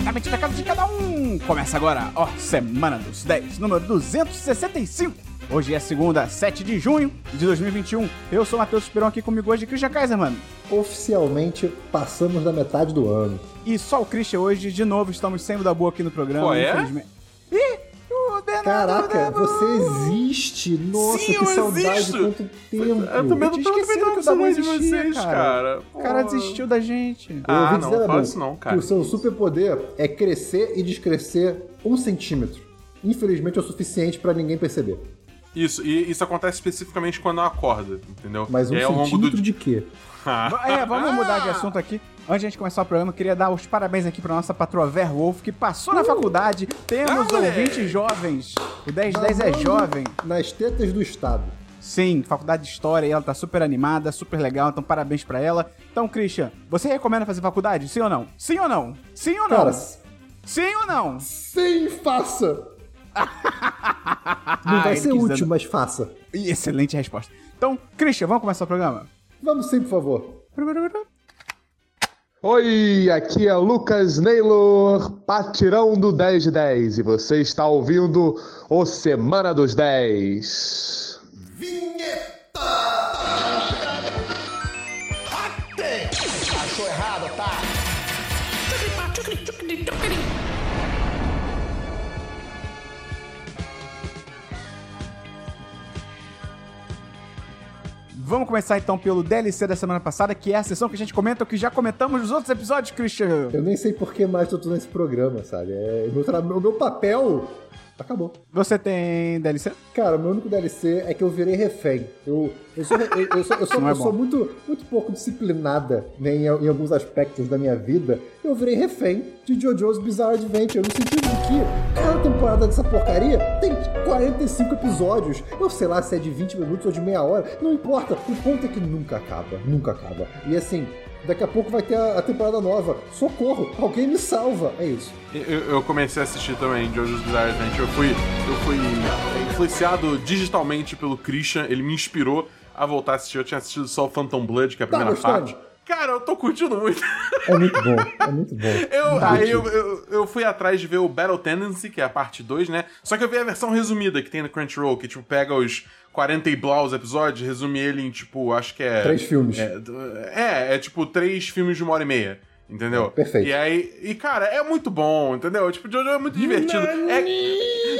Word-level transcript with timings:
diretamente 0.00 0.30
da 0.30 0.38
casa 0.38 0.54
de 0.54 0.62
cada 0.62 0.86
um. 0.86 1.38
Começa 1.46 1.76
agora, 1.76 2.10
ó, 2.14 2.26
Semana 2.38 2.98
dos 2.98 3.22
10, 3.22 3.58
número 3.58 3.80
265. 3.80 5.14
Hoje 5.50 5.74
é 5.74 5.78
segunda, 5.78 6.26
7 6.26 6.64
de 6.64 6.78
junho 6.78 7.12
de 7.34 7.44
2021. 7.44 8.08
Eu 8.32 8.44
sou 8.44 8.58
o 8.58 8.60
Matheus 8.60 8.84
Esperon 8.84 9.06
aqui 9.06 9.20
comigo 9.20 9.50
hoje, 9.50 9.66
Christian 9.66 9.90
Kaiser, 9.90 10.16
mano. 10.16 10.36
Oficialmente 10.70 11.70
passamos 11.92 12.42
da 12.44 12.52
metade 12.52 12.94
do 12.94 13.10
ano. 13.10 13.38
E 13.66 13.78
só 13.78 14.00
o 14.00 14.06
Christian 14.06 14.40
hoje, 14.40 14.72
de 14.72 14.84
novo, 14.84 15.10
estamos 15.10 15.42
sem 15.42 15.56
o 15.56 15.62
da 15.62 15.74
boa 15.74 15.90
aqui 15.90 16.02
no 16.02 16.10
programa. 16.10 16.46
Pô, 16.46 16.54
é? 16.54 16.70
infelizmente. 16.70 17.08
Ih! 17.52 17.89
O 18.40 18.44
Denado 18.44 18.64
Caraca, 18.64 19.18
da 19.18 19.30
você 19.30 19.64
Boa. 19.64 20.06
existe! 20.08 20.70
Nossa, 20.76 21.18
Sim, 21.18 21.34
que 21.38 21.46
saudade, 21.46 21.88
existo. 21.98 22.18
quanto 22.18 22.50
tempo! 22.70 22.84
Eu 22.84 23.28
também 23.28 23.50
tô 23.50 23.58
esquecido 23.58 24.00
tão 24.00 24.14
que 24.14 24.20
o 24.20 24.22
Dabu 24.22 24.22
saudade 24.22 24.54
de 24.54 24.60
existia, 24.60 25.02
vocês, 25.02 25.16
cara. 25.16 25.30
cara. 25.32 25.82
O 25.94 25.98
cara 25.98 26.22
desistiu 26.22 26.66
da 26.66 26.80
gente. 26.80 27.32
Eu 27.32 27.40
Ah, 27.44 27.78
não, 27.80 27.90
dizer, 27.90 28.06
não 28.08 28.22
isso 28.22 28.38
não, 28.38 28.56
cara. 28.56 28.76
O 28.76 28.82
seu 28.82 29.04
superpoder 29.04 29.78
é 29.96 30.08
crescer 30.08 30.72
e 30.76 30.82
descrescer 30.82 31.56
um 31.84 31.96
centímetro. 31.96 32.60
Infelizmente 33.02 33.58
é 33.58 33.60
o 33.60 33.64
suficiente 33.64 34.18
pra 34.18 34.32
ninguém 34.34 34.58
perceber. 34.58 34.98
Isso, 35.54 35.84
e 35.84 36.10
isso 36.10 36.22
acontece 36.22 36.58
especificamente 36.58 37.18
quando 37.18 37.38
eu 37.38 37.44
acordo, 37.44 38.00
entendeu? 38.08 38.46
Mas 38.48 38.70
um 38.70 38.74
aí, 38.76 38.82
ao 38.84 38.92
longo 38.92 39.04
centímetro 39.06 39.36
do... 39.38 39.42
de 39.42 39.52
quê? 39.52 39.82
É, 40.66 40.84
vamos 40.86 41.14
mudar 41.14 41.40
de 41.40 41.48
assunto 41.48 41.78
aqui. 41.78 42.00
Antes 42.28 42.40
de 42.40 42.46
a 42.46 42.50
gente 42.50 42.58
começar 42.58 42.82
o 42.82 42.84
programa, 42.84 43.10
eu 43.10 43.14
queria 43.14 43.34
dar 43.34 43.50
os 43.50 43.66
parabéns 43.66 44.06
aqui 44.06 44.20
pra 44.20 44.34
nossa 44.34 44.52
patroa 44.54 44.86
Verwolf, 44.86 45.40
que 45.42 45.50
passou 45.50 45.94
na 45.94 46.04
faculdade. 46.04 46.66
Temos 46.66 47.26
moleque. 47.26 47.58
ouvintes 47.60 47.90
jovens. 47.90 48.54
O 48.86 48.92
1010 48.92 49.40
é 49.40 49.52
jovem. 49.54 50.04
Nas 50.24 50.52
tetas 50.52 50.92
do 50.92 51.00
Estado. 51.02 51.42
Sim, 51.80 52.22
faculdade 52.22 52.64
de 52.64 52.68
história 52.68 53.06
e 53.06 53.10
ela 53.10 53.22
tá 53.22 53.32
super 53.32 53.62
animada, 53.62 54.12
super 54.12 54.38
legal, 54.38 54.68
então 54.68 54.82
parabéns 54.82 55.24
pra 55.24 55.40
ela. 55.40 55.70
Então, 55.90 56.06
Christian, 56.06 56.52
você 56.68 56.88
recomenda 56.88 57.24
fazer 57.24 57.40
faculdade? 57.40 57.88
Sim 57.88 58.00
ou 58.00 58.08
não? 58.10 58.26
Sim 58.36 58.58
ou 58.58 58.68
não? 58.68 58.94
Sim 59.14 59.38
ou 59.38 59.48
não? 59.48 59.56
Cara, 59.56 59.72
Sim 60.44 60.74
ou 60.76 60.86
não? 60.86 61.18
sim, 61.20 61.88
faça! 62.02 62.68
Não 64.64 64.82
vai 64.82 64.92
ele 64.92 65.00
ser 65.00 65.12
útil, 65.12 65.46
mas 65.46 65.64
faça. 65.64 66.10
Excelente 66.32 66.96
resposta. 66.96 67.32
Então, 67.56 67.76
Christian, 67.96 68.26
vamos 68.28 68.40
começar 68.40 68.64
o 68.64 68.68
programa? 68.68 69.06
Vamos 69.42 69.70
sim, 69.70 69.80
por 69.80 69.88
favor. 69.88 70.40
Oi, 72.42 73.10
aqui 73.10 73.46
é 73.46 73.54
Lucas 73.54 74.18
Naylor, 74.18 75.10
patirão 75.26 75.94
do 75.94 76.10
10 76.10 76.44
de 76.44 76.50
10, 76.50 76.98
e 76.98 77.02
você 77.02 77.40
está 77.40 77.66
ouvindo 77.66 78.34
o 78.68 78.86
Semana 78.86 79.52
dos 79.52 79.74
10. 79.74 81.20
Vamos 98.30 98.46
começar 98.46 98.78
então 98.78 98.96
pelo 98.96 99.24
DLC 99.24 99.66
da 99.66 99.74
semana 99.74 99.98
passada, 99.98 100.32
que 100.36 100.52
é 100.52 100.56
a 100.56 100.62
sessão 100.62 100.88
que 100.88 100.94
a 100.94 100.98
gente 100.98 101.12
comenta 101.12 101.42
o 101.42 101.46
que 101.46 101.56
já 101.56 101.68
comentamos 101.68 102.20
nos 102.20 102.30
outros 102.30 102.48
episódios, 102.48 102.92
Christian. 102.92 103.48
Eu 103.52 103.60
nem 103.60 103.76
sei 103.76 103.92
por 103.92 104.14
que 104.14 104.24
mais 104.24 104.52
eu 104.52 104.56
tô 104.56 104.68
nesse 104.68 104.86
programa, 104.86 105.42
sabe? 105.42 105.72
É, 105.72 106.08
o, 106.08 106.14
meu 106.14 106.56
o 106.56 106.60
meu 106.60 106.72
papel 106.74 107.50
acabou. 108.02 108.32
Você 108.52 108.78
tem 108.78 109.40
DLC? 109.40 109.72
Cara, 109.94 110.16
o 110.16 110.18
meu 110.18 110.30
único 110.30 110.48
DLC 110.48 111.04
é 111.06 111.14
que 111.14 111.22
eu 111.22 111.28
virei 111.28 111.54
refém. 111.54 112.06
Eu, 112.26 112.52
eu 112.76 112.84
sou, 112.84 112.96
eu, 112.96 113.28
eu 113.36 113.44
sou, 113.44 113.56
eu 113.56 113.66
sou 113.66 113.78
uma 113.78 113.90
é 113.90 113.92
pessoa 113.92 114.12
bom. 114.12 114.18
muito, 114.18 114.50
muito 114.66 114.84
pouco 114.86 115.12
disciplinada 115.12 116.06
né, 116.18 116.34
em, 116.34 116.44
em 116.44 116.68
alguns 116.68 116.92
aspectos 116.92 117.48
da 117.48 117.58
minha 117.58 117.76
vida. 117.76 118.18
Eu 118.42 118.54
virei 118.54 118.74
refém 118.74 119.24
de 119.44 119.60
JoJo's 119.60 119.98
Bizarre 119.98 120.34
Adventure, 120.34 120.80
no 120.86 120.92
sentido 120.92 121.20
de 121.20 121.36
que 121.46 122.00
cada 122.00 122.20
temporada 122.20 122.66
dessa 122.66 122.82
porcaria 122.84 123.38
tem 123.60 123.72
45 124.04 124.74
episódios. 124.74 125.42
Eu 125.58 125.68
sei 125.68 125.86
lá 125.86 126.00
se 126.02 126.16
é 126.16 126.18
de 126.18 126.30
20 126.30 126.58
minutos 126.58 126.86
ou 126.86 126.92
de 126.92 127.00
meia 127.00 127.22
hora, 127.22 127.44
não 127.60 127.72
importa. 127.72 128.14
O 128.14 128.36
ponto 128.42 128.64
é 128.64 128.68
que 128.68 128.80
nunca 128.80 129.16
acaba, 129.16 129.58
nunca 129.66 129.92
acaba. 129.92 130.26
E 130.46 130.56
assim, 130.56 130.86
daqui 131.24 131.44
a 131.44 131.48
pouco 131.48 131.70
vai 131.70 131.82
ter 131.82 131.94
a, 131.96 132.18
a 132.18 132.22
temporada 132.22 132.60
nova. 132.60 132.96
Socorro, 133.12 133.70
alguém 133.80 134.06
me 134.06 134.18
salva. 134.18 134.72
É 134.78 134.86
isso. 134.86 135.12
Eu, 135.34 135.42
eu 135.70 135.82
comecei 135.82 136.20
a 136.20 136.24
assistir 136.24 136.56
também 136.56 136.92
Jojo's 136.92 137.20
Bizarre 137.22 137.50
Adventure. 137.50 137.80
Eu 137.82 137.88
fui, 137.88 138.08
eu 138.10 138.54
fui 138.64 138.76
influenciado 139.50 140.18
digitalmente 140.18 140.96
pelo 140.96 141.16
Christian, 141.16 141.66
ele 141.68 141.82
me 141.82 141.94
inspirou 141.94 142.48
a 142.74 142.86
voltar 142.86 143.12
a 143.12 143.14
assistir. 143.16 143.38
Eu 143.38 143.44
tinha 143.44 143.58
assistido 143.58 143.86
só 143.88 144.06
o 144.06 144.10
Phantom 144.10 144.44
Blood, 144.44 144.76
que 144.76 144.82
é 144.82 144.84
a 144.84 144.86
Tá 144.88 144.96
primeira 144.96 145.14
gostando? 145.14 145.52
parte. 145.52 145.69
Cara, 145.90 146.12
eu 146.12 146.20
tô 146.20 146.36
curtindo 146.36 146.78
muito. 146.78 147.02
É 147.48 147.58
muito 147.58 147.82
bom, 147.82 147.96
é 148.20 148.30
muito 148.30 148.54
bom. 148.54 148.68
Eu, 148.92 149.10
Muito 149.10 149.24
aí 149.24 149.50
eu, 149.50 149.66
eu, 149.66 150.06
eu 150.08 150.26
fui 150.26 150.44
atrás 150.44 150.80
de 150.80 150.86
ver 150.86 150.98
o 150.98 151.08
Battle 151.08 151.36
Tendency, 151.36 151.90
que 151.90 152.00
é 152.00 152.04
a 152.04 152.08
parte 152.08 152.44
2, 152.44 152.68
né? 152.68 152.84
Só 153.02 153.16
que 153.16 153.24
eu 153.24 153.28
vi 153.28 153.36
a 153.36 153.42
versão 153.42 153.70
resumida 153.70 154.22
que 154.22 154.30
tem 154.30 154.40
no 154.40 154.48
Crunchyroll, 154.48 154.96
que, 154.96 155.08
tipo, 155.08 155.22
pega 155.24 155.52
os 155.52 155.84
40 156.12 156.48
e 156.48 156.54
blaus 156.54 156.92
episódios, 156.92 157.44
resume 157.46 157.80
ele 157.80 158.02
em, 158.02 158.10
tipo, 158.10 158.52
acho 158.52 158.74
que 158.76 158.84
é... 158.84 159.02
Três 159.02 159.22
filmes. 159.22 159.58
É, 159.58 159.80
é, 160.32 160.74
é 160.74 160.78
tipo, 160.78 161.04
três 161.06 161.48
filmes 161.48 161.76
de 161.76 161.82
uma 161.82 161.92
hora 161.92 162.04
e 162.04 162.06
meia. 162.06 162.40
Entendeu? 162.70 163.06
É, 163.06 163.10
perfeito. 163.10 163.48
E 163.48 163.52
aí, 163.52 163.98
e 164.02 164.14
cara, 164.14 164.46
é 164.46 164.62
muito 164.62 164.90
bom, 164.90 165.34
entendeu? 165.34 165.70
Tipo, 165.72 165.90
Jojo 165.90 166.08
é 166.08 166.18
muito 166.18 166.38
divertido. 166.38 166.86
É. 166.86 167.20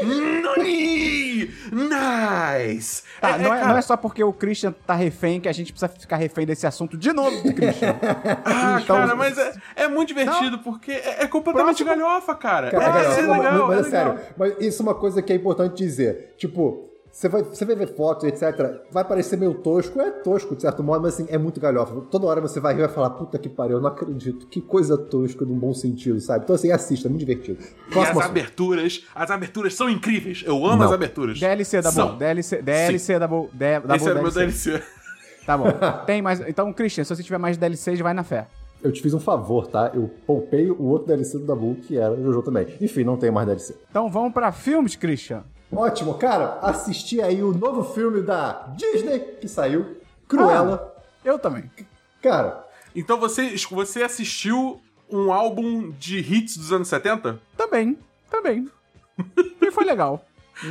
Nani! 0.02 1.50
Nice! 1.72 3.02
Tá, 3.20 3.30
É- 3.30 3.38
não, 3.38 3.54
é, 3.54 3.58
cara, 3.58 3.68
não 3.68 3.76
é 3.78 3.82
só 3.82 3.96
porque 3.96 4.22
o 4.22 4.32
Christian 4.32 4.72
tá 4.86 4.94
refém 4.94 5.40
que 5.40 5.48
a 5.48 5.52
gente 5.52 5.72
precisa 5.72 5.88
ficar 5.90 6.16
refém 6.16 6.46
desse 6.46 6.66
assunto 6.66 6.96
de 6.96 7.12
novo, 7.12 7.30
Christian. 7.54 7.96
Ah, 8.44 8.78
Então- 8.82 8.96
cara, 8.96 9.14
mas 9.14 9.36
é, 9.38 9.52
é 9.76 9.88
muito 9.88 10.08
divertido 10.08 10.58
porque 10.60 10.92
é, 10.92 11.24
é 11.24 11.26
completamente 11.26 11.84
Próximo. 11.84 12.02
galhofa, 12.06 12.34
cara. 12.34 12.70
Cara, 12.70 12.84
é, 12.84 12.88
é 12.88 13.22
mas, 13.26 13.38
legal, 13.38 13.68
mas 13.68 13.76
é 13.78 13.80
é 13.80 13.90
sério, 13.90 14.12
legal. 14.12 14.26
mas 14.36 14.54
isso 14.60 14.82
é 14.82 14.84
uma 14.84 14.94
coisa 14.94 15.22
que 15.22 15.32
é 15.32 15.36
importante 15.36 15.76
dizer. 15.76 16.34
Tipo, 16.36 16.89
você 17.12 17.28
vai, 17.28 17.42
você 17.42 17.64
vai 17.64 17.74
ver 17.76 17.94
fotos, 17.94 18.24
etc. 18.24 18.80
Vai 18.90 19.04
parecer 19.04 19.36
meio 19.36 19.54
tosco, 19.54 20.00
é 20.00 20.10
tosco 20.10 20.54
de 20.54 20.62
certo 20.62 20.82
modo, 20.82 21.02
mas 21.02 21.14
assim, 21.14 21.26
é 21.28 21.36
muito 21.36 21.60
galhofa. 21.60 22.00
Toda 22.10 22.26
hora 22.26 22.40
você 22.40 22.60
vai 22.60 22.72
rir 22.74 22.80
e 22.80 22.86
vai 22.86 22.94
falar, 22.94 23.10
puta 23.10 23.38
que 23.38 23.48
pariu, 23.48 23.76
eu 23.78 23.80
não 23.80 23.88
acredito. 23.88 24.46
Que 24.46 24.60
coisa 24.60 24.96
tosca 24.96 25.44
num 25.44 25.58
bom 25.58 25.74
sentido, 25.74 26.20
sabe? 26.20 26.44
Então 26.44 26.54
assim, 26.54 26.70
assista, 26.70 27.08
é 27.08 27.10
muito 27.10 27.20
divertido. 27.26 27.58
E 27.60 27.64
as 27.64 27.92
Próximo 27.92 28.20
assunto. 28.20 28.30
aberturas, 28.30 29.06
as 29.14 29.30
aberturas 29.30 29.74
são 29.74 29.88
incríveis. 29.90 30.42
Eu 30.46 30.64
amo 30.64 30.76
Não. 30.78 30.86
as 30.86 30.92
aberturas. 30.92 31.38
DLC 31.40 31.82
da 31.82 31.90
boa. 31.90 32.12
DLC, 32.16 32.62
DLC 32.62 33.18
da 33.18 33.26
boa. 33.28 33.48
Da 33.52 33.96
Esse 33.96 34.08
era 34.08 34.18
o 34.18 34.22
meu 34.22 34.30
DLC. 34.32 34.70
DLC. 34.70 34.84
Tá 35.46 35.58
bom. 35.58 35.66
Tem 36.06 36.22
mais. 36.22 36.40
Então, 36.40 36.72
Christian, 36.72 37.02
se 37.04 37.14
você 37.14 37.22
tiver 37.22 37.38
mais 37.38 37.56
DLCs, 37.56 37.98
vai 38.00 38.14
na 38.14 38.22
fé. 38.22 38.46
Eu 38.82 38.92
te 38.92 39.02
fiz 39.02 39.12
um 39.12 39.20
favor, 39.20 39.66
tá? 39.66 39.90
Eu 39.92 40.10
poupei 40.26 40.70
o 40.70 40.84
outro 40.84 41.08
DLC 41.08 41.38
do 41.38 41.44
Dabu, 41.44 41.74
que 41.82 41.98
era 41.98 42.12
o 42.14 42.22
Jojo 42.22 42.42
também. 42.42 42.66
Enfim, 42.80 43.04
não 43.04 43.16
tem 43.16 43.30
mais 43.30 43.46
DLC. 43.46 43.74
Então 43.90 44.08
vamos 44.08 44.32
pra 44.32 44.52
filmes, 44.52 44.96
Christian. 44.96 45.42
Ótimo, 45.72 46.14
cara. 46.14 46.58
Assisti 46.62 47.20
aí 47.20 47.42
o 47.42 47.52
novo 47.52 47.84
filme 47.94 48.22
da 48.22 48.66
Disney 48.76 49.20
que 49.40 49.48
saiu, 49.48 49.96
Cruella. 50.28 50.94
Eu 51.24 51.38
também. 51.38 51.70
Cara, 52.22 52.66
Então 52.94 53.18
você, 53.18 53.54
você 53.70 54.02
assistiu 54.02 54.80
um 55.08 55.32
álbum 55.32 55.90
de 55.92 56.18
hits 56.18 56.56
dos 56.56 56.72
anos 56.72 56.88
70? 56.88 57.40
Também. 57.56 57.98
Também. 58.30 58.68
E 59.62 59.70
foi 59.70 59.84
legal. 59.84 60.24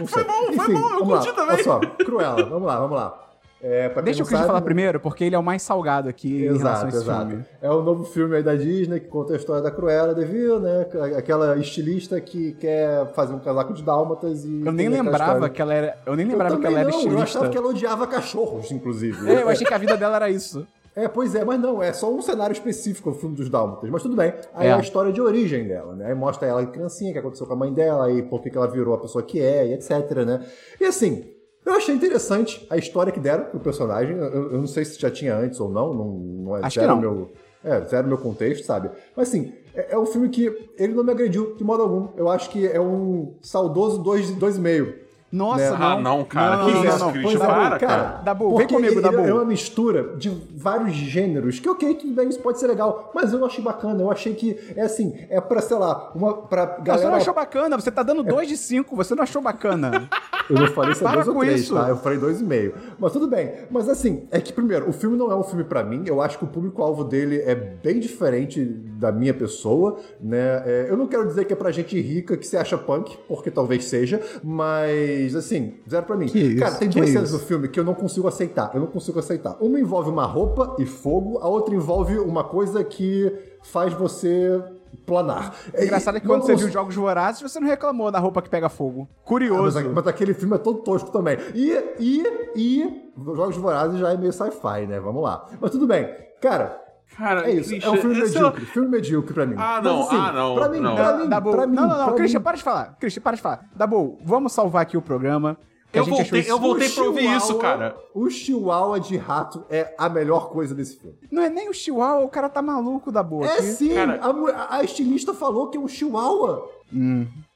Foi 0.08 0.24
bom, 0.24 0.34
foi 0.48 0.56
Enfim, 0.56 0.74
bom, 0.74 0.80
eu 0.80 0.90
vamos 1.00 1.08
lá. 1.10 1.18
curti 1.20 1.34
também. 1.36 1.54
Olha 1.56 1.64
só, 1.64 1.80
Cruella, 1.80 2.44
vamos 2.46 2.68
lá, 2.68 2.80
vamos 2.80 2.98
lá. 2.98 3.29
É, 3.62 3.90
Deixa 3.90 4.24
o 4.24 4.26
Christian 4.26 4.38
sabe, 4.38 4.48
falar 4.48 4.62
primeiro, 4.62 5.00
porque 5.02 5.24
ele 5.26 5.36
é 5.36 5.40
o 5.40 5.44
mais 5.44 5.62
salgado 5.62 6.08
aqui 6.08 6.30
em 6.34 6.44
relação 6.44 6.68
a 6.68 6.72
Exato, 6.72 6.88
esse 6.88 6.98
exato. 6.98 7.28
filme. 7.28 7.46
É 7.62 7.70
o 7.70 7.82
novo 7.84 8.06
filme 8.06 8.36
aí 8.38 8.44
da 8.44 8.56
Disney 8.56 9.02
que 9.02 9.08
conta 9.08 9.34
a 9.34 9.36
história 9.36 9.62
da 9.62 9.70
Cruella 9.70 10.16
de 10.16 10.24
Vil, 10.24 10.60
né? 10.62 10.86
Aquela 11.18 11.58
estilista 11.58 12.20
que 12.22 12.54
quer 12.54 13.12
fazer 13.14 13.34
um 13.34 13.40
casaco 13.40 13.74
de 13.74 13.84
dálmatas 13.84 14.46
e. 14.46 14.62
Eu 14.66 14.72
nem 14.72 14.88
lembrava 14.88 15.50
que 15.50 15.62
ela 15.62 15.74
era. 15.74 15.98
Eu 16.06 16.16
nem 16.16 16.26
Eu 16.26 16.32
lembrava 16.32 16.56
que 16.56 16.62
também 16.62 16.80
ela 16.80 16.82
era 16.82 16.90
não, 16.90 16.96
Eu 16.98 17.00
estilista. 17.04 17.24
achava 17.40 17.50
que 17.52 17.58
ela 17.58 17.68
odiava 17.68 18.08
cachorros, 18.08 18.72
inclusive. 18.72 19.30
É, 19.30 19.42
eu 19.44 19.50
achei 19.50 19.68
que 19.68 19.74
a 19.74 19.78
vida 19.78 19.98
dela 19.98 20.16
era 20.16 20.30
isso. 20.30 20.66
É, 20.96 21.08
pois 21.08 21.36
é, 21.36 21.46
mas 21.46 21.60
não, 21.62 21.82
é 21.84 21.94
só 21.94 22.12
um 22.14 22.22
cenário 22.22 22.52
específico 22.54 23.12
o 23.12 23.14
filme 23.14 23.36
dos 23.36 23.50
Dálmatas, 23.50 23.90
mas 23.90 24.02
tudo 24.02 24.16
bem. 24.16 24.34
Aí 24.54 24.68
É. 24.68 24.72
é 24.72 24.74
a 24.74 24.80
história 24.80 25.14
de 25.14 25.22
origem 25.22 25.66
dela, 25.68 25.96
né? 25.96 26.08
Aí 26.08 26.16
mostra 26.16 26.48
ela 26.48 26.66
criancinha, 26.66 27.12
o 27.12 27.14
que 27.14 27.20
aconteceu 27.20 27.46
com 27.46 27.54
a 27.54 27.56
mãe 27.56 27.72
dela, 27.74 28.12
e 28.12 28.22
por 28.24 28.42
que 28.42 28.50
que 28.50 28.58
ela 28.58 28.68
virou 28.68 28.94
a 28.96 28.98
pessoa 28.98 29.24
que 29.24 29.40
é, 29.40 29.68
e 29.68 29.74
etc, 29.74 29.92
né? 30.26 30.46
E 30.82 30.86
assim, 30.86 31.24
eu 31.66 31.74
achei 31.74 31.94
interessante 31.94 32.66
a 32.70 32.78
história 32.78 33.12
que 33.12 33.20
deram 33.20 33.46
pro 33.46 33.60
personagem. 33.60 34.16
Eu, 34.18 34.52
eu 34.54 34.58
não 34.60 34.68
sei 34.68 34.86
se 34.86 35.00
já 35.00 35.12
tinha 35.12 35.36
antes 35.36 35.60
ou 35.60 35.70
não, 35.70 35.94
não, 35.94 36.08
não 36.08 36.58
é 36.58 36.62
Acho 36.66 36.80
zero 36.80 36.94
não. 36.94 37.02
meu. 37.02 37.32
É, 37.64 37.82
zero 37.82 38.08
meu 38.08 38.18
contexto, 38.18 38.66
sabe? 38.66 38.90
Mas 39.16 39.28
assim, 39.28 39.54
é, 39.76 39.94
é 39.94 40.00
um 40.00 40.06
filme 40.06 40.30
que 40.30 40.70
ele 40.78 40.94
não 40.94 41.04
me 41.04 41.12
agrediu 41.12 41.56
de 41.56 41.64
modo 41.64 41.84
algum. 41.84 42.08
Eu 42.16 42.30
acho 42.30 42.50
que 42.50 42.66
é 42.66 42.80
um 42.80 43.36
saudoso 43.42 44.02
2,5. 44.02 44.36
Dois, 44.38 44.58
e 44.58 44.60
meio. 44.60 45.09
Nossa, 45.32 45.72
Né? 45.72 45.78
não. 45.78 45.86
Ah, 45.88 46.00
não, 46.02 46.24
cara, 46.26 46.58
Não, 46.58 46.66
que 46.66 46.72
não, 46.74 46.86
isso, 46.86 47.00
não, 47.00 47.06
não. 47.08 47.14
Christian, 47.14 47.36
é, 47.44 47.48
para, 47.48 47.80
cara. 47.80 47.80
cara. 47.80 48.22
Dabu, 48.24 48.58
vem 48.58 48.68
comigo, 48.68 49.02
Dabu. 49.02 49.20
É 49.20 49.34
uma 49.34 49.46
mistura 49.46 50.16
de 50.18 50.30
vários 50.56 50.94
gêneros, 50.96 51.60
que 51.60 51.70
ok, 51.70 51.94
tudo 51.96 52.14
bem, 52.14 52.30
isso 52.30 52.40
pode 52.40 52.60
ser 52.60 52.68
legal, 52.68 53.12
mas 53.14 53.32
eu 53.32 53.40
não 53.40 53.48
achei 53.48 53.64
bacana, 53.64 54.02
eu 54.02 54.12
achei 54.12 54.34
que, 54.34 54.58
é 54.76 54.82
assim, 54.82 55.14
é 55.30 55.40
pra, 55.40 55.62
sei 55.62 55.78
lá, 55.78 56.12
uma, 56.16 56.34
pra 56.34 56.66
Você 56.78 56.82
galera... 56.84 57.10
não 57.12 57.18
achou 57.18 57.34
bacana, 57.34 57.80
você 57.80 57.92
tá 57.92 58.02
dando 58.04 58.24
2 58.24 58.48
de 58.48 58.58
5, 58.58 58.96
você 58.96 59.14
não 59.14 59.24
achou 59.24 59.42
bacana. 59.42 60.10
Eu 60.50 60.56
não 60.56 60.68
falei 60.68 60.96
se 60.96 61.02
é 61.02 61.04
Para 61.04 61.16
dois 61.18 61.28
ou 61.28 61.34
com 61.36 61.40
três, 61.42 61.62
isso. 61.62 61.76
tá? 61.76 61.88
Eu 61.90 61.98
falei 61.98 62.18
dois 62.18 62.42
e 62.42 62.44
meio. 62.44 62.74
Mas 62.98 63.12
tudo 63.14 63.28
bem. 63.28 63.52
Mas 63.70 63.88
assim, 63.88 64.28
é 64.32 64.42
que 64.42 64.52
primeiro, 64.52 64.90
o 64.90 64.92
filme 64.92 65.16
não 65.16 65.32
é 65.32 65.36
um 65.36 65.44
filme 65.44 65.64
pra 65.64 65.84
mim. 65.84 66.04
Eu 66.08 66.20
acho 66.24 66.40
que 66.40 66.44
o 66.44 66.48
público-alvo 66.48 67.04
dele 67.04 67.40
é 67.46 67.54
bem 67.54 68.00
diferente 68.00 68.66
da 68.66 69.12
minha 69.12 69.32
pessoa, 69.34 70.00
né? 70.20 70.64
É, 70.66 70.88
eu 70.90 70.98
não 70.98 71.06
quero 71.06 71.28
dizer 71.28 71.46
que 71.46 71.54
é 71.54 71.56
pra 71.56 71.70
gente 71.72 72.00
rica 72.02 72.36
que 72.36 72.48
se 72.48 72.58
acha 72.58 72.80
punk, 72.80 73.16
porque 73.28 73.52
talvez 73.52 73.86
seja, 73.86 74.20
mas 74.44 75.19
assim, 75.36 75.76
zero 75.90 76.06
pra 76.06 76.16
mim. 76.16 76.28
Que 76.28 76.40
isso, 76.40 76.60
Cara, 76.60 76.76
tem 76.76 76.90
que 76.90 76.98
duas 77.00 77.10
cenas 77.12 77.30
isso. 77.30 77.40
do 77.40 77.46
filme 77.46 77.68
que 77.68 77.80
eu 77.80 77.84
não 77.84 77.94
consigo 77.94 78.28
aceitar. 78.28 78.72
Eu 78.74 78.80
não 78.82 78.88
consigo 78.88 79.20
aceitar. 79.20 79.58
Uma 79.60 79.80
envolve 79.80 80.10
uma 80.10 80.26
roupa 80.26 80.76
e 80.80 80.86
fogo, 80.86 81.38
a 81.40 81.48
outra 81.48 81.74
envolve 81.76 82.18
uma 82.20 82.44
coisa 82.44 82.84
que 82.84 83.32
faz 83.64 83.94
você 83.94 84.62
planar. 85.06 85.54
O 85.78 85.84
engraçado 85.84 86.18
é 86.18 86.20
que 86.20 86.28
Não 86.28 86.36
quando 86.36 86.44
você 86.46 86.54
cons- 86.54 86.62
viu 86.64 86.72
Jogos 86.72 86.96
Vorazes, 86.96 87.42
você 87.42 87.60
não 87.60 87.68
reclamou 87.68 88.10
da 88.12 88.20
roupa 88.20 88.42
que 88.42 88.50
pega 88.50 88.70
fogo. 88.70 89.08
ah, 89.12 89.22
Curioso. 89.24 89.80
Mas, 89.84 89.94
mas 89.94 90.08
aquele 90.08 90.34
filme 90.34 90.56
é 90.56 90.58
todo 90.58 90.80
tosco 90.80 91.12
também. 91.12 91.38
E, 91.54 91.72
e, 92.00 92.24
e 92.56 93.12
Jogos 93.36 93.58
Vorazes 93.58 94.00
já 94.00 94.12
é 94.14 94.18
meio 94.18 94.34
sci-fi, 94.34 94.88
né? 94.88 95.00
Vamos 95.00 95.22
lá. 95.24 95.46
Mas 95.62 95.72
tudo 95.72 95.86
bem. 95.86 96.08
Cara, 96.42 96.80
Cara, 97.18 97.50
é 97.50 97.56
isso. 97.56 97.70
Christian, 97.70 97.88
é 97.90 97.92
um 97.92 97.98
filme 97.98 98.22
medíocre. 98.22 98.66
Filme 98.66 98.88
medíocre 98.90 99.34
pra 99.34 99.46
mim. 99.46 99.56
Ah, 99.58 99.74
Mas, 99.76 99.84
não, 99.84 100.02
assim, 100.04 100.16
ah, 100.16 100.32
não, 100.32 100.56
Pra 100.56 100.70
mim, 100.70 100.80
não. 100.80 100.96
pra 100.96 101.18
mim, 101.18 101.28
Dabu, 101.28 101.52
pra 101.52 101.68
mim. 101.68 101.76
não, 101.76 101.88
não, 101.88 101.98
não, 102.08 102.16
Christian, 102.16 102.40
mim. 102.40 102.44
para 102.44 102.58
de 102.58 102.64
falar. 102.64 102.98
Christian, 103.00 103.22
para 103.22 103.36
de 103.36 103.42
falar. 103.42 103.66
Dabu, 103.76 104.18
vamos 104.24 104.52
salvar 104.54 104.84
aqui 104.84 104.96
o 104.96 105.02
programa. 105.02 105.58
Eu 105.92 106.06
voltei, 106.06 106.46
eu 106.48 106.60
voltei 106.60 106.88
pra 106.88 107.04
ouvir 107.04 107.36
isso, 107.36 107.56
cara. 107.58 107.98
O 108.14 108.30
Chihuahua 108.30 109.00
de 109.00 109.18
rato 109.18 109.66
é 109.72 109.96
a 109.98 110.08
melhor 110.08 110.50
coisa 110.50 110.76
desse 110.76 110.98
filme. 111.00 111.18
Não 111.32 111.42
é 111.42 111.50
nem 111.50 111.68
o 111.68 111.74
Chihuahua, 111.74 112.24
o 112.24 112.30
cara 112.30 112.48
tá 112.48 112.62
maluco, 112.62 113.12
Dabu. 113.12 113.44
É 113.44 113.54
aqui. 113.56 113.64
sim, 113.64 113.96
Cara- 113.96 114.20
a, 114.22 114.76
a 114.78 114.84
estilista 114.84 115.34
falou 115.34 115.68
que 115.68 115.78
é 115.78 115.82
um 115.82 115.88
Chihuahua. 115.88 116.70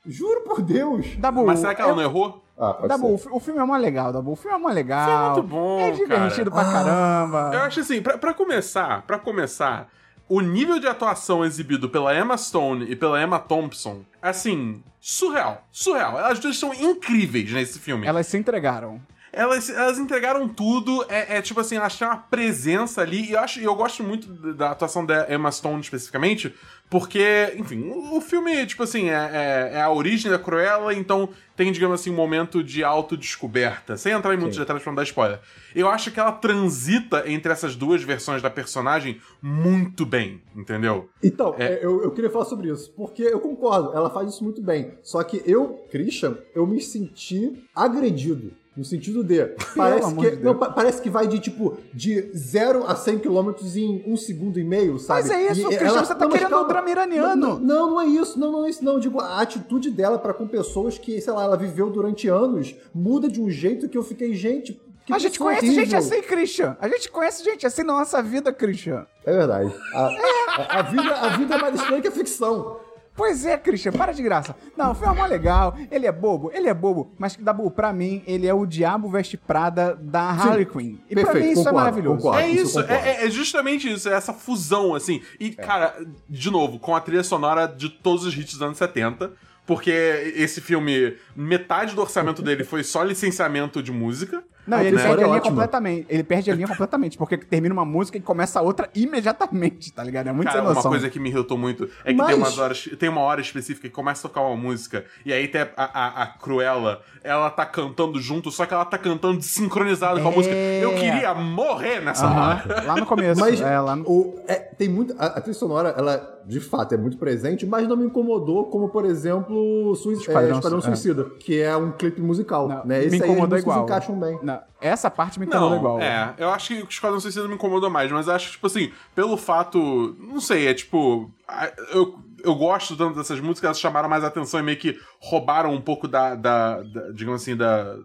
Juro 0.06 0.42
por 0.42 0.62
Deus. 0.62 1.16
Dabu, 1.18 1.46
Mas 1.46 1.60
será 1.60 1.74
que 1.76 1.82
ela 1.82 1.92
é- 1.92 1.96
não 1.96 2.02
errou? 2.02 2.43
Ah, 2.58 2.74
pode 2.74 2.88
Dabu, 2.88 3.08
ser. 3.08 3.14
o 3.14 3.18
fi- 3.18 3.30
o 3.32 3.40
filme 3.40 3.60
é 3.60 3.64
mó 3.64 3.76
legal, 3.78 4.14
Dabu. 4.14 4.32
O 4.32 4.36
filme 4.36 4.56
é 4.56 4.60
mó 4.60 4.70
legal. 4.70 5.02
O 5.02 5.06
filme 5.06 5.22
é 5.24 5.34
muito 5.34 5.48
bom, 5.48 5.80
É 5.80 5.92
divertido 5.92 6.52
cara. 6.52 6.64
pra 6.64 6.74
caramba. 6.74 7.52
Eu 7.54 7.60
acho 7.62 7.80
assim, 7.80 8.02
pra, 8.02 8.18
pra 8.18 8.34
começar, 8.34 9.02
para 9.04 9.18
começar, 9.18 9.90
o 10.30 10.40
nível 10.40 10.80
de 10.80 10.88
atuação 10.88 11.44
exibido 11.44 11.90
pela 11.90 12.16
Emma 12.16 12.38
Stone 12.38 12.86
e 12.90 12.96
pela 12.96 13.22
Emma 13.22 13.40
Thompson, 13.40 14.02
assim, 14.22 14.84
surreal, 15.00 15.64
surreal. 15.72 16.18
Elas 16.20 16.40
duas 16.40 16.58
são 16.58 16.74
incríveis 16.74 17.52
nesse 17.52 17.80
filme. 17.80 18.06
Elas 18.08 18.28
se 18.28 18.38
entregaram. 18.38 19.02
Elas, 19.36 19.68
elas 19.70 19.98
entregaram 19.98 20.48
tudo, 20.48 21.04
é, 21.10 21.38
é 21.38 21.42
tipo 21.42 21.60
assim, 21.60 21.76
elas 21.76 21.98
têm 21.98 22.08
uma 22.08 22.18
presença 22.18 23.02
ali, 23.02 23.30
e 23.30 23.32
eu, 23.32 23.40
acho, 23.40 23.60
eu 23.60 23.74
gosto 23.76 24.04
muito 24.04 24.28
da 24.54 24.70
atuação 24.72 25.04
da 25.04 25.28
Emma 25.34 25.52
Stone 25.52 25.82
especificamente, 25.82 26.54
porque, 26.88 27.52
enfim, 27.58 27.90
o, 27.90 28.18
o 28.18 28.22
filme, 28.22 28.64
tipo 28.68 28.84
assim, 28.84 29.10
é, 29.10 29.14
é- 29.14 29.72
é 29.78 29.82
a 29.82 29.90
origem 29.90 30.30
da 30.30 30.38
Cruella, 30.38 30.94
então 30.94 31.30
tem, 31.56 31.72
digamos 31.72 32.00
assim, 32.00 32.12
um 32.12 32.16
momento 32.16 32.64
de 32.64 32.84
autodescoberta, 32.84 33.98
sem 33.98 34.14
entrar 34.14 34.34
em 34.36 34.38
muitos 34.38 34.58
detalhes 34.60 34.84
pra 34.84 34.92
não 34.92 34.96
dar 34.98 35.04
spoiler. 35.04 35.40
Eu 35.76 35.90
acho 35.90 36.12
que 36.12 36.20
ela 36.20 36.32
transita 36.32 37.24
entre 37.28 37.52
essas 37.52 37.76
duas 37.76 38.04
versões 38.04 38.42
da 38.42 38.50
personagem 38.52 39.20
muito 39.42 40.06
bem, 40.06 40.42
entendeu? 40.56 41.10
Então, 41.24 41.56
É. 41.58 41.74
é, 41.74 41.80
eu, 41.86 42.04
eu 42.04 42.12
queria 42.12 42.30
falar 42.30 42.46
sobre 42.46 42.72
isso, 42.72 42.92
porque 42.96 43.24
eu 43.24 43.40
concordo, 43.40 43.92
ela 43.96 44.12
faz 44.12 44.30
isso 44.30 44.44
muito 44.44 44.62
bem. 44.62 44.94
Só 45.02 45.24
que 45.24 45.42
eu, 45.46 45.84
Christian, 45.90 46.38
eu 46.54 46.68
me 46.68 46.80
senti 46.82 47.64
agredido. 47.76 48.52
No 48.76 48.84
sentido 48.84 49.24
de. 49.24 49.46
Parece 49.76 50.16
que. 50.16 50.32
de 50.32 50.44
não, 50.44 50.58
pa- 50.58 50.72
parece 50.72 51.00
que 51.02 51.10
vai 51.10 51.28
de 51.28 51.38
tipo 51.40 51.78
de 51.94 52.32
0 52.36 52.86
a 52.88 52.96
100 52.96 53.20
km 53.20 53.52
em 53.76 54.04
um 54.08 54.18
segundo 54.18 54.60
e 54.60 54.64
meio, 54.64 54.98
sabe? 54.98 55.22
Mas 55.22 55.30
é 55.30 55.52
isso, 55.52 55.62
E 55.62 55.66
Christian, 55.66 55.88
ela- 55.90 56.06
você 56.06 56.16
tá 56.16 56.26
não, 56.26 56.32
querendo 56.32 56.50
calma. 56.50 56.66
o 56.66 56.68
drama 56.68 56.90
iraniano. 56.90 57.36
Não, 57.36 57.60
não, 57.60 57.90
não 57.92 58.02
é 58.02 58.06
isso, 58.08 58.40
não, 58.40 58.52
não 58.52 58.66
é 58.66 58.70
isso, 58.72 58.84
não. 58.84 58.94
Eu 58.94 59.00
digo, 59.00 59.20
a 59.20 59.40
atitude 59.42 59.92
dela 59.92 60.18
para 60.18 60.34
com 60.34 60.48
pessoas 60.48 60.98
que, 60.98 61.22
sei 61.22 61.32
lá, 61.34 61.44
ela 61.44 61.56
viveu 61.56 61.92
durante 61.92 62.28
anos 62.28 62.74
muda 62.96 63.30
de 63.30 63.40
um 63.40 63.50
jeito 63.50 63.88
que 63.88 63.98
eu 63.98 64.04
fiquei, 64.04 64.34
gente. 64.34 64.82
A 65.12 65.20
gente 65.20 65.32
pessoa 65.34 65.50
conhece 65.50 65.66
horrível. 65.68 65.86
gente 65.86 65.96
assim, 65.96 66.22
Christian. 66.24 66.78
A 66.80 66.88
gente 66.88 67.12
conhece 67.12 67.44
gente 67.44 67.68
assim 67.68 67.84
na 67.84 67.94
nossa 67.94 68.24
vida, 68.24 68.52
Christian. 68.54 69.06
É 69.26 69.32
verdade. 69.34 69.72
A, 69.94 70.00
a- 70.08 70.80
a 70.80 70.82
vida, 70.82 71.14
a 71.16 71.38
vida 71.38 71.56
é 71.56 71.58
mais 71.62 71.76
estranha 71.76 72.02
que 72.02 72.08
a 72.08 72.12
ficção. 72.12 72.78
Pois 73.16 73.46
é, 73.46 73.58
Christian, 73.58 73.92
para 73.92 74.12
de 74.12 74.24
graça. 74.24 74.56
Não, 74.76 74.92
o 74.92 74.96
filme 74.96 75.14
é 75.14 75.18
mó 75.18 75.26
legal, 75.28 75.76
ele 75.92 76.08
é 76.08 76.12
bobo, 76.12 76.50
ele 76.54 76.68
é 76.68 76.74
bobo, 76.74 77.14
mas 77.18 77.36
Dabu, 77.36 77.70
pra 77.70 77.94
mim, 77.94 78.24
ele 78.26 78.48
é 78.48 78.54
o 78.54 78.66
Diabo 78.66 79.08
Veste 79.10 79.38
Prada 79.38 79.96
da 80.02 80.32
Harley 80.32 80.66
Quinn. 80.66 80.96
E 81.10 81.14
pra 81.16 81.26
perfeito, 81.26 81.46
mim 81.46 81.52
isso 81.52 81.62
é 81.62 81.64
concordo, 81.66 81.76
maravilhoso. 81.80 82.18
concordo. 82.18 82.40
É 82.40 82.48
isso 82.50 82.64
isso, 82.64 82.80
é, 82.82 83.10
é- 83.24 83.26
é 83.28 83.30
justamente 83.30 83.92
isso, 83.92 84.10
é 84.10 84.14
essa 84.14 84.34
fusão, 84.34 84.96
assim. 84.96 85.22
E, 85.40 85.52
cara, 85.52 85.96
de 86.28 86.50
novo, 86.50 86.80
com 86.80 86.96
a 86.96 87.02
trilha 87.02 87.24
sonora 87.24 87.68
de 87.68 87.88
todos 87.90 88.26
os 88.26 88.34
hits 88.36 88.54
dos 88.54 88.62
anos 88.64 88.78
70, 88.80 89.32
porque 89.66 89.92
esse 90.36 90.60
filme, 90.60 91.16
metade 91.36 91.96
do 91.96 92.02
orçamento 92.02 92.42
dele 92.42 92.64
foi 92.64 92.84
só 92.84 93.04
licenciamento 93.04 93.82
de 93.84 93.92
música. 93.92 94.44
Não, 94.66 94.80
ele 94.80 94.96
né? 94.96 95.04
perde 95.04 95.24
a 95.24 95.26
linha 95.28 95.38
Ótimo. 95.38 95.52
completamente. 95.52 96.06
Ele 96.10 96.24
perde 96.24 96.52
a 96.52 96.56
linha 96.56 96.68
completamente, 96.68 97.18
porque 97.18 97.38
termina 97.38 97.74
uma 97.74 97.86
música 97.86 98.18
e 98.18 98.22
começa 98.22 98.60
a 98.60 98.62
outra 98.62 98.90
imediatamente, 98.96 99.92
tá 99.92 100.04
ligado? 100.04 100.28
É 100.28 100.32
muito 100.32 100.50
Cara, 100.52 100.64
uma 100.64 100.82
coisa 100.82 101.10
que 101.10 101.20
me 101.20 101.30
irritou 101.30 101.58
muito 101.58 101.90
é 102.06 102.12
que 102.12 102.18
Mas- 102.18 102.28
tem, 102.28 102.36
umas 102.38 102.58
horas, 102.58 102.90
tem 103.00 103.10
uma 103.10 103.22
hora 103.22 103.42
específica 103.42 103.88
que 103.88 103.94
começa 103.94 104.26
a 104.26 104.30
tocar 104.30 104.42
uma 104.42 104.56
música, 104.56 105.06
e 105.26 105.32
aí 105.34 105.48
tem 105.48 105.62
a, 105.62 105.70
a, 105.78 106.24
a 106.24 106.28
Cruella, 106.38 107.02
ela 107.24 107.50
tá 107.50 107.66
cantando 107.66 108.20
junto, 108.20 108.52
só 108.52 108.66
que 108.66 108.74
ela 108.74 108.86
tá 108.86 108.98
cantando 108.98 109.38
desincronizado 109.40 110.22
com 110.22 110.28
a 110.28 110.32
É. 110.32 110.36
música. 110.36 110.56
Eu 110.56 110.94
queria 110.96 111.34
morrer 111.34 112.00
nessa 112.02 112.28
hora. 112.28 112.84
Lá 112.86 112.96
no 112.96 113.06
começo. 113.06 113.40
Mas 113.40 113.62
é, 113.62 113.80
lá 113.80 113.96
no... 113.96 114.04
o, 114.10 114.40
é, 114.48 114.56
tem 114.56 114.90
muito. 114.90 115.14
A, 115.18 115.26
a 115.28 115.42
trilha 115.42 115.54
sonora, 115.58 115.94
ela 115.98 116.42
de 116.46 116.60
fato 116.60 116.94
é 116.94 116.98
muito 116.98 117.18
presente, 117.18 117.66
mas 117.66 117.88
não 117.88 117.96
me 117.96 118.06
incomodou, 118.06 118.66
como 118.66 118.90
por 118.90 119.06
exemplo, 119.06 119.96
Sui, 119.96 120.16
Esquadrão 120.16 120.56
é, 120.56 120.58
Esquadrão 120.58 120.80
é. 120.80 120.82
Suicida, 120.82 121.24
que 121.40 121.62
é 121.62 121.76
um 121.78 121.92
clipe 121.92 122.22
musical. 122.22 122.68
Não, 122.68 122.86
né? 122.86 123.00
me 123.00 123.06
Esse 123.06 123.16
aí 123.16 123.22
as 123.22 123.28
incomodou 123.28 123.50
músicas 123.58 123.62
igual. 123.74 123.86
encaixam 123.86 124.20
bem. 124.20 124.40
Não, 124.44 124.53
essa 124.82 125.10
parte 125.10 125.40
me 125.40 125.46
incomodou 125.46 125.70
Não, 125.72 125.78
igual. 125.78 126.00
é, 126.02 126.34
eu 126.38 126.50
acho 126.52 126.68
que 126.70 126.82
o 126.84 126.88
Esquadrão 126.90 127.20
Suicida 127.20 127.48
me 127.48 127.56
incomodou 127.56 127.90
mais, 127.90 128.12
mas 128.12 128.28
acho 128.30 128.48
que, 128.48 128.52
tipo 128.54 128.68
assim, 128.68 128.92
pelo 129.16 129.38
fato. 129.38 130.16
Não 130.20 130.40
sei, 130.42 130.68
é 130.68 130.74
tipo. 130.74 131.32
Eu, 131.92 132.16
eu 132.44 132.56
gosto 132.56 132.96
tanto 132.98 133.16
dessas 133.16 133.40
músicas, 133.40 133.66
elas 133.66 133.80
chamaram 133.80 134.10
mais 134.10 134.24
atenção 134.24 134.60
e 134.60 134.64
meio 134.64 134.78
que 134.78 134.98
roubaram 135.22 135.74
um 135.74 135.82
pouco 135.82 136.08
da. 136.08 136.36
da, 136.36 136.82
da- 136.82 137.12
digamos 137.12 137.42
assim, 137.42 137.56
da. 137.56 137.96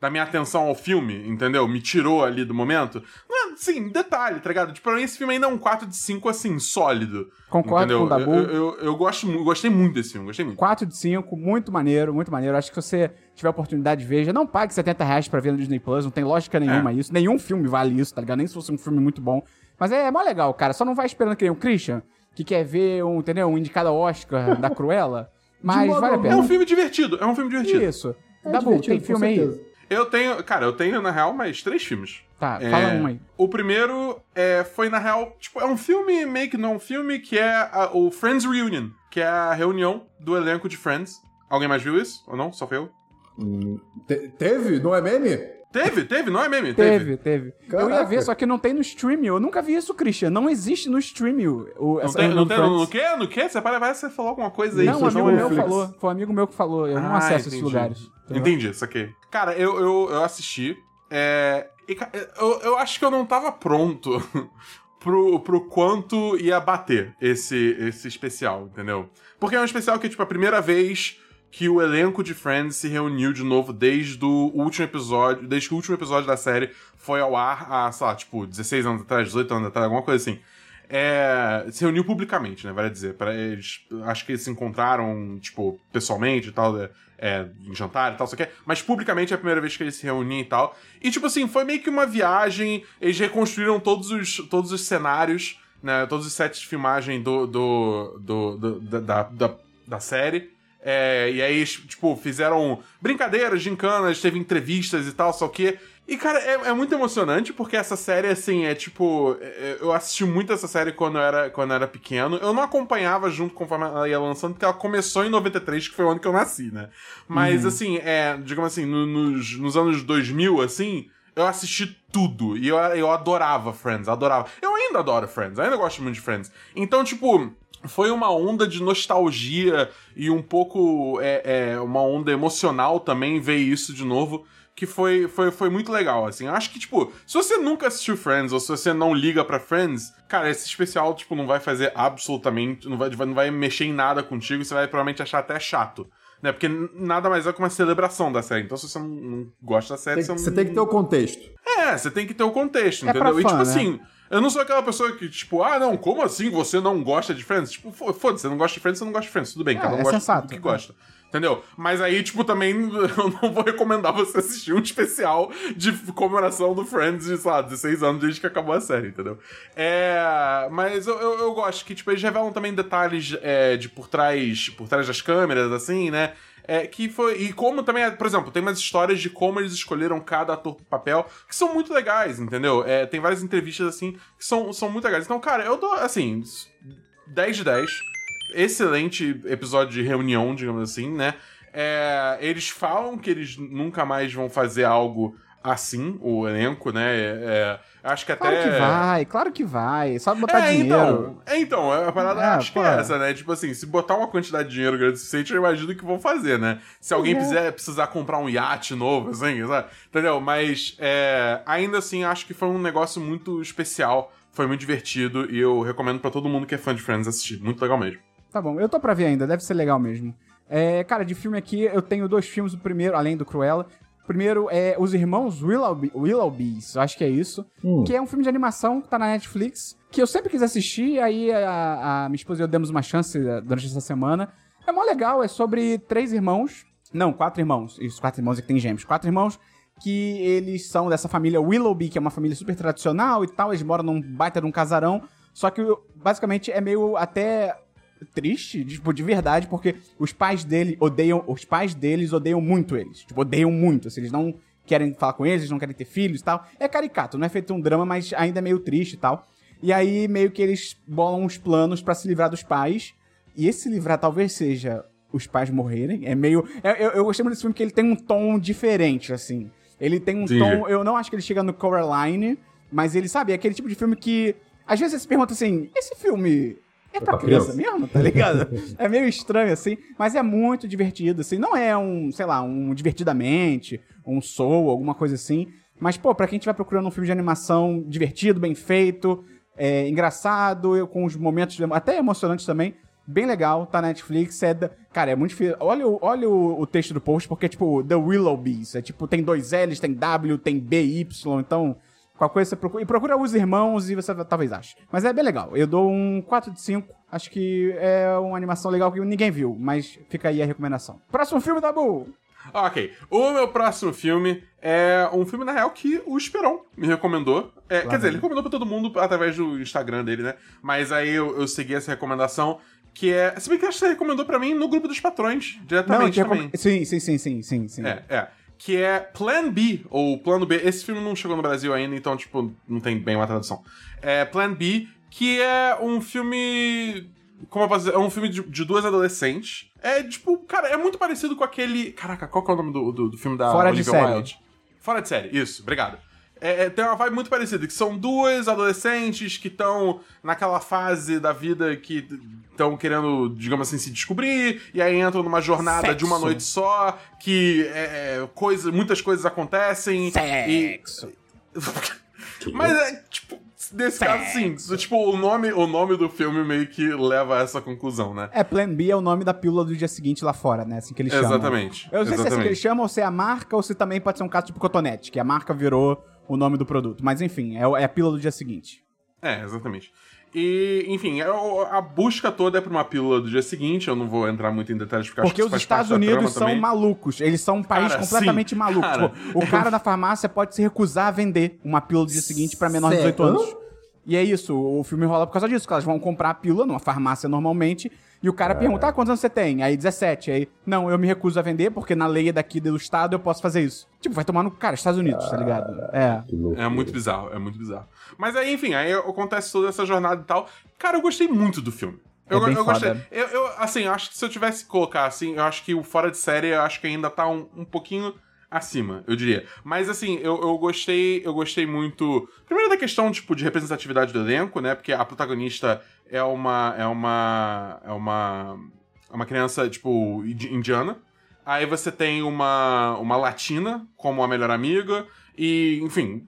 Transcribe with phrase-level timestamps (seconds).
[0.00, 1.66] Da minha atenção ao filme, entendeu?
[1.66, 3.02] Me tirou ali do momento.
[3.28, 4.72] Não, sim, detalhe, tá ligado?
[4.72, 7.26] Tipo, pra mim esse filme ainda é um 4 de 5, assim, sólido.
[7.50, 7.98] Concordo entendeu?
[7.98, 8.32] com o Dabu.
[8.32, 10.56] Eu, eu, eu gosto, mu- gostei muito desse filme, gostei muito.
[10.56, 12.56] 4 de 5, muito maneiro, muito maneiro.
[12.56, 14.32] Acho que se você tiver oportunidade, veja.
[14.32, 16.94] Não pague 70 reais pra ver no Disney Plus, não tem lógica nenhuma É.
[16.94, 17.12] isso.
[17.12, 18.38] Nenhum filme vale isso, tá ligado?
[18.38, 19.42] Nem se fosse um filme muito bom.
[19.80, 20.72] Mas é, mó legal, cara.
[20.72, 22.02] Só não vai esperando que nem o Christian,
[22.36, 23.48] que quer ver um, entendeu?
[23.48, 25.28] Um indicado ao Oscar da Cruella.
[25.60, 26.26] Mas modo vale a algum.
[26.26, 26.40] É pena.
[26.40, 27.82] um filme divertido, é um filme divertido.
[27.82, 28.14] Isso.
[28.44, 29.67] É Dabu, tem com filme aí?
[29.90, 32.22] Eu tenho, cara, eu tenho, na real, mais três filmes.
[32.38, 33.20] Tá, É, fala um aí.
[33.36, 37.18] O primeiro é, foi, na real, tipo, é um filme, meio que não um filme,
[37.18, 41.20] que é a- o Friends Reunion, que é a reunião do elenco de Friends.
[41.50, 42.22] Alguém mais viu isso?
[42.28, 42.52] Ou não?
[42.52, 42.90] Só foi eu?
[43.38, 44.78] Hum, te- teve?
[44.80, 45.38] Não é meme?
[45.70, 46.72] Teve, teve, não é meme?
[46.72, 47.52] Teve, teve.
[47.70, 49.26] Eu ia ver, só que não tem no streaming.
[49.26, 50.30] Eu nunca vi isso, Christian.
[50.30, 51.46] Não existe no streaming.
[51.46, 52.80] O, Não essa tem, não tem, Friends.
[52.80, 53.02] no quê?
[53.18, 53.48] No quê?
[53.48, 54.86] Você parece que você falou alguma coisa aí.
[54.86, 55.62] Não, um Isso, amigo meu Netflix.
[55.68, 55.94] falou.
[56.00, 56.86] Foi um amigo meu que falou.
[56.88, 57.64] Eu não Ah, acesso esses entendi.
[57.64, 57.98] lugares.
[58.24, 58.40] entendeu?
[58.40, 59.10] Entendi, saquei.
[59.30, 60.74] Cara, eu, eu, eu assisti.
[61.10, 61.96] É, e,
[62.40, 64.22] eu, eu acho que eu não tava pronto
[64.98, 69.08] pro, pro quanto ia bater esse, esse especial, entendeu?
[69.38, 71.18] Porque é um especial que é, tipo, a primeira vez
[71.50, 75.74] que o elenco de Friends se reuniu de novo desde o último episódio, desde que
[75.74, 79.26] o último episódio da série foi ao ar há, sei lá, tipo, 16 anos atrás,
[79.28, 80.38] 18 anos atrás, alguma coisa assim.
[80.90, 82.72] É, se reuniu publicamente, né?
[82.72, 83.14] Vale dizer.
[83.14, 88.14] Pra eles, acho que eles se encontraram, tipo, pessoalmente e tal, é, é, em jantar
[88.14, 90.44] e tal, só que Mas publicamente é a primeira vez que eles se reuniam e
[90.44, 90.76] tal.
[91.02, 92.84] E, tipo assim, foi meio que uma viagem.
[93.00, 96.06] Eles reconstruíram todos os, todos os cenários, né?
[96.06, 99.54] Todos os sets de filmagem do, do, do, do- da, da,
[99.86, 100.50] da série.
[100.80, 105.78] É, e aí, tipo, fizeram brincadeiras, gincanas, teve entrevistas e tal, só que.
[106.06, 109.36] E, cara, é, é, muito emocionante porque essa série, assim, é tipo.
[109.40, 112.36] É, eu assisti muito essa série quando eu, era, quando eu era pequeno.
[112.36, 116.04] Eu não acompanhava junto conforme ela ia lançando, porque ela começou em 93, que foi
[116.04, 116.88] o ano que eu nasci, né?
[117.26, 117.68] Mas, uhum.
[117.68, 122.56] assim, é, digamos assim, no, nos, nos anos 2000, assim, eu assisti tudo.
[122.56, 124.46] E eu, eu adorava Friends, adorava.
[124.62, 126.50] Eu ainda adoro Friends, ainda gosto muito de Friends.
[126.74, 127.52] Então, tipo
[127.84, 133.56] foi uma onda de nostalgia e um pouco é, é, uma onda emocional também ver
[133.56, 134.44] isso de novo
[134.78, 136.46] que foi, foi, foi muito legal, assim.
[136.46, 139.58] Eu acho que, tipo, se você nunca assistiu Friends ou se você não liga para
[139.58, 142.88] Friends, cara, esse especial, tipo, não vai fazer absolutamente.
[142.88, 146.06] Não vai, não vai mexer em nada contigo, você vai provavelmente achar até chato.
[146.40, 146.52] Né?
[146.52, 148.66] Porque nada mais é que uma celebração da série.
[148.66, 150.56] Então, se você não, não gosta da série, tem, você, você não...
[150.56, 151.50] tem que ter o contexto.
[151.66, 153.34] É, você tem que ter o contexto, é entendeu?
[153.34, 153.62] Fã, e, tipo né?
[153.62, 154.00] assim.
[154.30, 157.44] Eu não sou aquela pessoa que, tipo, ah, não, como assim você não gosta de
[157.44, 157.72] Friends?
[157.72, 159.52] Tipo, foda-se, você não gosta de Friends, você não gosta de Friends.
[159.52, 160.94] Tudo bem, é, cada um é gosta sensato, do que gosta.
[161.28, 161.62] Entendeu?
[161.76, 166.86] Mas aí, tipo, também eu não vou recomendar você assistir um especial de comemoração do
[166.86, 169.38] Friends de, sei lá, 16 anos desde que acabou a série, entendeu?
[169.76, 170.68] É.
[170.70, 174.70] Mas eu, eu, eu gosto que, tipo, eles revelam também detalhes é, de por trás,
[174.70, 176.32] por trás das câmeras, assim, né?
[176.70, 177.38] É, que foi.
[177.38, 180.84] E como também, por exemplo, tem umas histórias de como eles escolheram cada ator pro
[180.84, 182.84] papel, que são muito legais, entendeu?
[182.86, 185.24] É, tem várias entrevistas assim que são, são muito legais.
[185.24, 186.42] Então, cara, eu dou, assim,
[187.26, 187.90] 10 de 10
[188.54, 191.34] excelente episódio de reunião, digamos assim, né?
[191.72, 197.16] É, eles falam que eles nunca mais vão fazer algo assim, o elenco, né?
[197.16, 198.40] É, acho que até.
[198.40, 200.18] Claro que vai, claro que vai.
[200.18, 200.86] Só botar é, dinheiro.
[200.86, 202.84] Então, é, então, a parada É, acho que pô.
[202.84, 203.32] é essa, né?
[203.34, 206.18] Tipo assim, se botar uma quantidade de dinheiro grande o suficiente, eu imagino que vão
[206.18, 206.80] fazer, né?
[207.00, 207.38] Se alguém É.
[207.38, 209.88] quiser precisar comprar um iate novo, assim, sabe?
[210.08, 210.40] Entendeu?
[210.40, 214.32] Mas é, ainda assim, acho que foi um negócio muito especial.
[214.52, 217.60] Foi muito divertido e eu recomendo pra todo mundo que é fã de Friends assistir.
[217.62, 218.18] Muito legal mesmo.
[218.50, 220.34] Tá bom, eu tô pra ver ainda, deve ser legal mesmo.
[220.68, 222.74] É, cara, de filme aqui eu tenho dois filmes.
[222.74, 223.86] O primeiro, além do Cruella.
[224.28, 227.64] Primeiro é Os Irmãos Willoughby, Willoughbys, acho que é isso.
[227.82, 228.04] Hum.
[228.04, 229.98] Que é um filme de animação que tá na Netflix.
[230.10, 233.38] Que eu sempre quis assistir, aí a, a minha esposa e eu demos uma chance
[233.38, 234.52] eh, durante essa semana.
[234.86, 236.84] É mó legal, é sobre três irmãos.
[237.10, 237.98] Não, quatro irmãos.
[238.02, 239.02] Isso, quatro irmãos é que tem gêmeos.
[239.02, 239.58] Quatro irmãos
[240.02, 243.70] que eles são dessa família Willoughby, que é uma família super tradicional e tal.
[243.70, 245.22] Eles moram num baita de um casarão.
[245.54, 245.82] Só que
[246.14, 247.74] basicamente é meio até
[248.34, 253.20] triste, tipo, de verdade, porque os pais dele odeiam, os pais deles odeiam muito eles.
[253.24, 254.54] Tipo, odeiam muito, assim, eles não
[254.86, 256.66] querem falar com eles, eles não querem ter filhos e tal.
[256.80, 259.46] É caricato, não é feito um drama, mas ainda é meio triste e tal.
[259.82, 263.14] E aí meio que eles bolam uns planos pra se livrar dos pais.
[263.56, 266.26] E esse se livrar talvez seja os pais morrerem.
[266.26, 266.66] É meio.
[266.82, 269.70] é- Eu, eu gostei muito desse filme porque ele tem um tom diferente, assim.
[270.00, 270.58] Ele tem um Entendi.
[270.60, 270.88] tom.
[270.88, 272.58] Eu não acho que ele chega no Coraline,
[272.90, 274.54] mas ele, sabe, é aquele tipo de filme que.
[274.86, 276.76] Às vezes você se pergunta assim: esse filme
[277.18, 277.92] é pra pra criança criança.
[277.92, 278.68] mesmo, tá ligado?
[278.98, 281.58] é meio estranho, assim, mas é muito divertido, assim.
[281.58, 285.68] Não é um, sei lá, um Divertidamente, um Soul, alguma coisa assim.
[286.00, 289.44] Mas, pô, pra quem estiver procurando um filme de animação divertido, bem feito,
[289.76, 292.94] é, engraçado, eu- com os momentos até emocionantes também,
[293.26, 294.62] bem legal, tá na Netflix.
[294.62, 295.76] É da- cara, é muito difícil.
[295.80, 298.94] Olha, o- olha o, o texto do post, porque é tipo The Willoughbys.
[298.94, 301.96] É tipo, tem dois L's, tem W, tem B, Y, então.
[302.38, 303.02] Qualquer coisa você procura.
[303.02, 304.94] E procura os irmãos e você talvez ache.
[305.10, 305.76] Mas é bem legal.
[305.76, 307.12] Eu dou um 4 de 5.
[307.30, 311.20] Acho que é uma animação legal que ninguém viu, mas fica aí a recomendação.
[311.30, 312.28] Próximo filme, Dabu!
[312.72, 317.72] Ok, o meu próximo filme é um filme, na real, que o Esperon me recomendou.
[317.88, 320.54] É, quer dizer, ele recomendou pra todo mundo através do Instagram dele, né?
[320.82, 322.78] Mas aí eu, eu segui essa recomendação,
[323.14, 323.58] que é...
[323.58, 326.46] Se bem que acho que você recomendou pra mim no grupo dos patrões, diretamente eu
[326.46, 326.70] também.
[326.74, 328.06] Sim, sim, sim, sim, sim, sim.
[328.06, 328.48] É, é.
[328.78, 330.76] Que é Plan B, ou Plano B.
[330.76, 333.82] Esse filme não chegou no Brasil ainda, então, tipo, não tem bem uma tradução.
[334.22, 337.28] É Plan B, que é um filme.
[337.68, 338.16] Como eu posso dizer?
[338.16, 339.90] É um filme de, de duas adolescentes.
[340.00, 342.12] É, tipo, cara, é muito parecido com aquele.
[342.12, 344.32] Caraca, qual que é o nome do, do, do filme da Fora de Olivia série.
[344.32, 344.58] Wilde?
[345.00, 346.18] Fora de série, isso, obrigado.
[346.60, 351.38] É, é, tem uma vibe muito parecida, que são duas adolescentes que estão naquela fase
[351.38, 352.26] da vida que
[352.70, 356.44] estão querendo, digamos assim, se descobrir, e aí entram numa jornada de uma Sexo.
[356.46, 360.30] noite só, que é, coisa, muitas coisas acontecem.
[360.30, 361.28] Sexo.
[361.74, 361.78] E...
[362.72, 363.58] Mas é, tipo,
[363.92, 367.80] nesse caso, sim, tipo, o nome, o nome do filme meio que leva a essa
[367.80, 368.48] conclusão, né?
[368.52, 370.98] É, Plan B é o nome da pílula do dia seguinte lá fora, né?
[370.98, 371.50] Assim que eles chamam.
[371.50, 372.08] Exatamente.
[372.12, 372.66] Eu não sei se é assim que exatamente.
[372.68, 374.80] eles chamam, ou se é a marca, ou se também pode ser um caso tipo
[374.80, 377.24] cotonete, que a marca virou o nome do produto.
[377.24, 379.02] Mas enfim, é, é a pílula do dia seguinte.
[379.40, 380.10] É, exatamente.
[380.54, 381.46] E, enfim, é
[381.90, 384.90] a busca toda é pra uma pílula do dia seguinte, eu não vou entrar muito
[384.90, 386.80] em detalhes porque, acho Porque que os Estados parte da Unidos trama são também.
[386.80, 387.40] malucos.
[387.40, 389.02] Eles são um país Cara, completamente sim, maluco.
[389.02, 389.28] cara.
[389.28, 392.76] Tipo, o cara da farmácia pode se recusar a vender uma pílula do dia seguinte
[392.78, 393.52] pra menor de 18 Sério?
[393.60, 393.76] anos.
[394.26, 396.84] E é isso, o filme rola por causa disso, que elas vão comprar a pílula
[396.86, 399.82] numa farmácia normalmente, E o cara pergunta, ah, quantos anos você tem?
[399.82, 400.50] Aí 17.
[400.50, 403.60] Aí, não, eu me recuso a vender, porque na lei daqui do estado eu posso
[403.60, 404.06] fazer isso.
[404.20, 404.70] Tipo, vai tomar no.
[404.70, 405.92] Cara, Estados Unidos, tá ligado?
[406.12, 406.42] É.
[406.46, 406.84] Que loucura.
[406.84, 408.06] É muito bizarro, é muito bizarro.
[408.36, 410.68] Mas aí, enfim, aí acontece toda essa jornada e tal.
[410.98, 412.20] Cara, eu gostei muito do filme.
[412.48, 413.08] Eu, É bem eu gostei.
[413.10, 413.26] foda.
[413.30, 415.92] Eu, eu, assim, eu acho que se eu tivesse que colocar assim, eu acho que
[415.94, 418.32] o fora de série, eu acho que ainda tá um, um pouquinho
[418.70, 419.64] acima, eu diria.
[419.82, 422.48] Mas assim, eu, eu gostei, eu gostei muito.
[422.66, 424.94] Primeiro da questão, tipo, de representatividade do elenco, né?
[424.94, 426.94] Porque a protagonista é uma.
[426.98, 428.00] é uma.
[428.04, 428.78] é uma.
[429.30, 431.18] é uma criança, tipo, indi- indiana.
[431.64, 435.26] Aí você tem uma, uma latina como a melhor amiga.
[435.56, 436.46] E, enfim,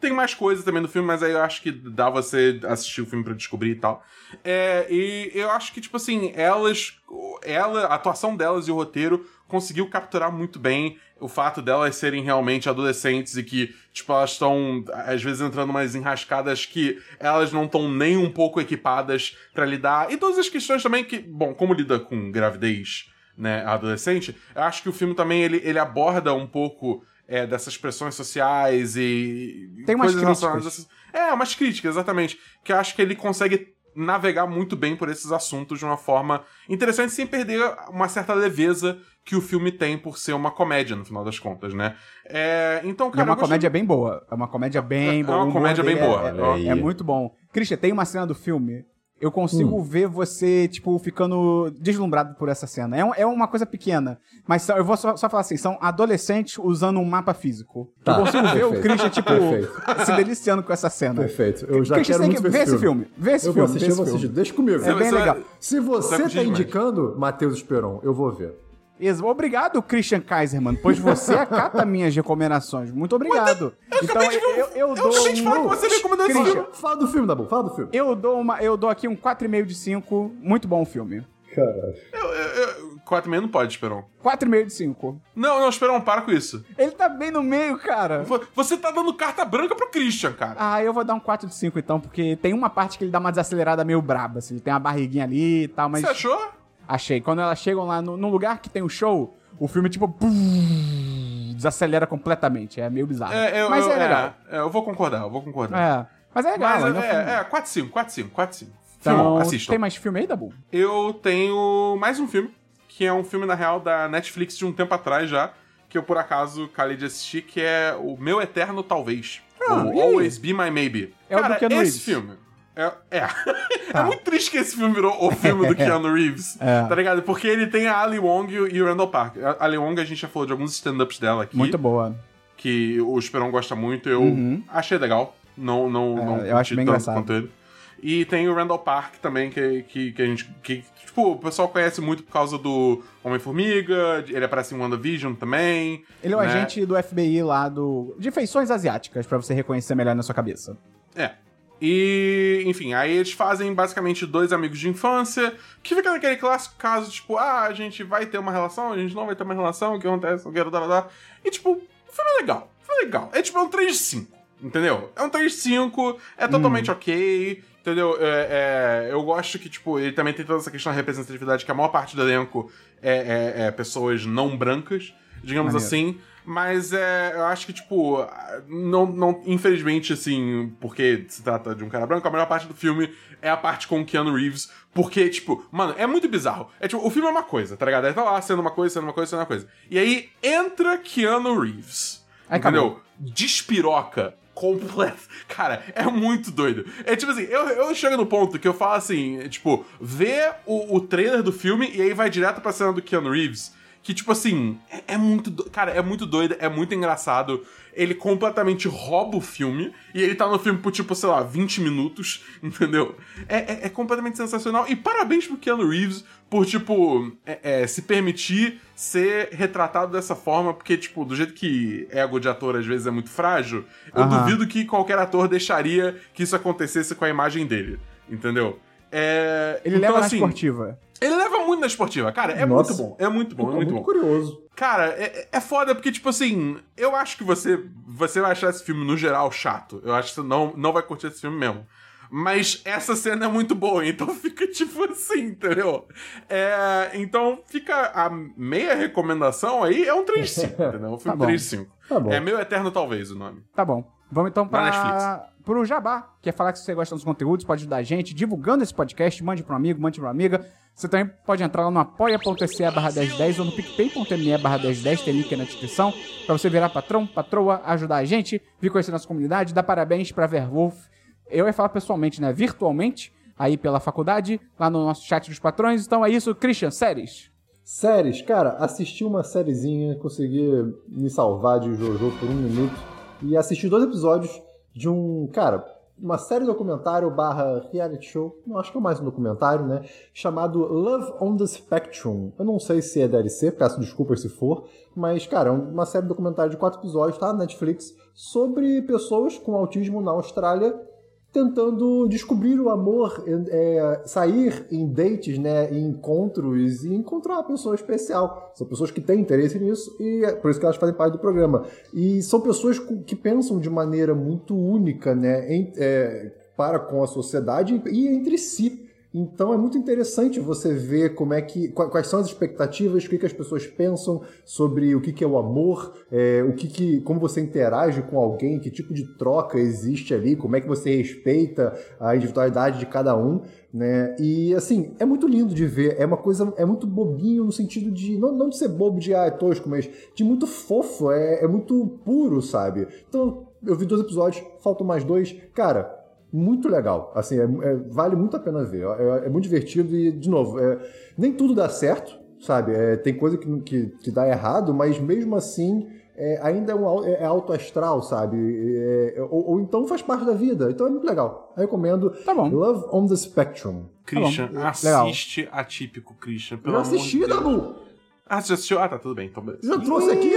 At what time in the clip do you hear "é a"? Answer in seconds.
183.40-183.56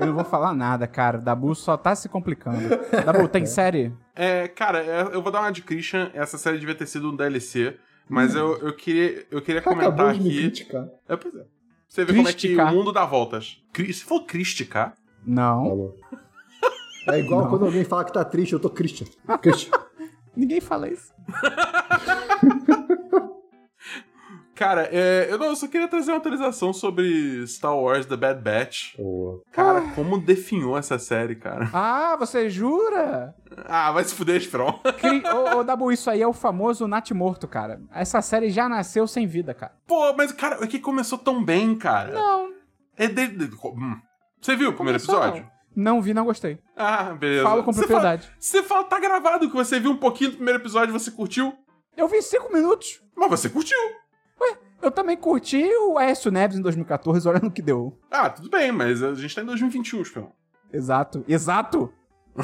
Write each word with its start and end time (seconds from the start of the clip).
Eu 0.00 0.06
não 0.06 0.14
vou 0.14 0.24
falar 0.24 0.52
nada, 0.54 0.86
cara. 0.86 1.18
Dabu 1.18 1.54
só 1.54 1.76
tá 1.76 1.94
se 1.94 2.08
complicando. 2.08 2.58
Dabu, 3.04 3.28
tem 3.28 3.46
série? 3.46 3.92
É, 4.14 4.48
cara, 4.48 4.78
é, 4.82 5.02
eu 5.14 5.22
vou 5.22 5.30
dar 5.32 5.40
uma 5.40 5.50
de 5.52 5.62
Christian. 5.62 6.10
Essa 6.14 6.36
série 6.38 6.58
devia 6.58 6.74
ter 6.74 6.86
sido 6.86 7.10
um 7.10 7.16
DLC. 7.16 7.76
Mas 8.08 8.34
eu, 8.34 8.58
eu 8.58 8.74
queria, 8.74 9.26
eu 9.30 9.40
queria 9.40 9.62
comentar 9.62 9.92
Acabou 9.92 10.12
de 10.12 10.20
me 10.20 10.28
aqui. 10.28 10.38
criticar. 10.40 10.86
É, 11.08 11.16
pois 11.16 11.34
é. 11.34 11.44
Você 11.88 12.04
vê 12.04 12.14
como 12.14 12.28
é 12.28 12.32
que 12.32 12.56
o 12.56 12.66
mundo 12.66 12.92
dá 12.92 13.04
voltas. 13.04 13.62
Cri- 13.72 13.92
Se 13.92 14.04
for 14.04 14.24
criticar, 14.24 14.94
Não. 15.26 15.64
Falou. 15.64 15.96
É 17.08 17.18
igual 17.18 17.48
quando 17.48 17.64
alguém 17.66 17.84
fala 17.84 18.04
que 18.04 18.12
tá 18.12 18.24
triste, 18.24 18.52
eu 18.52 18.60
tô 18.60 18.70
Christian. 18.70 19.06
Christian. 19.40 19.72
Ninguém 20.36 20.60
fala 20.60 20.88
isso. 20.88 21.12
Cara, 24.62 24.88
é, 24.92 25.26
eu, 25.30 25.38
não, 25.38 25.46
eu 25.46 25.56
só 25.56 25.66
queria 25.66 25.88
trazer 25.88 26.12
uma 26.12 26.18
atualização 26.18 26.72
sobre 26.72 27.44
Star 27.48 27.76
Wars 27.76 28.06
The 28.06 28.16
Bad 28.16 28.40
Batch. 28.40 28.96
Boa. 28.96 29.42
Cara, 29.52 29.78
Ah. 29.80 29.92
como 29.94 30.18
definhou 30.20 30.78
essa 30.78 30.98
série, 31.00 31.34
cara. 31.34 31.68
Ah, 31.72 32.14
você 32.16 32.48
jura? 32.48 33.34
Ah, 33.66 33.90
vai 33.90 34.04
se 34.04 34.14
fuder, 34.14 34.36
Esperon. 34.36 34.72
Cri... 34.98 35.22
ô, 35.26 35.58
ô, 35.58 35.64
Dabu, 35.64 35.90
isso 35.90 36.08
aí 36.08 36.22
é 36.22 36.26
o 36.26 36.32
famoso 36.32 36.86
Nat 36.86 37.10
Morto, 37.10 37.48
cara. 37.48 37.80
Essa 37.92 38.22
série 38.22 38.50
já 38.50 38.68
nasceu 38.68 39.06
sem 39.08 39.26
vida, 39.26 39.52
cara. 39.52 39.72
Pô, 39.86 40.12
mas, 40.14 40.30
cara, 40.32 40.62
é 40.62 40.66
que 40.66 40.78
começou 40.78 41.18
tão 41.18 41.42
bem, 41.44 41.74
cara. 41.76 42.12
Não. 42.12 42.50
É 42.96 43.08
de... 43.08 43.26
de- 43.26 43.56
hum. 43.64 43.96
Você 44.40 44.54
viu 44.54 44.70
o 44.70 44.72
primeiro 44.74 44.98
Começou, 45.00 45.22
episódio? 45.24 45.50
Não 45.74 46.00
vi, 46.00 46.14
não 46.14 46.24
gostei. 46.24 46.58
Ah, 46.76 47.14
beleza. 47.14 47.42
Falo 47.42 47.64
com 47.64 47.72
Você 47.72 47.80
propriedade. 47.86 48.22
fala- 48.26 48.36
Você 48.38 48.62
fala, 48.62 48.84
tá 48.84 49.00
gravado 49.00 49.48
que 49.48 49.56
você 49.56 49.80
viu 49.80 49.90
um 49.90 49.96
pouquinho 49.96 50.30
do 50.30 50.36
primeiro 50.36 50.60
episódio 50.60 50.94
e 50.94 50.98
você 50.98 51.10
curtiu, 51.10 51.52
Eu 51.96 52.06
vi 52.06 52.22
cinco 52.22 52.52
minutos. 52.52 53.02
mas 53.16 53.28
você 53.30 53.48
curtiu. 53.48 53.76
Eu 54.80 54.90
também 54.90 55.16
curti 55.16 55.64
o 55.88 55.96
Aécio 55.96 56.30
Neves 56.30 56.58
em 56.58 56.62
2014, 56.62 57.28
olha 57.28 57.38
no 57.40 57.50
que 57.52 57.62
deu. 57.62 57.96
Ah, 58.10 58.28
tudo 58.28 58.50
bem, 58.50 58.72
mas 58.72 59.02
a 59.02 59.14
gente 59.14 59.32
tá 59.34 59.42
em 59.42 59.46
2021, 59.46 60.02
Esperon. 60.02 60.32
Exato. 60.72 61.24
Exato. 61.28 61.92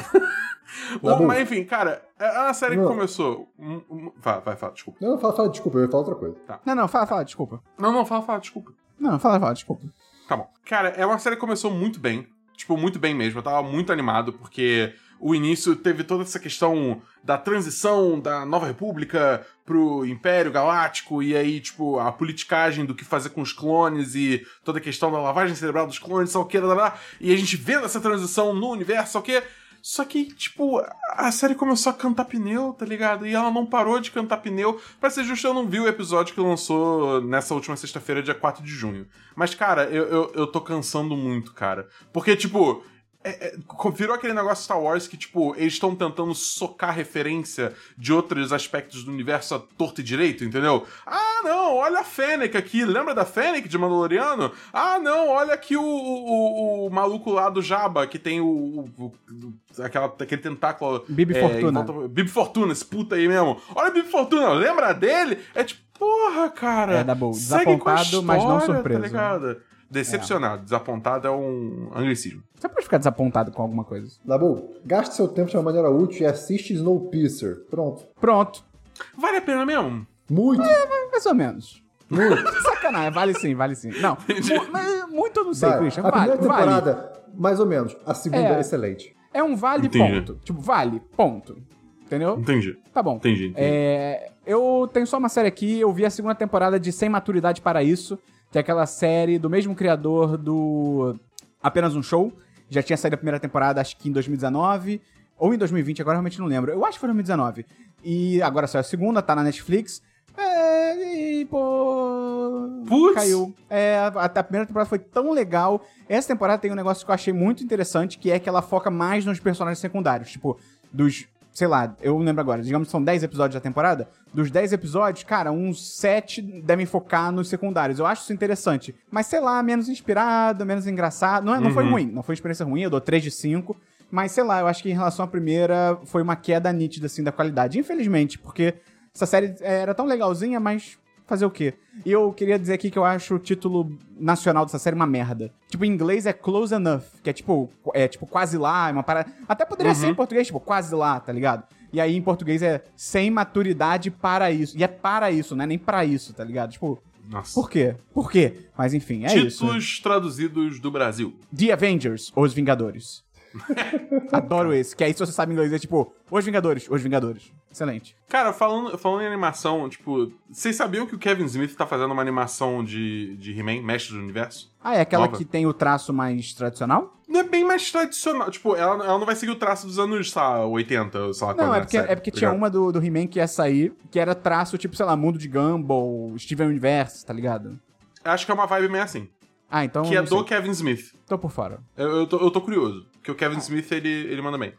Bom. 1.01 1.25
mas 1.25 1.41
enfim, 1.41 1.63
cara, 1.63 2.01
é 2.19 2.39
uma 2.39 2.53
série 2.53 2.75
que 2.75 2.81
Não. 2.81 2.87
começou. 2.89 3.51
um- 3.57 3.81
um- 3.89 4.11
Vai, 4.17 4.39
vai, 4.41 4.55
fala, 4.55 4.71
desculpa. 4.73 4.99
Não, 5.01 5.17
fala, 5.17 5.33
fala, 5.35 5.49
desculpa, 5.49 5.77
eu 5.79 5.83
ia 5.83 5.89
falar 5.89 5.99
outra 6.03 6.15
coisa. 6.15 6.35
Não, 6.65 6.75
não, 6.75 6.87
fala, 6.87 7.07
fala, 7.07 7.23
desculpa. 7.25 7.61
Não, 7.77 7.91
não, 7.91 8.05
fala, 8.05 8.21
fala, 8.21 8.39
desculpa. 8.39 8.71
Não, 8.99 9.19
fala, 9.19 9.39
fala, 9.39 9.53
desculpa. 9.53 9.87
Tá 10.27 10.37
bom. 10.37 10.47
Cara, 10.65 10.89
é 10.89 11.05
uma 11.05 11.17
série 11.17 11.35
que 11.35 11.41
começou 11.41 11.71
muito 11.71 11.99
bem. 11.99 12.27
Tipo, 12.55 12.77
muito 12.77 12.99
bem 12.99 13.15
mesmo. 13.15 13.39
Eu 13.39 13.43
tava 13.43 13.63
muito 13.63 13.91
animado, 13.91 14.33
porque 14.33 14.93
o 15.19 15.35
início 15.35 15.75
teve 15.75 16.03
toda 16.03 16.23
essa 16.23 16.39
questão 16.39 17.01
da 17.23 17.37
transição 17.37 18.19
da 18.19 18.45
Nova 18.45 18.65
República 18.65 19.45
pro 19.65 20.05
Império 20.05 20.51
Galáctico, 20.51 21.21
e 21.21 21.35
aí, 21.35 21.59
tipo, 21.59 21.99
a 21.99 22.11
politicagem 22.11 22.85
do 22.85 22.95
que 22.95 23.03
fazer 23.03 23.29
com 23.29 23.41
os 23.41 23.53
clones 23.53 24.15
e 24.15 24.45
toda 24.63 24.79
a 24.79 24.81
questão 24.81 25.11
da 25.11 25.19
lavagem 25.19 25.55
cerebral 25.55 25.85
dos 25.85 25.99
clones, 25.99 26.31
sei 26.31 26.41
o 26.41 26.45
que, 26.45 26.57
e 27.19 27.33
a 27.33 27.37
gente 27.37 27.57
vendo 27.57 27.85
essa 27.85 27.99
transição 27.99 28.53
no 28.53 28.71
universo, 28.71 29.11
sei 29.11 29.19
o 29.19 29.23
que. 29.23 29.43
Só 29.81 30.03
que, 30.03 30.25
tipo, 30.25 30.81
a 31.11 31.31
série 31.31 31.55
começou 31.55 31.91
a 31.91 31.95
cantar 31.95 32.25
pneu, 32.25 32.73
tá 32.73 32.85
ligado? 32.85 33.25
E 33.25 33.33
ela 33.33 33.49
não 33.49 33.65
parou 33.65 33.99
de 33.99 34.11
cantar 34.11 34.37
pneu. 34.37 34.79
Pra 34.99 35.09
ser 35.09 35.23
justo, 35.23 35.47
eu 35.47 35.53
não 35.53 35.67
vi 35.67 35.79
o 35.79 35.87
episódio 35.87 36.33
que 36.33 36.41
lançou 36.41 37.21
nessa 37.21 37.53
última 37.53 37.77
sexta-feira, 37.77 38.21
dia 38.21 38.35
4 38.35 38.63
de 38.63 38.69
junho. 38.69 39.07
Mas, 39.35 39.55
cara, 39.55 39.83
eu, 39.85 40.05
eu, 40.05 40.31
eu 40.35 40.47
tô 40.47 40.59
cansando 40.59 41.15
muito, 41.15 41.53
cara. 41.53 41.87
Porque, 42.11 42.35
tipo. 42.35 42.83
É- 43.23 43.47
é, 43.47 43.91
virou 43.93 44.15
aquele 44.15 44.33
negócio 44.33 44.63
Star 44.63 44.79
Wars 44.81 45.07
que, 45.07 45.17
tipo, 45.17 45.53
eles 45.57 45.73
estão 45.73 45.93
tentando 45.95 46.33
socar 46.33 46.93
referência 46.95 47.73
de 47.97 48.13
outros 48.13 48.53
aspectos 48.53 49.03
do 49.03 49.11
universo 49.11 49.55
a 49.55 49.59
torto 49.59 50.01
e 50.01 50.03
direito, 50.03 50.43
entendeu? 50.45 50.85
Ah, 51.05 51.41
não, 51.43 51.75
olha 51.75 51.99
a 51.99 52.03
Fennec 52.03 52.55
aqui, 52.55 52.85
lembra 52.85 53.13
da 53.13 53.25
Fennec 53.25 53.67
de 53.67 53.77
Mandaloriano? 53.77 54.51
Ah, 54.71 54.99
não, 54.99 55.29
olha 55.29 55.53
aqui 55.53 55.75
o, 55.75 55.81
o, 55.83 56.87
o 56.87 56.89
maluco 56.89 57.31
lá 57.31 57.49
do 57.49 57.61
Jabba, 57.61 58.07
que 58.07 58.17
tem 58.19 58.39
o, 58.39 58.89
o- 58.97 59.13
aquela, 59.83 60.05
aquele 60.07 60.41
tentáculo... 60.41 61.03
Bibi 61.09 61.37
é, 61.37 61.41
Fortuna. 61.41 61.83
volta- 61.83 62.07
Bibi 62.07 62.29
Fortuna, 62.29 62.71
esse 62.73 62.85
puta 62.85 63.15
aí 63.15 63.27
mesmo. 63.27 63.59
Olha 63.75 63.89
o 63.89 63.93
Bibi 63.93 64.07
Fortuna, 64.09 64.49
lembra 64.53 64.93
dele? 64.93 65.39
É 65.53 65.63
tipo, 65.63 65.81
porra, 65.99 66.49
cara. 66.49 66.93
É, 66.99 67.03
Dabu, 67.03 67.33
segue 67.33 67.77
com 67.77 67.89
a 67.89 67.95
desapontado, 67.95 68.23
mas 68.23 68.43
não 68.45 68.57
história, 68.59 68.75
surpreso. 68.81 69.01
Tá 69.01 69.07
ligado? 69.07 69.61
Decepcionado. 69.89 70.63
Desapontado 70.63 71.27
é 71.27 71.31
um 71.31 71.89
anglicismo. 71.95 72.43
Você 72.55 72.69
pode 72.69 72.83
ficar 72.83 72.97
desapontado 72.97 73.51
com 73.51 73.61
alguma 73.61 73.83
coisa. 73.83 74.17
Dabu, 74.23 74.75
gaste 74.85 75.15
seu 75.15 75.27
tempo 75.27 75.49
de 75.49 75.57
uma 75.57 75.63
maneira 75.63 75.89
útil 75.89 76.21
e 76.21 76.25
assiste 76.25 76.73
Snowpiercer. 76.73 77.61
Pronto. 77.69 78.07
Pronto. 78.19 78.63
Vale 79.17 79.37
a 79.37 79.41
pena 79.41 79.65
mesmo? 79.65 80.05
Muito. 80.29 80.61
Mais 81.11 81.25
ou 81.25 81.33
menos. 81.33 81.83
Muito. 82.09 82.35
Sacanagem, 82.63 83.11
vale 83.11 83.33
sim, 83.35 83.55
vale 83.55 83.75
sim. 83.75 83.89
Não, 84.01 84.15
mu- 84.15 84.67
mas 84.71 85.09
muito 85.09 85.39
eu 85.39 85.43
não 85.45 85.53
sei, 85.53 85.69
Vai. 85.69 85.79
Christian. 85.79 86.03
A 86.03 86.11
Vale, 86.11 86.31
primeira 86.37 86.47
vale. 86.53 86.65
temporada, 86.81 87.13
mais 87.35 87.59
ou 87.59 87.65
menos. 87.65 87.95
A 88.05 88.13
segunda, 88.13 88.47
É. 88.49 88.57
é 88.57 88.59
excelente. 88.59 89.15
É 89.33 89.43
um 89.43 89.55
vale 89.55 89.87
Entendi. 89.87 90.19
ponto. 90.19 90.39
Tipo, 90.43 90.59
vale, 90.61 90.99
ponto. 91.15 91.57
Entendeu? 92.03 92.37
Entendi. 92.39 92.75
Tá 92.91 93.03
bom. 93.03 93.17
Entendi, 93.17 93.45
entendi. 93.49 93.55
É, 93.63 94.31
eu 94.45 94.89
tenho 94.91 95.05
só 95.05 95.17
uma 95.19 95.29
série 95.29 95.47
aqui, 95.47 95.79
eu 95.79 95.91
vi 95.93 96.03
a 96.05 96.09
segunda 96.09 96.33
temporada 96.33 96.79
de 96.79 96.91
Sem 96.91 97.07
Maturidade 97.09 97.61
para 97.61 97.83
Isso, 97.83 98.17
que 98.51 98.57
é 98.57 98.61
aquela 98.61 98.85
série 98.85 99.37
do 99.37 99.49
mesmo 99.49 99.75
criador 99.75 100.37
do 100.37 101.15
Apenas 101.61 101.95
um 101.95 102.03
Show. 102.03 102.33
Já 102.69 102.83
tinha 102.83 102.97
saído 102.97 103.15
a 103.15 103.17
primeira 103.17 103.39
temporada, 103.39 103.81
acho 103.81 103.97
que 103.97 104.09
em 104.09 104.11
2019, 104.11 105.01
ou 105.37 105.53
em 105.53 105.57
2020, 105.57 106.01
agora 106.01 106.17
realmente 106.17 106.39
não 106.39 106.45
lembro. 106.45 106.71
Eu 106.71 106.83
acho 106.85 106.93
que 106.93 106.99
foi 106.99 107.07
2019. 107.07 107.65
E 108.03 108.41
agora 108.41 108.67
saiu 108.67 108.81
a 108.81 108.83
segunda, 108.83 109.21
tá 109.21 109.35
na 109.35 109.43
Netflix. 109.43 110.01
É, 110.37 111.15
e, 111.15 111.45
pô... 111.45 112.83
Putz. 112.87 113.15
caiu. 113.15 113.53
É, 113.69 113.97
a, 113.97 114.25
a 114.25 114.43
primeira 114.43 114.65
temporada 114.65 114.89
foi 114.89 114.99
tão 114.99 115.31
legal. 115.31 115.85
Essa 116.07 116.29
temporada 116.29 116.61
tem 116.61 116.71
um 116.71 116.75
negócio 116.75 117.05
que 117.05 117.11
eu 117.11 117.15
achei 117.15 117.33
muito 117.33 117.63
interessante, 117.63 118.17
que 118.17 118.31
é 118.31 118.39
que 118.39 118.47
ela 118.47 118.61
foca 118.61 118.89
mais 118.89 119.25
nos 119.25 119.39
personagens 119.39 119.79
secundários. 119.79 120.31
Tipo, 120.31 120.57
dos. 120.91 121.27
Sei 121.51 121.67
lá, 121.67 121.95
eu 122.01 122.13
não 122.17 122.25
lembro 122.25 122.39
agora. 122.41 122.61
Digamos 122.61 122.87
que 122.87 122.91
são 122.91 123.03
10 123.03 123.23
episódios 123.23 123.55
da 123.55 123.59
temporada. 123.61 124.07
Dos 124.33 124.49
10 124.51 124.71
episódios, 124.73 125.23
cara, 125.23 125.51
uns 125.51 125.97
7 125.97 126.41
devem 126.61 126.85
focar 126.85 127.31
nos 127.31 127.49
secundários. 127.49 127.99
Eu 127.99 128.05
acho 128.05 128.21
isso 128.23 128.31
interessante. 128.33 128.95
Mas, 129.11 129.25
sei 129.27 129.39
lá, 129.39 129.61
menos 129.61 129.89
inspirado, 129.89 130.65
menos 130.65 130.87
engraçado. 130.87 131.43
Não, 131.45 131.55
é- 131.55 131.59
não 131.59 131.71
foi 131.71 131.83
ruim. 131.89 132.05
Não 132.11 132.23
foi 132.23 132.33
experiência 132.35 132.65
ruim. 132.65 132.81
Eu 132.81 132.89
dou 132.89 133.01
3 133.01 133.23
de 133.23 133.31
5. 133.31 133.75
Mas, 134.11 134.31
sei 134.31 134.43
lá, 134.43 134.59
eu 134.61 134.67
acho 134.67 134.81
que 134.81 134.89
em 134.89 134.93
relação 134.93 135.23
à 135.25 135.27
primeira, 135.27 135.99
foi 136.05 136.21
uma 136.21 136.35
queda 136.35 136.71
nítida, 136.71 137.07
assim, 137.07 137.23
da 137.23 137.31
qualidade. 137.31 137.77
Infelizmente, 137.77 138.39
porque 138.39 138.75
essa 139.13 139.25
série 139.25 139.55
era 139.59 139.93
tão 139.93 140.05
legalzinha, 140.05 140.59
mas 140.59 140.97
fazer 141.29 141.45
o 141.45 141.51
quê? 141.51 141.75
E 142.05 142.11
eu 142.11 142.33
queria 142.33 142.57
dizer 142.57 142.73
aqui 142.73 142.89
que 142.89 142.97
eu 142.97 143.05
acho 143.05 143.35
o 143.35 143.39
título 143.39 143.97
nacional 144.19 144.65
dessa 144.65 144.79
série 144.79 144.95
uma 144.95 145.05
merda. 145.05 145.53
Tipo, 145.69 145.85
em 145.85 145.91
inglês 145.91 146.25
é 146.25 146.33
Close 146.33 146.73
Enough, 146.73 147.03
que 147.23 147.29
é 147.29 147.33
tipo, 147.33 147.69
é 147.93 148.07
tipo 148.07 148.25
quase 148.25 148.57
lá, 148.57 148.89
é 148.89 148.91
uma 148.91 149.03
parada. 149.03 149.31
Até 149.47 149.65
poderia 149.65 149.93
ser 149.93 150.07
em 150.07 150.15
português, 150.15 150.47
tipo, 150.47 150.59
quase 150.59 150.93
lá, 150.93 151.19
tá 151.19 151.31
ligado? 151.31 151.63
E 151.91 151.99
aí 152.01 152.15
em 152.15 152.21
português 152.21 152.61
é 152.61 152.83
sem 152.95 153.29
maturidade 153.29 154.11
para 154.11 154.51
isso. 154.51 154.77
E 154.77 154.83
é 154.83 154.87
para 154.87 155.31
isso, 155.31 155.55
não 155.55 155.63
é 155.63 155.67
nem 155.67 155.77
pra 155.77 156.03
isso, 156.05 156.33
tá 156.33 156.43
ligado? 156.43 156.71
Tipo, 156.71 157.01
Nossa. 157.29 157.53
por 157.53 157.69
quê? 157.69 157.95
Por 158.13 158.31
quê? 158.31 158.67
Mas 158.77 158.93
enfim, 158.93 159.25
é 159.25 159.35
isso. 159.35 159.59
Títulos 159.65 159.99
traduzidos 159.99 160.79
do 160.79 160.91
Brasil. 160.91 161.35
The 161.55 161.71
Avengers, 161.71 162.31
Os 162.35 162.53
Vingadores. 162.53 163.23
Adoro 164.31 164.73
esse, 164.73 164.95
que 164.95 165.03
aí 165.03 165.13
se 165.13 165.19
você 165.19 165.31
sabe 165.31 165.53
inglês 165.53 165.73
é 165.73 165.79
tipo, 165.79 166.13
Os 166.29 166.45
Vingadores, 166.45 166.87
Os 166.89 167.01
Vingadores. 167.01 167.51
Excelente. 167.71 168.15
Cara, 168.27 168.51
falando, 168.51 168.97
falando 168.97 169.21
em 169.21 169.27
animação, 169.27 169.87
tipo, 169.89 170.31
vocês 170.49 170.75
sabiam 170.75 171.05
que 171.05 171.15
o 171.15 171.19
Kevin 171.19 171.45
Smith 171.45 171.75
tá 171.75 171.85
fazendo 171.85 172.11
uma 172.11 172.21
animação 172.21 172.83
de, 172.83 173.35
de 173.37 173.57
He-Man, 173.57 173.81
Mestre 173.81 174.13
do 174.15 174.21
Universo? 174.21 174.71
Ah, 174.83 174.95
é 174.95 175.01
aquela 175.01 175.25
Nova. 175.25 175.37
que 175.37 175.45
tem 175.45 175.65
o 175.67 175.73
traço 175.73 176.11
mais 176.11 176.53
tradicional? 176.53 177.13
Não 177.27 177.39
é 177.41 177.43
bem 177.43 177.63
mais 177.63 177.91
tradicional. 177.91 178.49
Tipo, 178.49 178.75
ela, 178.75 179.03
ela 179.05 179.19
não 179.19 179.25
vai 179.25 179.35
seguir 179.35 179.51
o 179.51 179.55
traço 179.55 179.85
dos 179.85 179.99
anos, 179.99 180.31
sei 180.31 180.41
lá, 180.41 180.65
80, 180.65 181.33
sei 181.33 181.47
lá 181.47 181.53
Não, 181.53 181.73
é 181.73 181.77
a 181.77 181.81
porque, 181.81 181.97
série, 181.97 182.11
é 182.11 182.15
porque 182.15 182.31
tá 182.31 182.37
tinha 182.37 182.51
uma 182.51 182.69
do, 182.69 182.91
do 182.91 183.03
He-Man 183.03 183.27
que 183.27 183.39
ia 183.39 183.47
sair, 183.47 183.93
que 184.09 184.19
era 184.19 184.33
traço, 184.33 184.77
tipo, 184.77 184.95
sei 184.95 185.05
lá, 185.05 185.15
Mundo 185.15 185.37
de 185.37 185.47
Gumball, 185.47 186.33
Steven 186.37 186.67
Universe, 186.67 187.25
tá 187.25 187.33
ligado? 187.33 187.79
Acho 188.23 188.45
que 188.45 188.51
é 188.51 188.55
uma 188.55 188.65
vibe 188.65 188.89
meio 188.89 189.03
assim. 189.03 189.29
Ah, 189.69 189.85
então. 189.85 190.03
que 190.03 190.15
é 190.15 190.19
não 190.19 190.27
sei. 190.27 190.37
do 190.37 190.43
Kevin 190.43 190.71
Smith. 190.71 191.13
Tô 191.27 191.37
por 191.37 191.51
fora. 191.51 191.79
Eu, 191.95 192.09
eu, 192.09 192.27
tô, 192.27 192.37
eu 192.37 192.49
tô 192.49 192.59
curioso. 192.61 193.05
Porque 193.13 193.31
o 193.31 193.35
Kevin 193.35 193.59
Smith, 193.59 193.91
ele, 193.91 194.09
ele 194.09 194.41
manda 194.41 194.57
bem. 194.57 194.73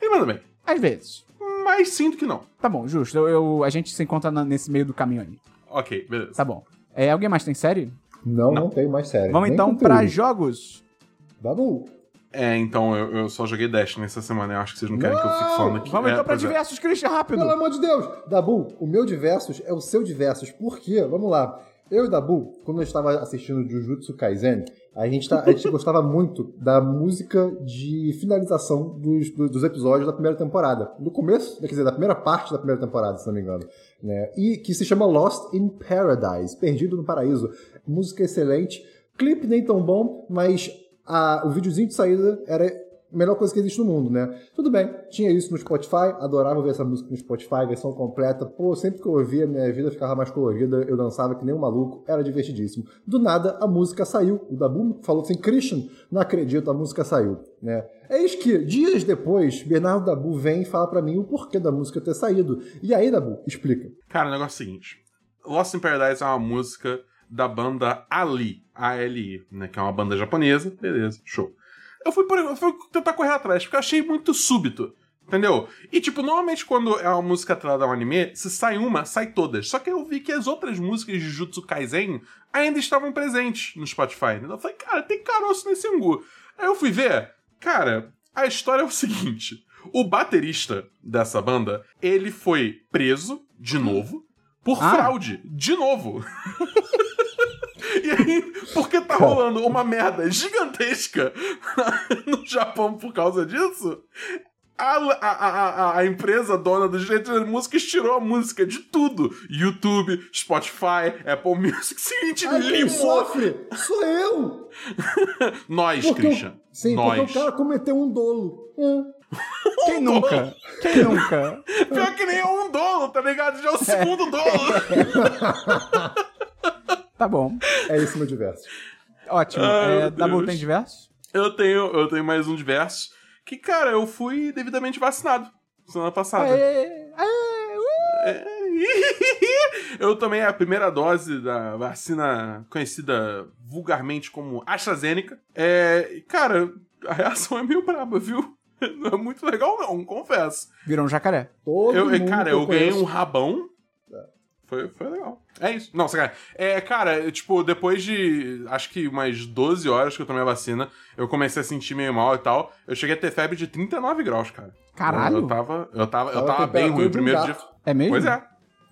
Ele 0.00 0.10
manda 0.10 0.26
bem. 0.26 0.40
Às 0.66 0.80
vezes. 0.80 1.24
Mas 1.74 1.88
sinto 1.88 2.16
que 2.18 2.26
não. 2.26 2.42
Tá 2.60 2.68
bom, 2.68 2.86
justo. 2.86 3.16
Eu, 3.16 3.28
eu- 3.28 3.64
a 3.64 3.70
gente 3.70 3.90
se 3.94 4.02
encontra 4.02 4.30
na- 4.30 4.44
nesse 4.44 4.70
meio 4.70 4.84
do 4.84 4.92
caminho 4.92 5.22
aí. 5.22 5.38
Ok, 5.70 6.06
beleza. 6.08 6.32
Tá 6.34 6.44
bom. 6.44 6.62
É, 6.94 7.10
alguém 7.10 7.28
mais 7.28 7.44
tem 7.44 7.54
série? 7.54 7.90
Não, 8.24 8.52
não, 8.52 8.68
tem 8.68 8.86
mais 8.86 9.08
série. 9.08 9.32
Vamos 9.32 9.48
Nem 9.48 9.54
então 9.54 9.70
conteúdo. 9.70 9.88
pra 9.88 10.06
jogos. 10.06 10.84
Dabu. 11.40 11.86
É, 12.30 12.56
então, 12.56 12.94
eu, 12.96 13.16
eu 13.16 13.28
só 13.28 13.46
joguei 13.46 13.68
Dash 13.68 13.96
nessa 13.96 14.20
semana. 14.22 14.54
Eu 14.54 14.60
acho 14.60 14.74
que 14.74 14.78
vocês 14.80 14.90
não 14.90 14.98
querem 14.98 15.18
que 15.18 15.26
eu 15.26 15.30
fique 15.32 15.56
falando 15.56 15.76
aqui. 15.78 15.90
Vamos 15.90 16.10
É, 16.10 16.12
então 16.12 16.24
pra 16.24 16.34
pois 16.34 16.44
é. 16.44 16.46
diversos, 16.46 16.78
Christian, 16.78 17.08
rápido. 17.08 17.38
Pelo 17.38 17.50
amor 17.50 17.70
de 17.70 17.80
Deus! 17.80 18.08
Dabu, 18.28 18.68
o 18.78 18.86
meu 18.86 19.04
diversos 19.04 19.60
é 19.64 19.72
o 19.72 19.80
seu 19.80 20.02
diversos. 20.02 20.50
Por 20.50 20.78
quê? 20.78 21.02
Vamos 21.04 21.30
lá. 21.30 21.58
Eu 21.92 22.06
e 22.06 22.08
Dabu, 22.10 22.54
quando 22.64 22.78
eu 22.78 22.84
estava 22.84 23.18
assistindo 23.20 23.68
Jujutsu 23.68 24.14
Kaisen, 24.16 24.64
a 24.96 25.06
gente, 25.06 25.28
tá- 25.28 25.42
a 25.44 25.52
gente 25.52 25.68
gostava 25.70 26.00
muito 26.00 26.54
da 26.56 26.80
música 26.80 27.50
de 27.66 28.16
finalização 28.18 28.98
dos, 28.98 29.28
do- 29.28 29.50
dos 29.50 29.62
episódios 29.62 30.06
da 30.06 30.12
primeira 30.14 30.34
temporada. 30.38 30.90
No 30.98 31.10
começo, 31.10 31.60
quer 31.60 31.66
dizer, 31.66 31.84
da 31.84 31.90
primeira 31.92 32.14
parte 32.14 32.50
da 32.50 32.56
primeira 32.56 32.80
temporada, 32.80 33.18
se 33.18 33.26
não 33.26 33.34
me 33.34 33.42
engano. 33.42 33.64
Né? 34.02 34.32
E 34.38 34.56
que 34.56 34.72
se 34.72 34.86
chama 34.86 35.04
Lost 35.04 35.52
in 35.52 35.68
Paradise, 35.68 36.56
Perdido 36.56 36.96
no 36.96 37.04
Paraíso. 37.04 37.50
Música 37.86 38.22
excelente. 38.22 38.82
Clipe 39.18 39.46
nem 39.46 39.62
tão 39.62 39.82
bom, 39.84 40.26
mas 40.30 40.70
a- 41.06 41.42
o 41.44 41.50
videozinho 41.50 41.88
de 41.88 41.94
saída 41.94 42.42
era 42.46 42.72
melhor 43.12 43.36
coisa 43.36 43.52
que 43.52 43.60
existe 43.60 43.78
no 43.78 43.84
mundo, 43.84 44.10
né? 44.10 44.38
Tudo 44.54 44.70
bem, 44.70 44.90
tinha 45.10 45.30
isso 45.30 45.50
no 45.52 45.58
Spotify, 45.58 46.14
adorava 46.20 46.62
ver 46.62 46.70
essa 46.70 46.84
música 46.84 47.10
no 47.10 47.16
Spotify, 47.16 47.66
versão 47.66 47.92
completa. 47.92 48.46
Pô, 48.46 48.74
sempre 48.74 49.00
que 49.00 49.06
eu 49.06 49.12
ouvia, 49.12 49.46
minha 49.46 49.72
vida 49.72 49.90
ficava 49.90 50.14
mais 50.14 50.30
colorida, 50.30 50.84
eu 50.88 50.96
dançava 50.96 51.34
que 51.34 51.44
nem 51.44 51.54
um 51.54 51.58
maluco, 51.58 52.04
era 52.06 52.22
divertidíssimo. 52.22 52.84
Do 53.06 53.18
nada, 53.18 53.58
a 53.60 53.66
música 53.66 54.04
saiu. 54.04 54.40
O 54.50 54.56
Dabu 54.56 55.00
falou 55.02 55.22
assim, 55.22 55.34
Christian, 55.34 55.82
não 56.10 56.20
acredito, 56.20 56.70
a 56.70 56.74
música 56.74 57.04
saiu, 57.04 57.38
né? 57.62 57.86
Eis 58.10 58.34
que, 58.34 58.58
dias 58.58 59.04
depois, 59.04 59.62
Bernardo 59.62 60.06
Dabu 60.06 60.36
vem 60.36 60.62
e 60.62 60.64
fala 60.64 60.86
pra 60.86 61.00
mim 61.00 61.18
o 61.18 61.24
porquê 61.24 61.58
da 61.58 61.72
música 61.72 62.00
ter 62.00 62.14
saído. 62.14 62.60
E 62.82 62.94
aí, 62.94 63.10
Dabu, 63.10 63.38
explica. 63.46 63.88
Cara, 64.08 64.28
o 64.28 64.32
negócio 64.32 64.62
é 64.62 64.64
o 64.64 64.66
seguinte: 64.66 64.96
Lost 65.46 65.74
in 65.74 65.78
Paradise 65.78 66.22
é 66.22 66.26
uma 66.26 66.38
música 66.38 67.00
da 67.30 67.48
banda 67.48 68.04
Ali, 68.10 68.56
A-L-I, 68.74 69.40
né? 69.50 69.68
Que 69.68 69.78
é 69.78 69.82
uma 69.82 69.92
banda 69.92 70.16
japonesa. 70.16 70.70
Beleza, 70.80 71.18
show. 71.24 71.50
Eu 72.04 72.12
fui, 72.12 72.24
por, 72.24 72.38
eu 72.38 72.56
fui 72.56 72.72
tentar 72.90 73.12
correr 73.12 73.30
atrás, 73.32 73.62
porque 73.64 73.76
eu 73.76 73.80
achei 73.80 74.02
muito 74.02 74.32
súbito. 74.34 74.94
Entendeu? 75.26 75.68
E, 75.90 76.00
tipo, 76.00 76.20
normalmente 76.20 76.64
quando 76.66 76.98
é 76.98 77.08
uma 77.08 77.22
música 77.22 77.52
atrelada 77.52 77.84
a 77.84 77.88
um 77.88 77.92
anime, 77.92 78.34
se 78.34 78.50
sai 78.50 78.76
uma, 78.76 79.04
sai 79.04 79.28
todas. 79.32 79.68
Só 79.68 79.78
que 79.78 79.88
eu 79.88 80.04
vi 80.04 80.20
que 80.20 80.32
as 80.32 80.46
outras 80.46 80.78
músicas 80.78 81.14
de 81.14 81.20
Jujutsu 81.20 81.62
Kaisen 81.62 82.20
ainda 82.52 82.78
estavam 82.78 83.12
presentes 83.12 83.74
no 83.76 83.86
Spotify. 83.86 84.32
Entendeu? 84.36 84.56
Eu 84.56 84.58
falei, 84.58 84.76
cara, 84.76 85.00
tem 85.02 85.22
caroço 85.22 85.68
nesse 85.68 85.86
angu. 85.88 86.22
Aí 86.58 86.66
eu 86.66 86.74
fui 86.74 86.90
ver, 86.90 87.30
cara, 87.60 88.12
a 88.34 88.46
história 88.46 88.82
é 88.82 88.84
o 88.84 88.90
seguinte: 88.90 89.64
o 89.92 90.04
baterista 90.04 90.86
dessa 91.02 91.40
banda, 91.40 91.82
ele 92.02 92.30
foi 92.30 92.80
preso 92.90 93.40
de 93.58 93.78
novo 93.78 94.26
por 94.64 94.82
Ah. 94.82 94.90
fraude. 94.90 95.40
De 95.44 95.74
novo. 95.76 96.22
E 98.02 98.10
aí, 98.10 98.42
porque 98.72 99.00
tá 99.00 99.16
rolando 99.16 99.64
uma 99.66 99.82
merda 99.84 100.30
gigantesca 100.30 101.32
no 102.26 102.44
Japão 102.46 102.94
por 102.94 103.12
causa 103.12 103.44
disso, 103.44 104.02
a, 104.78 104.96
a, 104.96 105.28
a, 105.30 105.98
a- 105.98 106.06
empresa 106.06 106.56
dona 106.58 106.88
dos 106.88 107.02
direitos 107.02 107.32
das 107.32 107.46
músicas 107.46 107.82
tirou 107.84 108.14
a 108.16 108.20
música 108.20 108.64
de 108.66 108.78
tudo. 108.80 109.30
YouTube, 109.48 110.28
Spotify, 110.34 111.12
Apple 111.26 111.54
Music, 111.56 112.00
seguinte, 112.00 112.46
Ai, 112.46 112.60
quem 112.62 112.88
sofre 112.88 113.56
sou 113.76 114.02
eu! 114.02 114.70
Nós, 115.68 116.04
Porque 116.04 116.22
Christian. 116.22 116.54
sim, 116.72 116.94
Nós. 116.94 117.18
porque 117.18 117.38
o 117.38 117.40
cara 117.42 117.52
cometeu 117.52 117.96
um 117.96 118.10
dolo. 118.10 118.72
Hum. 118.78 119.12
Quem 119.86 120.00
nunca? 120.02 120.54
Quem 120.82 121.04
nunca? 121.04 121.62
Pior 121.90 122.14
que 122.14 122.26
nem 122.26 122.36
é 122.38 122.44
um 122.44 122.70
dolo, 122.70 123.08
tá 123.08 123.22
ligado? 123.22 123.62
Já 123.62 123.70
é 123.70 123.72
o 123.72 123.78
segundo 123.78 124.30
dolo. 124.30 124.42
Tá 127.22 127.28
bom. 127.28 127.56
É 127.88 127.96
esse 127.98 128.18
meu 128.18 128.26
diverso. 128.26 128.64
Ótimo. 129.28 129.64
Ai, 129.64 129.92
é, 129.92 129.98
meu 130.00 130.10
Dabu 130.10 130.44
tem 130.44 130.56
diversos? 130.56 131.08
Eu 131.32 131.54
tenho, 131.54 131.86
eu 131.92 132.08
tenho 132.08 132.24
mais 132.24 132.48
um 132.48 132.56
diverso. 132.56 133.10
Que, 133.44 133.56
cara, 133.56 133.92
eu 133.92 134.08
fui 134.08 134.50
devidamente 134.50 134.98
vacinado 134.98 135.48
semana 135.86 136.10
passada. 136.10 136.52
Aê, 136.52 137.12
aê, 137.16 137.78
uh! 137.78 138.42
Eu 140.00 140.16
tomei 140.16 140.40
a 140.40 140.52
primeira 140.52 140.90
dose 140.90 141.38
da 141.40 141.76
vacina 141.76 142.66
conhecida 142.68 143.46
vulgarmente 143.68 144.28
como 144.28 144.64
AstraZeneca. 144.66 145.38
É, 145.54 146.24
cara, 146.26 146.72
a 147.06 147.14
reação 147.14 147.56
é 147.56 147.62
meio 147.62 147.86
braba, 147.86 148.18
viu? 148.18 148.56
Não 148.96 149.10
é 149.10 149.16
muito 149.16 149.46
legal, 149.46 149.78
não, 149.78 150.04
confesso. 150.04 150.70
Virou 150.84 151.04
um 151.06 151.08
jacaré. 151.08 151.50
Todo 151.64 151.96
Eu, 151.96 152.06
mundo 152.06 152.28
cara, 152.28 152.50
que 152.50 152.56
eu 152.56 152.66
ganhei 152.66 152.92
um 152.92 153.04
rabão. 153.04 153.68
Foi, 154.72 154.88
foi 154.88 155.10
legal. 155.10 155.38
É 155.60 155.70
isso. 155.72 155.90
Não, 155.92 156.08
sacanagem. 156.08 156.34
É, 156.54 156.80
cara, 156.80 157.18
eu, 157.18 157.30
tipo, 157.30 157.62
depois 157.62 158.02
de 158.02 158.64
acho 158.70 158.88
que 158.88 159.06
umas 159.06 159.44
12 159.44 159.86
horas 159.86 160.16
que 160.16 160.22
eu 160.22 160.26
tomei 160.26 160.40
a 160.40 160.46
vacina, 160.46 160.88
eu 161.14 161.28
comecei 161.28 161.60
a 161.60 161.64
sentir 161.64 161.94
meio 161.94 162.14
mal 162.14 162.34
e 162.34 162.38
tal. 162.38 162.72
Eu 162.88 162.96
cheguei 162.96 163.14
a 163.14 163.18
ter 163.18 163.30
febre 163.30 163.54
de 163.54 163.66
39 163.66 164.22
graus, 164.22 164.50
cara. 164.50 164.72
Caralho. 164.96 165.36
Eu, 165.36 165.40
eu 165.42 165.46
tava, 165.46 165.90
eu 165.92 166.06
tava, 166.06 166.30
eu 166.30 166.46
Tava 166.46 166.66
bem 166.66 166.88
ruim 166.88 167.04
o 167.04 167.10
primeiro 167.10 167.42
dia. 167.44 167.54
É 167.84 167.92
mesmo? 167.92 168.12
Pois 168.14 168.24
é. 168.24 168.42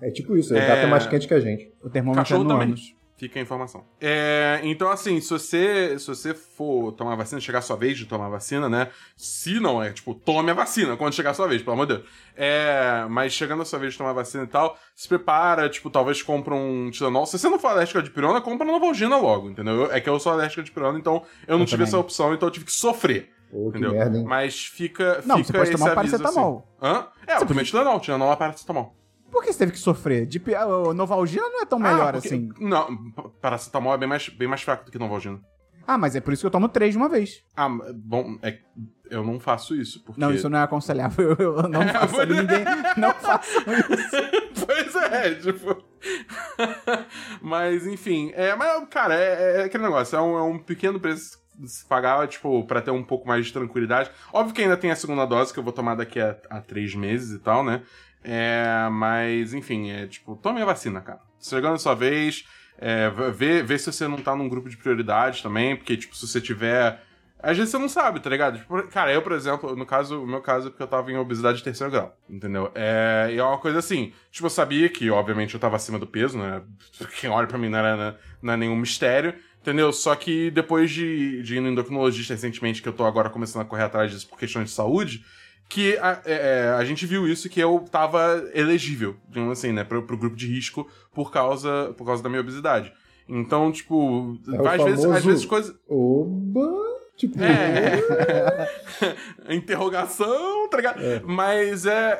É 0.03 0.11
tipo 0.11 0.37
isso, 0.37 0.53
ele 0.55 0.63
É. 0.63 0.83
tá 0.83 0.87
mais 0.87 1.07
quente 1.07 1.27
que 1.27 1.33
a 1.33 1.41
gente. 1.41 1.73
O 1.83 1.89
termômetro 1.89 2.21
é 2.21 2.25
Cachorro 2.25 2.45
no 2.45 2.51
também. 2.51 2.69
ânus. 2.69 2.95
Fica 3.21 3.39
a 3.39 3.43
informação. 3.43 3.85
É, 4.01 4.61
então, 4.65 4.91
assim, 4.91 5.21
se 5.21 5.29
você, 5.29 5.99
se 5.99 6.07
você 6.07 6.33
for 6.33 6.91
tomar 6.93 7.15
vacina, 7.17 7.39
chegar 7.39 7.59
a 7.59 7.63
sua 7.63 7.77
vez 7.77 7.99
de 7.99 8.07
tomar 8.07 8.31
vacina, 8.31 8.67
né? 8.67 8.89
Se 9.15 9.61
não 9.61 9.83
é, 9.83 9.93
tipo, 9.93 10.15
tome 10.15 10.51
a 10.51 10.55
vacina 10.55 10.97
quando 10.97 11.13
chegar 11.13 11.33
a 11.33 11.35
sua 11.35 11.47
vez, 11.47 11.61
pelo 11.61 11.75
amor 11.75 11.87
de 11.87 11.97
Deus. 11.97 12.09
É, 12.35 13.05
mas 13.11 13.35
chegando 13.35 13.61
a 13.61 13.67
sua 13.67 13.79
vez 13.79 13.93
de 13.93 13.99
tomar 13.99 14.15
vacina 14.15 14.45
e 14.45 14.47
tal, 14.47 14.75
se 14.97 15.07
prepara, 15.07 15.69
tipo, 15.69 15.91
talvez 15.91 16.23
compra 16.23 16.55
um 16.55 16.91
Tilenol. 16.91 17.27
Se 17.27 17.39
você 17.39 17.51
não 17.51 17.59
for 17.59 17.69
alérgica 17.69 18.03
de 18.03 18.09
pirona, 18.09 18.41
compra 18.41 18.67
Novalgina 18.67 19.19
logo, 19.19 19.51
entendeu? 19.51 19.75
Eu- 19.75 19.93
É 19.93 20.01
que 20.01 20.09
eu 20.09 20.19
sou 20.19 20.33
alérgica 20.33 20.63
de 20.63 20.71
pirona, 20.71 20.99
então 20.99 21.23
eu 21.47 21.59
não 21.59 21.65
Eu 21.65 21.67
tive 21.67 21.73
também. 21.77 21.89
essa 21.89 21.99
opção, 21.99 22.33
então 22.33 22.49
eu 22.49 22.53
tive 22.53 22.65
que 22.65 22.73
sofrer. 22.73 23.31
Pô, 23.51 23.65
que 23.71 23.79
Entendeu? 23.79 23.93
merda, 23.93 24.17
hein? 24.17 24.25
Mas 24.25 24.65
fica. 24.65 25.21
Não, 25.27 25.39
fica 25.39 25.49
você 25.49 25.53
pode 25.53 25.69
esse 25.71 25.73
tomar 25.79 25.95
um 25.95 25.99
aviso, 25.99 26.17
paracetamol. 26.19 26.69
Assim. 26.81 26.95
Hã? 26.95 27.07
É, 27.27 27.37
eu 27.37 27.47
tomei 27.47 27.65
Tilenol. 27.65 28.01
Tilenol 28.01 28.33
é 28.33 28.37
paracetamol. 28.37 28.95
Por 29.31 29.43
que 29.45 29.53
você 29.53 29.59
teve 29.61 29.73
que 29.73 29.79
sofrer? 29.79 30.27
De, 30.27 30.43
Novalgina 30.95 31.49
não 31.49 31.63
é 31.63 31.67
tão 31.67 31.79
melhor 31.79 32.09
Ah, 32.09 32.13
porque- 32.21 32.29
assim. 32.29 32.49
Não, 32.59 33.13
paracetamol 33.41 33.95
é 33.95 33.99
bem 33.99 34.09
mais, 34.09 34.29
bem 34.29 34.49
mais 34.49 34.63
fraco 34.63 34.85
do 34.85 34.91
que 34.91 34.99
Novalgina. 34.99 35.41
Ah, 35.87 35.99
mas 35.99 36.15
é 36.15 36.21
por 36.21 36.33
isso 36.33 36.43
que 36.43 36.47
eu 36.47 36.51
tomo 36.51 36.69
três 36.69 36.93
de 36.93 36.99
uma 36.99 37.09
vez. 37.09 37.43
Ah, 37.57 37.69
bom, 37.95 38.39
é, 38.43 38.59
eu 39.11 39.25
não 39.25 39.41
faço 39.41 39.75
isso, 39.75 40.05
porque... 40.05 40.21
Não, 40.21 40.33
isso 40.33 40.49
não 40.49 40.59
é 40.59 40.63
aconselhável. 40.63 41.35
Eu, 41.39 41.57
eu 41.57 41.69
não 41.69 41.89
faço. 41.89 42.15
pois 42.15 42.31
é. 42.31 42.35
ninguém 42.35 42.65
não 42.97 43.13
faça 43.15 43.51
isso. 43.59 44.65
pois 44.67 44.95
é, 44.97 45.35
tipo. 45.35 45.83
mas, 47.43 47.87
enfim. 47.87 48.31
É, 48.35 48.55
mas, 48.55 48.89
cara, 48.89 49.15
é, 49.15 49.61
é 49.61 49.65
aquele 49.65 49.83
negócio. 49.85 50.17
É 50.17 50.21
um, 50.23 50.39
é 50.39 50.43
um 50.43 50.59
pequeno 50.59 51.01
preço 51.01 51.39
se 51.67 51.85
pagar, 51.87 52.27
tipo, 52.29 52.65
pra 52.67 52.81
ter 52.81 52.91
um 52.91 53.03
pouco 53.03 53.27
mais 53.27 53.47
de 53.47 53.53
tranquilidade. 53.53 54.11
Óbvio 54.33 54.55
que 54.55 54.63
ainda 54.63 54.77
tem 54.77 54.91
a 54.91 54.97
segunda 54.97 55.27
dose 55.27 55.53
que 55.53 55.59
eu 55.59 55.65
vou 55.65 55.73
tomar 55.73 55.95
daqui 55.95 56.21
a, 56.21 56.37
a 56.49 56.61
três 56.61 56.95
meses 56.95 57.33
e 57.35 57.39
tal, 57.39 57.63
né? 57.65 57.83
É, 58.23 58.89
mas, 58.91 59.55
enfim, 59.55 59.91
é 59.91 60.07
tipo, 60.07 60.37
tome 60.37 60.61
a 60.61 60.65
vacina, 60.65 61.01
cara. 61.01 61.21
Chegando 61.41 61.75
a 61.75 61.79
sua 61.79 61.95
vez, 61.95 62.45
é, 62.79 63.11
vê, 63.31 63.63
vê 63.63 63.79
se 63.79 63.93
você 63.93 64.07
não 64.07 64.19
tá 64.19 64.35
num 64.35 64.49
grupo 64.49 64.69
de 64.69 64.77
prioridade 64.77 65.43
também, 65.43 65.77
porque, 65.77 65.97
tipo, 65.97 66.17
se 66.17 66.27
você 66.27 66.41
tiver. 66.41 67.03
Às 67.43 67.57
vezes 67.57 67.71
você 67.71 67.79
não 67.79 67.89
sabe, 67.89 68.21
tá 68.21 68.29
ligado? 68.29 68.59
Tipo, 68.59 68.83
cara, 68.89 69.13
eu, 69.13 69.23
por 69.23 69.33
exemplo, 69.33 69.75
no 69.75 69.87
caso, 69.87 70.23
o 70.23 70.27
meu 70.27 70.43
caso 70.43 70.67
é 70.67 70.71
porque 70.71 70.83
eu 70.83 70.87
tava 70.87 71.11
em 71.11 71.17
obesidade 71.17 71.59
de 71.59 71.65
terceiro 71.65 71.91
grau, 71.91 72.15
entendeu? 72.29 72.71
É, 72.75 73.31
e 73.33 73.39
é 73.39 73.43
uma 73.43 73.57
coisa 73.57 73.79
assim, 73.79 74.13
tipo, 74.31 74.45
eu 74.45 74.51
sabia 74.51 74.91
que, 74.91 75.11
obviamente, 75.11 75.55
eu 75.55 75.61
tava 75.61 75.77
acima 75.77 75.99
do 75.99 76.07
peso, 76.07 76.37
né? 76.37 76.61
Quem 77.19 77.31
olha 77.31 77.47
pra 77.47 77.57
mim 77.57 77.71
não, 77.71 77.79
era, 77.79 78.21
não 78.43 78.53
é 78.53 78.57
nenhum 78.59 78.77
mistério, 78.77 79.35
entendeu? 79.59 79.91
Só 79.91 80.15
que 80.15 80.51
depois 80.51 80.91
de, 80.91 81.43
de 81.43 81.57
ir 81.57 81.61
no 81.61 81.69
endocrinologista 81.69 82.35
recentemente, 82.35 82.83
que 82.83 82.89
eu 82.89 82.93
tô 82.93 83.05
agora 83.07 83.31
começando 83.31 83.63
a 83.63 83.65
correr 83.65 83.85
atrás 83.85 84.11
disso 84.11 84.29
por 84.29 84.39
questões 84.39 84.67
de 84.67 84.73
saúde, 84.73 85.25
que 85.71 85.97
a, 85.99 86.21
é, 86.27 86.75
a 86.77 86.85
gente 86.85 87.07
viu 87.07 87.27
isso, 87.29 87.49
que 87.49 87.61
eu 87.61 87.85
tava 87.91 88.45
elegível, 88.53 89.17
digamos 89.29 89.53
assim, 89.59 89.73
né, 89.73 89.85
pro, 89.85 90.03
pro 90.03 90.19
grupo 90.19 90.37
de 90.37 90.47
risco 90.47 90.87
por 91.15 91.31
causa, 91.33 91.95
por 91.97 92.05
causa 92.05 92.23
da 92.23 92.29
minha 92.29 92.41
obesidade. 92.43 92.93
Então, 93.29 93.71
tipo, 93.71 94.37
É 94.53 94.69
às, 94.69 94.83
vezes, 94.85 95.05
às 95.05 95.25
vezes 95.25 95.45
coisas. 95.47 95.75
Oba! 95.89 96.69
Tipo, 97.17 97.37
É. 97.43 98.69
Interrogação, 99.55 100.69
tá 100.69 100.77
ligado? 100.77 101.01
Mas 101.25 101.87
é, 101.87 102.19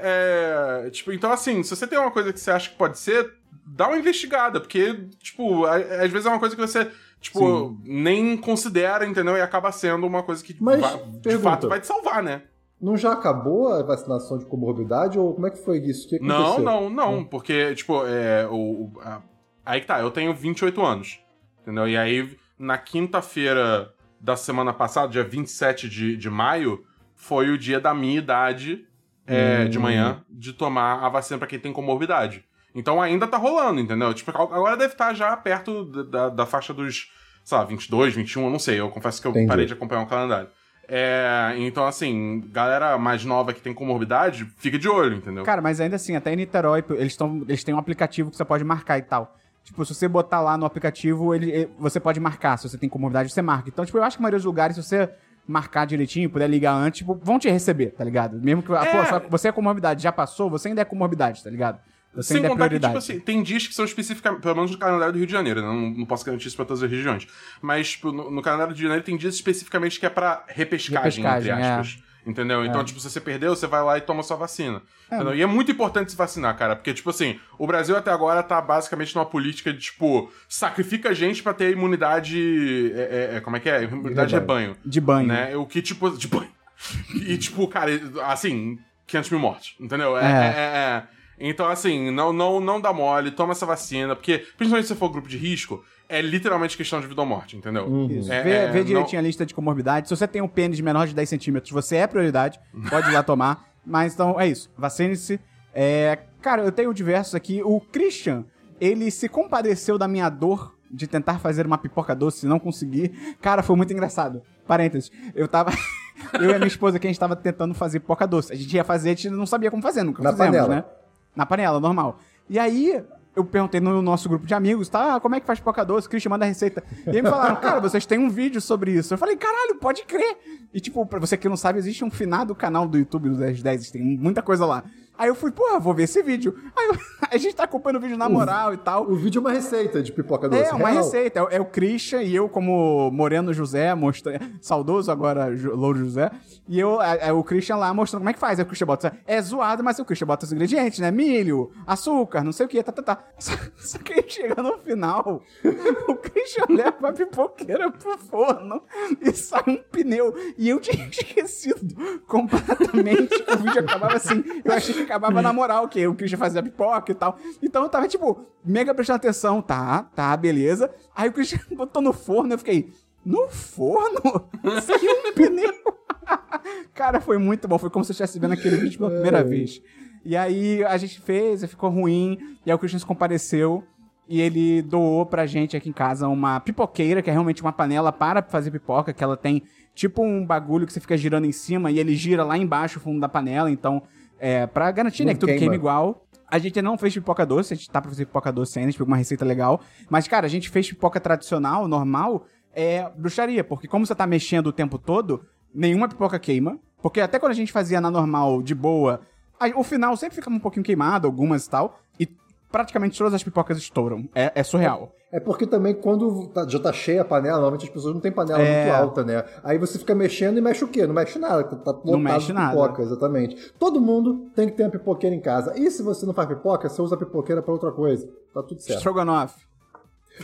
é, 0.87 0.91
Tipo, 0.91 1.13
então 1.13 1.33
assim, 1.33 1.63
se 1.63 1.75
você 1.75 1.87
tem 1.87 1.99
uma 1.99 2.11
coisa 2.11 2.33
que 2.33 2.41
você 2.41 2.51
acha 2.51 2.71
que 2.71 2.77
pode 2.77 2.99
ser, 2.99 3.33
dá 3.67 3.89
uma 3.89 3.99
investigada, 3.99 4.61
porque, 4.61 4.95
tipo, 5.19 5.65
a- 5.65 5.77
às 5.77 6.11
vezes 6.11 6.27
é 6.27 6.29
uma 6.31 6.39
coisa 6.39 6.55
que 6.55 6.61
você. 6.61 6.89
Tipo, 7.21 7.79
nem 7.85 8.35
considera, 8.37 9.05
entendeu? 9.07 9.37
E 9.37 9.43
acaba 9.43 9.71
sendo 9.73 10.07
uma 10.07 10.23
coisa 10.23 10.43
que 10.43 10.57
Mas, 10.59 10.81
va- 10.81 10.97
de 10.97 11.19
pergunta. 11.21 11.51
fato 11.51 11.69
vai 11.69 11.79
te 11.81 11.87
salvar, 11.87 12.23
né? 12.23 12.43
Não 12.81 12.97
já 12.97 13.13
acabou 13.13 13.73
a 13.73 13.83
vacinação 13.83 14.39
de 14.39 14.45
comorbidade? 14.47 15.19
Ou 15.19 15.35
como 15.35 15.47
é 15.47 15.51
que 15.51 15.59
foi 15.65 15.79
isso? 15.79 16.09
Que 16.09 16.19
Não, 16.21 16.59
não, 16.61 16.89
não. 16.91 17.25
Porque, 17.25 17.75
tipo, 17.75 18.05
é, 18.07 18.47
o, 18.47 18.55
o- 18.55 18.93
a- 19.03 19.23
aí 19.65 19.81
que 19.81 19.87
tá, 19.87 20.01
eu 20.01 20.11
tenho 20.11 20.35
28 20.35 20.83
anos. 20.85 21.21
Entendeu? 21.63 21.87
E 21.89 21.97
aí, 21.97 22.37
na 22.59 22.79
quinta-feira 22.79 23.93
da 24.21 24.37
semana 24.37 24.73
passada, 24.73 25.09
dia 25.13 25.25
27 25.25 25.89
de, 25.89 26.17
de 26.17 26.31
maio, 26.31 26.85
foi 27.15 27.51
o 27.51 27.59
dia 27.59 27.81
da 27.81 27.93
minha 27.95 28.19
idade 28.19 28.87
é, 29.27 29.67
de 29.67 29.79
Hum. 29.79 29.83
manhã 29.83 30.25
de 30.29 30.53
tomar 30.53 31.05
a 31.05 31.09
vacina 31.09 31.39
pra 31.39 31.47
quem 31.47 31.59
tem 31.59 31.73
comorbidade. 31.73 32.45
Então 32.75 33.01
ainda 33.01 33.27
tá 33.27 33.37
rolando, 33.37 33.81
entendeu? 33.81 34.13
Tipo, 34.15 34.31
agora 34.31 34.77
deve 34.77 34.93
estar 34.95 35.13
já 35.15 35.37
perto 35.37 35.85
da, 35.85 36.03
da, 36.03 36.29
da 36.31 36.47
faixa 36.47 36.73
dos, 36.73 37.11
sei 37.45 37.59
lá, 37.59 37.65
22, 37.65 38.15
21, 38.15 38.45
eu 38.45 38.51
não 38.51 38.59
sei. 38.59 38.81
Eu 38.81 38.89
confesso 38.91 39.21
que 39.21 39.27
eu 39.27 39.33
Entendi. 39.33 39.47
parei 39.49 39.67
de 39.67 39.73
acompanhar 39.73 40.03
o 40.03 40.07
calendário. 40.07 40.49
É, 40.93 41.55
então, 41.59 41.87
assim, 41.87 42.43
galera 42.51 42.99
mais 42.99 43.25
nova 43.25 43.53
que 43.53 43.61
tem 43.61 43.73
comorbidade, 43.73 44.45
fica 44.57 44.77
de 44.77 44.89
olho, 44.89 45.19
entendeu? 45.19 45.45
Cara, 45.45 45.63
mas 45.63 45.81
ainda 45.81 45.95
assim, 45.95 46.17
até 46.17 46.33
em 46.33 46.37
Niterói, 46.37 46.85
eles, 46.91 47.17
tão, 47.17 47.45
eles 47.47 47.63
têm 47.63 47.73
um 47.73 47.79
aplicativo 47.79 48.29
que 48.29 48.37
você 48.37 48.45
pode 48.45 48.65
marcar 48.65 48.99
e 48.99 49.03
tal. 49.03 49.37
Tipo, 49.63 49.85
se 49.85 49.95
você 49.95 50.09
botar 50.09 50.41
lá 50.41 50.57
no 50.57 50.67
aplicativo, 50.67 51.33
ele, 51.33 51.69
você 51.79 52.01
pode 52.01 52.19
marcar. 52.19 52.57
Se 52.57 52.69
você 52.69 52.77
tem 52.77 52.89
comorbidade, 52.89 53.33
você 53.33 53.41
marca. 53.41 53.69
Então, 53.69 53.85
tipo, 53.85 53.99
eu 53.99 54.03
acho 54.03 54.17
que 54.17 54.21
a 54.21 54.25
maioria 54.25 54.39
dos 54.39 54.45
lugares, 54.45 54.75
se 54.75 54.83
você 54.83 55.09
marcar 55.47 55.85
direitinho, 55.85 56.29
puder 56.29 56.49
ligar 56.49 56.73
antes, 56.73 56.99
tipo, 56.99 57.15
vão 57.23 57.39
te 57.39 57.49
receber, 57.49 57.91
tá 57.91 58.03
ligado? 58.03 58.41
Mesmo 58.41 58.61
que, 58.61 58.73
ah, 58.73 58.85
É. 58.85 59.21
pô, 59.21 59.29
você 59.31 59.49
é 59.49 59.53
comorbidade, 59.53 60.03
já 60.03 60.11
passou, 60.11 60.51
você 60.51 60.69
ainda 60.69 60.81
é 60.81 60.85
comorbidade, 60.85 61.45
tá 61.45 61.51
ligado? 61.51 61.79
Você 62.15 62.29
Sem 62.29 62.37
ainda 62.39 62.49
é 62.49 62.51
contar 62.51 62.69
que, 62.69 62.81
tipo 62.81 62.99
assim, 62.99 63.21
tem 63.21 63.43
dias 63.43 63.67
que 63.67 63.75
são 63.75 63.85
especificamente, 63.85 64.43
pelo 64.43 64.57
menos 64.57 64.71
no 64.73 64.79
calendário 64.79 65.13
do 65.13 65.19
Rio 65.19 65.27
de 65.27 65.33
Janeiro, 65.33 65.61
né? 65.61 65.67
Não, 65.67 65.91
não 65.91 66.07
posso 66.07 66.25
garantir 66.25 66.49
isso 66.49 66.57
pra 66.57 66.65
todas 66.65 66.83
as 66.83 66.91
regiões. 66.91 67.27
Mas, 67.63 67.91
tipo, 67.93 68.11
no, 68.11 68.31
no 68.31 68.43
calendário 68.43 68.75
do 68.75 68.77
Rio 68.77 68.83
de 68.83 68.83
Janeiro 68.83 69.05
tem 69.05 69.17
dias 69.17 69.35
especificamente 69.35 70.01
que 70.01 70.07
é 70.07 70.11
pra 70.11 70.45
repescagem, 70.49 71.23
Repescagem, 71.23 71.53
entre 71.53 71.65
aspas. 71.65 72.11
Entendeu? 72.27 72.65
Então, 72.65 72.85
tipo, 72.85 73.01
se 73.01 73.09
você 73.09 73.21
perdeu, 73.21 73.57
você 73.57 73.67
vai 73.67 73.83
lá 73.83 73.97
e 73.97 74.01
toma 74.01 74.23
sua 74.23 74.37
vacina. 74.37 74.83
Entendeu? 75.11 75.35
E 75.35 75.43
é 75.43 75.47
muito 75.47 75.71
importante 75.71 76.11
se 76.11 76.17
vacinar, 76.17 76.57
cara. 76.57 76.77
Porque, 76.77 76.93
tipo 76.93 77.09
assim, 77.11 77.41
o 77.59 77.67
Brasil 77.67 77.97
até 77.97 78.11
agora 78.11 78.43
tá 78.43 78.61
basicamente 78.61 79.15
numa 79.15 79.25
política 79.25 79.73
de, 79.73 79.79
tipo, 79.79 80.31
sacrifica 80.49 81.11
a 81.11 81.15
gente 81.15 81.43
pra 81.43 81.55
ter 81.55 81.73
imunidade. 81.73 82.93
é, 82.95 83.31
é, 83.33 83.37
é, 83.37 83.41
como 83.41 83.57
é 83.57 83.61
que 83.61 83.71
é? 83.71 83.85
Imunidade 83.85 84.31
de 84.31 84.35
rebanho. 84.35 84.77
De 84.85 85.01
banho. 85.01 85.29
Né? 85.29 85.57
O 85.57 85.65
que, 85.65 85.81
tipo, 85.81 86.11
de 86.11 86.29
banho. 86.29 86.51
E, 87.27 87.37
tipo, 87.37 87.67
cara, 87.69 87.91
assim, 88.25 88.79
500 89.07 89.31
mil 89.31 89.41
mortes, 89.41 89.75
entendeu? 89.79 90.17
É, 90.17 90.25
É. 90.25 91.20
Então, 91.41 91.67
assim, 91.69 92.11
não, 92.11 92.33
não, 92.33 92.61
não 92.61 92.81
dá 92.81 92.93
mole, 92.93 93.31
toma 93.31 93.53
essa 93.53 93.65
vacina, 93.65 94.15
porque, 94.15 94.39
principalmente 94.59 94.87
se 94.87 94.93
você 94.95 94.99
for 94.99 95.09
grupo 95.09 95.27
de 95.29 95.39
risco, 95.39 95.83
é 96.09 96.21
literalmente 96.21 96.77
questão 96.77 97.01
de 97.01 97.07
vida 97.07 97.21
ou 97.21 97.27
morte, 97.27 97.57
entendeu? 97.57 98.09
Isso. 98.11 98.31
É, 98.33 98.43
vê, 98.43 98.51
é, 98.51 98.67
vê 98.71 98.79
não- 98.81 98.85
direitinho 98.85 99.21
a 99.21 99.23
lista 99.23 99.47
de 99.47 99.55
comorbidades. 99.55 100.09
Se 100.09 100.17
você 100.17 100.29
tem 100.29 100.43
um 100.43 100.49
pênis 100.49 100.81
menor 100.81 101.07
de 101.07 101.15
10 101.15 101.29
centímetros, 101.29 101.73
você 101.73 101.97
é 101.97 102.07
prioridade. 102.07 102.61
Pode 102.91 103.09
ir 103.09 103.13
lá 103.15 103.23
tomar. 103.23 103.65
Mas 103.87 104.13
então 104.13 104.39
é 104.39 104.47
isso. 104.47 104.71
Vacine-se. 104.77 105.41
É, 105.75 106.19
cara, 106.43 106.63
eu 106.63 106.73
tenho 106.73 106.93
diversos 106.93 107.35
aqui. 107.35 107.63
O 107.65 107.81
Christian, 107.81 108.45
ele 108.81 109.11
se 109.11 109.29
compadeceu 109.29 109.97
da 109.97 110.07
minha 110.09 110.29
dor 110.29 110.75
de 110.91 111.07
tentar 111.07 111.39
fazer 111.39 111.65
uma 111.65 111.79
pipoca 111.79 112.15
doce 112.15 112.45
e 112.45 112.49
não 112.49 112.59
conseguir. 112.59 113.37
Cara, 113.41 113.63
foi 113.63 113.77
muito 113.77 113.93
engraçado. 113.93 114.43
Parênteses. 114.67 115.11
Eu 115.35 115.47
tava. 115.49 115.71
eu 116.41 116.51
e 116.51 116.55
a 116.55 116.59
minha 116.59 116.67
esposa 116.67 116.99
que 116.99 117.07
a 117.07 117.11
gente 117.11 117.19
tava 117.21 117.37
tentando 117.37 117.73
fazer 117.73 118.01
pipoca 118.01 118.27
doce. 118.27 118.53
A 118.53 118.57
gente 118.57 118.75
ia 118.75 118.85
fazer, 118.85 119.11
a 119.11 119.15
gente 119.15 119.31
não 119.31 119.47
sabia 119.47 119.71
como 119.71 119.83
fazer, 119.83 120.03
nunca 120.03 120.23
Na 120.23 120.33
fizemos, 120.33 120.57
panela. 120.57 120.75
né? 120.75 120.85
Na 121.35 121.47
panela, 121.47 121.81
normal. 121.81 122.19
E 122.49 122.59
aí, 122.59 123.03
eu 123.35 123.45
perguntei 123.45 123.81
no 123.81 124.03
nosso 124.03 124.29
grupo 124.29 124.47
de 124.47 124.55
amigos, 124.55 124.89
tá? 124.89 125.15
Ah, 125.15 125.21
como 125.21 125.35
é 125.35 125.41
que 125.41 125.47
faz 125.47 125.59
pipoca 125.59 125.85
doce? 125.85 126.09
Christian 126.09 126.31
manda 126.31 126.45
a 126.45 126.49
receita. 126.49 126.83
E 127.07 127.11
aí 127.11 127.23
me 127.23 127.31
falaram, 127.31 127.57
cara, 127.57 127.81
vocês 127.81 128.05
têm 128.05 128.19
um 128.19 128.29
vídeo 128.29 128.61
sobre 128.61 128.93
isso. 128.93 129.15
Eu 129.15 129.19
falei, 129.19 129.37
caralho, 129.37 129.77
pode 129.77 130.05
crer. 130.05 130.39
E 130.75 130.81
tipo, 130.81 131.05
pra 131.07 131.19
você 131.19 131.37
que 131.37 131.49
não 131.49 131.57
sabe, 131.57 131.79
existe 131.79 132.05
um 132.05 132.11
finado 132.11 132.55
canal 132.55 132.89
do 132.89 132.99
YouTube 132.99 133.29
do 133.29 133.37
1010, 133.37 133.91
tem 133.91 134.03
muita 134.03 134.43
coisa 134.43 134.67
lá. 134.67 134.85
Aí 135.21 135.29
eu 135.29 135.35
fui, 135.35 135.51
porra, 135.51 135.79
vou 135.79 135.93
ver 135.93 136.05
esse 136.05 136.23
vídeo. 136.23 136.57
Aí 136.75 136.87
eu- 136.89 136.99
a 137.31 137.37
gente 137.37 137.55
tá 137.55 137.65
acompanhando 137.65 137.99
o 137.99 138.01
vídeo 138.01 138.17
na 138.17 138.27
moral 138.27 138.73
e 138.73 138.79
tal. 138.79 139.05
O 139.07 139.15
vídeo 139.15 139.39
é 139.39 139.41
uma 139.41 139.53
receita 139.53 140.03
de 140.03 140.11
pipoca 140.11 140.49
doce. 140.49 140.63
É, 140.63 140.73
uma 140.73 140.89
real. 140.89 141.05
receita. 141.05 141.39
É, 141.39 141.43
o- 141.43 141.49
é 141.51 141.61
o 141.61 141.67
Christian 141.67 142.23
e 142.23 142.35
eu, 142.35 142.49
como 142.49 143.11
Moreno 143.11 143.53
José, 143.53 143.95
mostra... 143.95 144.41
saudoso 144.63 145.13
agora, 145.13 145.47
Louro 145.75 145.99
José. 145.99 146.31
E 146.67 146.81
eu, 146.81 147.03
é, 147.03 147.29
é 147.29 147.33
o 147.35 147.45
Christian 147.45 147.77
lá 147.77 147.93
mostrando 147.93 148.21
como 148.23 148.31
é 148.31 148.33
que 148.33 148.39
faz. 148.39 148.59
Aí 148.59 148.63
o 148.65 148.67
Christian 148.67 148.87
bota. 148.87 149.15
É 149.27 149.43
zoado, 149.43 149.85
mas 149.85 149.99
o 149.99 150.07
Christian 150.07 150.27
bota 150.27 150.47
os 150.47 150.53
ingredientes, 150.53 150.99
né? 151.01 151.11
Milho, 151.11 151.71
açúcar, 151.87 152.43
não 152.43 152.53
sei 152.53 152.65
o 152.65 152.69
que, 152.71 152.83
tá, 152.83 152.91
tá, 152.91 153.03
tá. 153.03 153.25
Só, 153.39 153.53
só 153.77 153.99
que 153.99 154.15
aí 154.15 154.25
chega 154.27 154.63
no 154.63 154.79
final, 154.79 155.43
o 156.09 156.15
Christian 156.17 156.65
leva 156.71 157.09
a 157.09 157.13
pipoqueira 157.13 157.91
pro 157.91 158.17
forno 158.19 158.83
e 159.21 159.33
sai 159.33 159.65
um 159.69 159.77
pneu. 159.93 160.35
E 160.57 160.69
eu 160.71 160.81
tinha 160.81 161.07
esquecido 161.09 161.95
completamente 162.27 163.43
que 163.43 163.53
o 163.53 163.57
vídeo 163.59 163.81
acabava 163.81 164.17
assim. 164.17 164.43
Eu 164.65 164.73
achei 164.73 164.95
que 164.95 165.03
acabava 165.11 165.43
na 165.43 165.53
moral, 165.53 165.89
que 165.89 166.07
o 166.07 166.15
Christian 166.15 166.39
fazia 166.39 166.63
pipoca 166.63 167.11
e 167.11 167.15
tal. 167.15 167.37
Então 167.63 167.83
eu 167.83 167.89
tava, 167.89 168.07
tipo, 168.07 168.47
mega 168.65 168.95
prestando 168.95 169.17
atenção. 169.17 169.61
Tá, 169.61 170.05
tá, 170.15 170.37
beleza. 170.37 170.91
Aí 171.15 171.29
o 171.29 171.33
Christian 171.33 171.61
botou 171.77 172.01
no 172.01 172.13
forno, 172.13 172.55
eu 172.55 172.59
fiquei, 172.59 172.93
no 173.25 173.49
forno? 173.49 174.49
Saiu 174.83 175.13
um 175.13 175.33
pneu. 175.35 175.75
Cara, 176.95 177.21
foi 177.21 177.39
muito 177.39 177.67
bom. 177.67 177.79
Foi 177.79 177.91
como 177.91 178.05
se 178.05 178.11
eu 178.11 178.15
estivesse 178.15 178.39
vendo 178.39 178.53
aquele 178.53 178.77
vídeo 178.77 178.99
pela 178.99 179.11
primeira 179.11 179.43
vez. 179.43 179.83
E 180.25 180.37
aí 180.37 180.85
a 180.85 180.97
gente 180.97 181.21
fez, 181.21 181.63
e 181.63 181.67
ficou 181.67 181.91
ruim. 181.91 182.39
E 182.65 182.71
aí 182.71 182.75
o 182.75 182.79
Christian 182.79 183.01
compareceu. 183.01 183.85
E 184.29 184.41
ele 184.41 184.81
doou 184.81 185.27
pra 185.27 185.45
gente 185.45 185.77
aqui 185.77 185.89
em 185.89 185.93
casa 185.93 186.29
uma 186.29 186.61
pipoqueira, 186.61 187.21
que 187.21 187.29
é 187.29 187.33
realmente 187.33 187.63
uma 187.63 187.73
panela 187.73 188.13
para 188.13 188.41
fazer 188.41 188.71
pipoca, 188.71 189.13
que 189.13 189.25
ela 189.25 189.37
tem 189.37 189.65
tipo 189.93 190.23
um 190.23 190.47
bagulho 190.47 190.87
que 190.87 190.93
você 190.93 191.01
fica 191.01 191.17
girando 191.17 191.47
em 191.47 191.53
cima 191.53 191.91
e 191.91 191.99
ele 191.99 192.15
gira 192.15 192.45
lá 192.45 192.57
embaixo 192.57 193.01
o 193.01 193.03
fundo 193.03 193.19
da 193.21 193.29
panela. 193.29 193.69
Então, 193.69 194.05
é, 194.41 194.67
pra 194.67 194.91
garantir, 194.91 195.25
né, 195.25 195.35
que 195.35 195.41
tudo 195.41 195.55
queima. 195.55 195.75
igual. 195.75 196.27
A 196.49 196.59
gente 196.59 196.83
não 196.83 196.99
fez 196.99 197.15
pipoca 197.15 197.47
doce, 197.47 197.75
a 197.75 197.77
gente 197.77 197.89
tá 197.89 198.01
pra 198.01 198.11
fazer 198.11 198.27
pipoca 198.27 198.51
doce 198.51 198.79
ainda, 198.79 198.89
a 198.89 198.91
gente 198.91 198.99
pegou 198.99 199.11
uma 199.11 199.17
receita 199.17 199.45
legal. 199.45 199.81
Mas, 200.09 200.27
cara, 200.27 200.47
a 200.47 200.49
gente 200.49 200.69
fez 200.69 200.89
pipoca 200.89 201.21
tradicional, 201.21 201.87
normal, 201.87 202.45
é 202.75 203.09
bruxaria, 203.17 203.63
porque 203.63 203.87
como 203.87 204.05
você 204.05 204.15
tá 204.15 204.27
mexendo 204.27 204.69
o 204.69 204.73
tempo 204.73 204.99
todo, 204.99 205.45
nenhuma 205.73 206.09
pipoca 206.09 206.39
queima. 206.41 206.79
Porque 207.01 207.21
até 207.21 207.39
quando 207.39 207.53
a 207.53 207.55
gente 207.55 207.71
fazia 207.71 208.01
na 208.01 208.11
normal, 208.11 208.63
de 208.63 208.75
boa, 208.75 209.21
aí 209.61 209.73
o 209.75 209.85
final 209.85 210.17
sempre 210.17 210.35
fica 210.37 210.51
um 210.51 210.59
pouquinho 210.59 210.85
queimado, 210.85 211.27
algumas 211.27 211.67
e 211.67 211.71
tal. 211.71 212.01
E 212.19 212.29
praticamente 212.71 213.17
todas 213.19 213.35
as 213.35 213.43
pipocas 213.43 213.79
estouram. 213.79 214.29
É, 214.35 214.53
é 214.55 214.63
surreal. 214.63 215.13
É 215.33 215.39
porque 215.39 215.65
também 215.65 215.95
quando 215.95 216.49
tá- 216.49 216.67
já 216.69 216.81
tá 216.81 216.93
cheia 216.93 217.23
a 217.23 217.25
panela, 217.25 217.55
normalmente 217.59 217.85
as 217.85 217.91
pessoas 217.91 218.15
não 218.15 218.21
têm 218.21 218.33
panela 218.33 218.61
É. 218.61 218.85
muito 218.85 218.97
alta, 218.97 219.23
né? 219.23 219.45
Aí 219.63 219.79
você 219.79 219.97
fica 219.99 220.13
mexendo 220.13 220.59
e 220.59 220.61
mexe 220.61 220.85
o 220.85 220.89
quê? 220.89 221.07
Não 221.07 221.15
mexe 221.15 221.39
nada, 221.39 221.63
tá 221.63 221.77
tá 221.77 221.91
lotado 221.93 222.19
mexe 222.19 222.47
de 222.47 222.53
nada. 222.53 222.73
pipoca, 222.77 223.03
exatamente. 223.03 223.73
Todo 223.79 224.01
mundo 224.01 224.51
tem 224.57 224.69
que 224.69 224.75
ter 224.75 224.83
uma 224.83 224.91
pipoqueira 224.91 225.35
em 225.37 225.41
casa. 225.41 225.79
E 225.79 225.89
se 225.91 226.03
você 226.03 226.27
não 226.27 226.35
faz 226.35 226.49
pipoca, 226.49 226.89
você 226.89 227.01
usa 227.01 227.15
a 227.15 227.19
pipoqueira 227.19 227.63
pra 227.63 227.73
outra 227.73 227.93
coisa. 227.93 228.27
Tá 228.53 228.61
tudo 228.63 228.81
certo. 228.81 228.99
Strogonoff. 228.99 229.55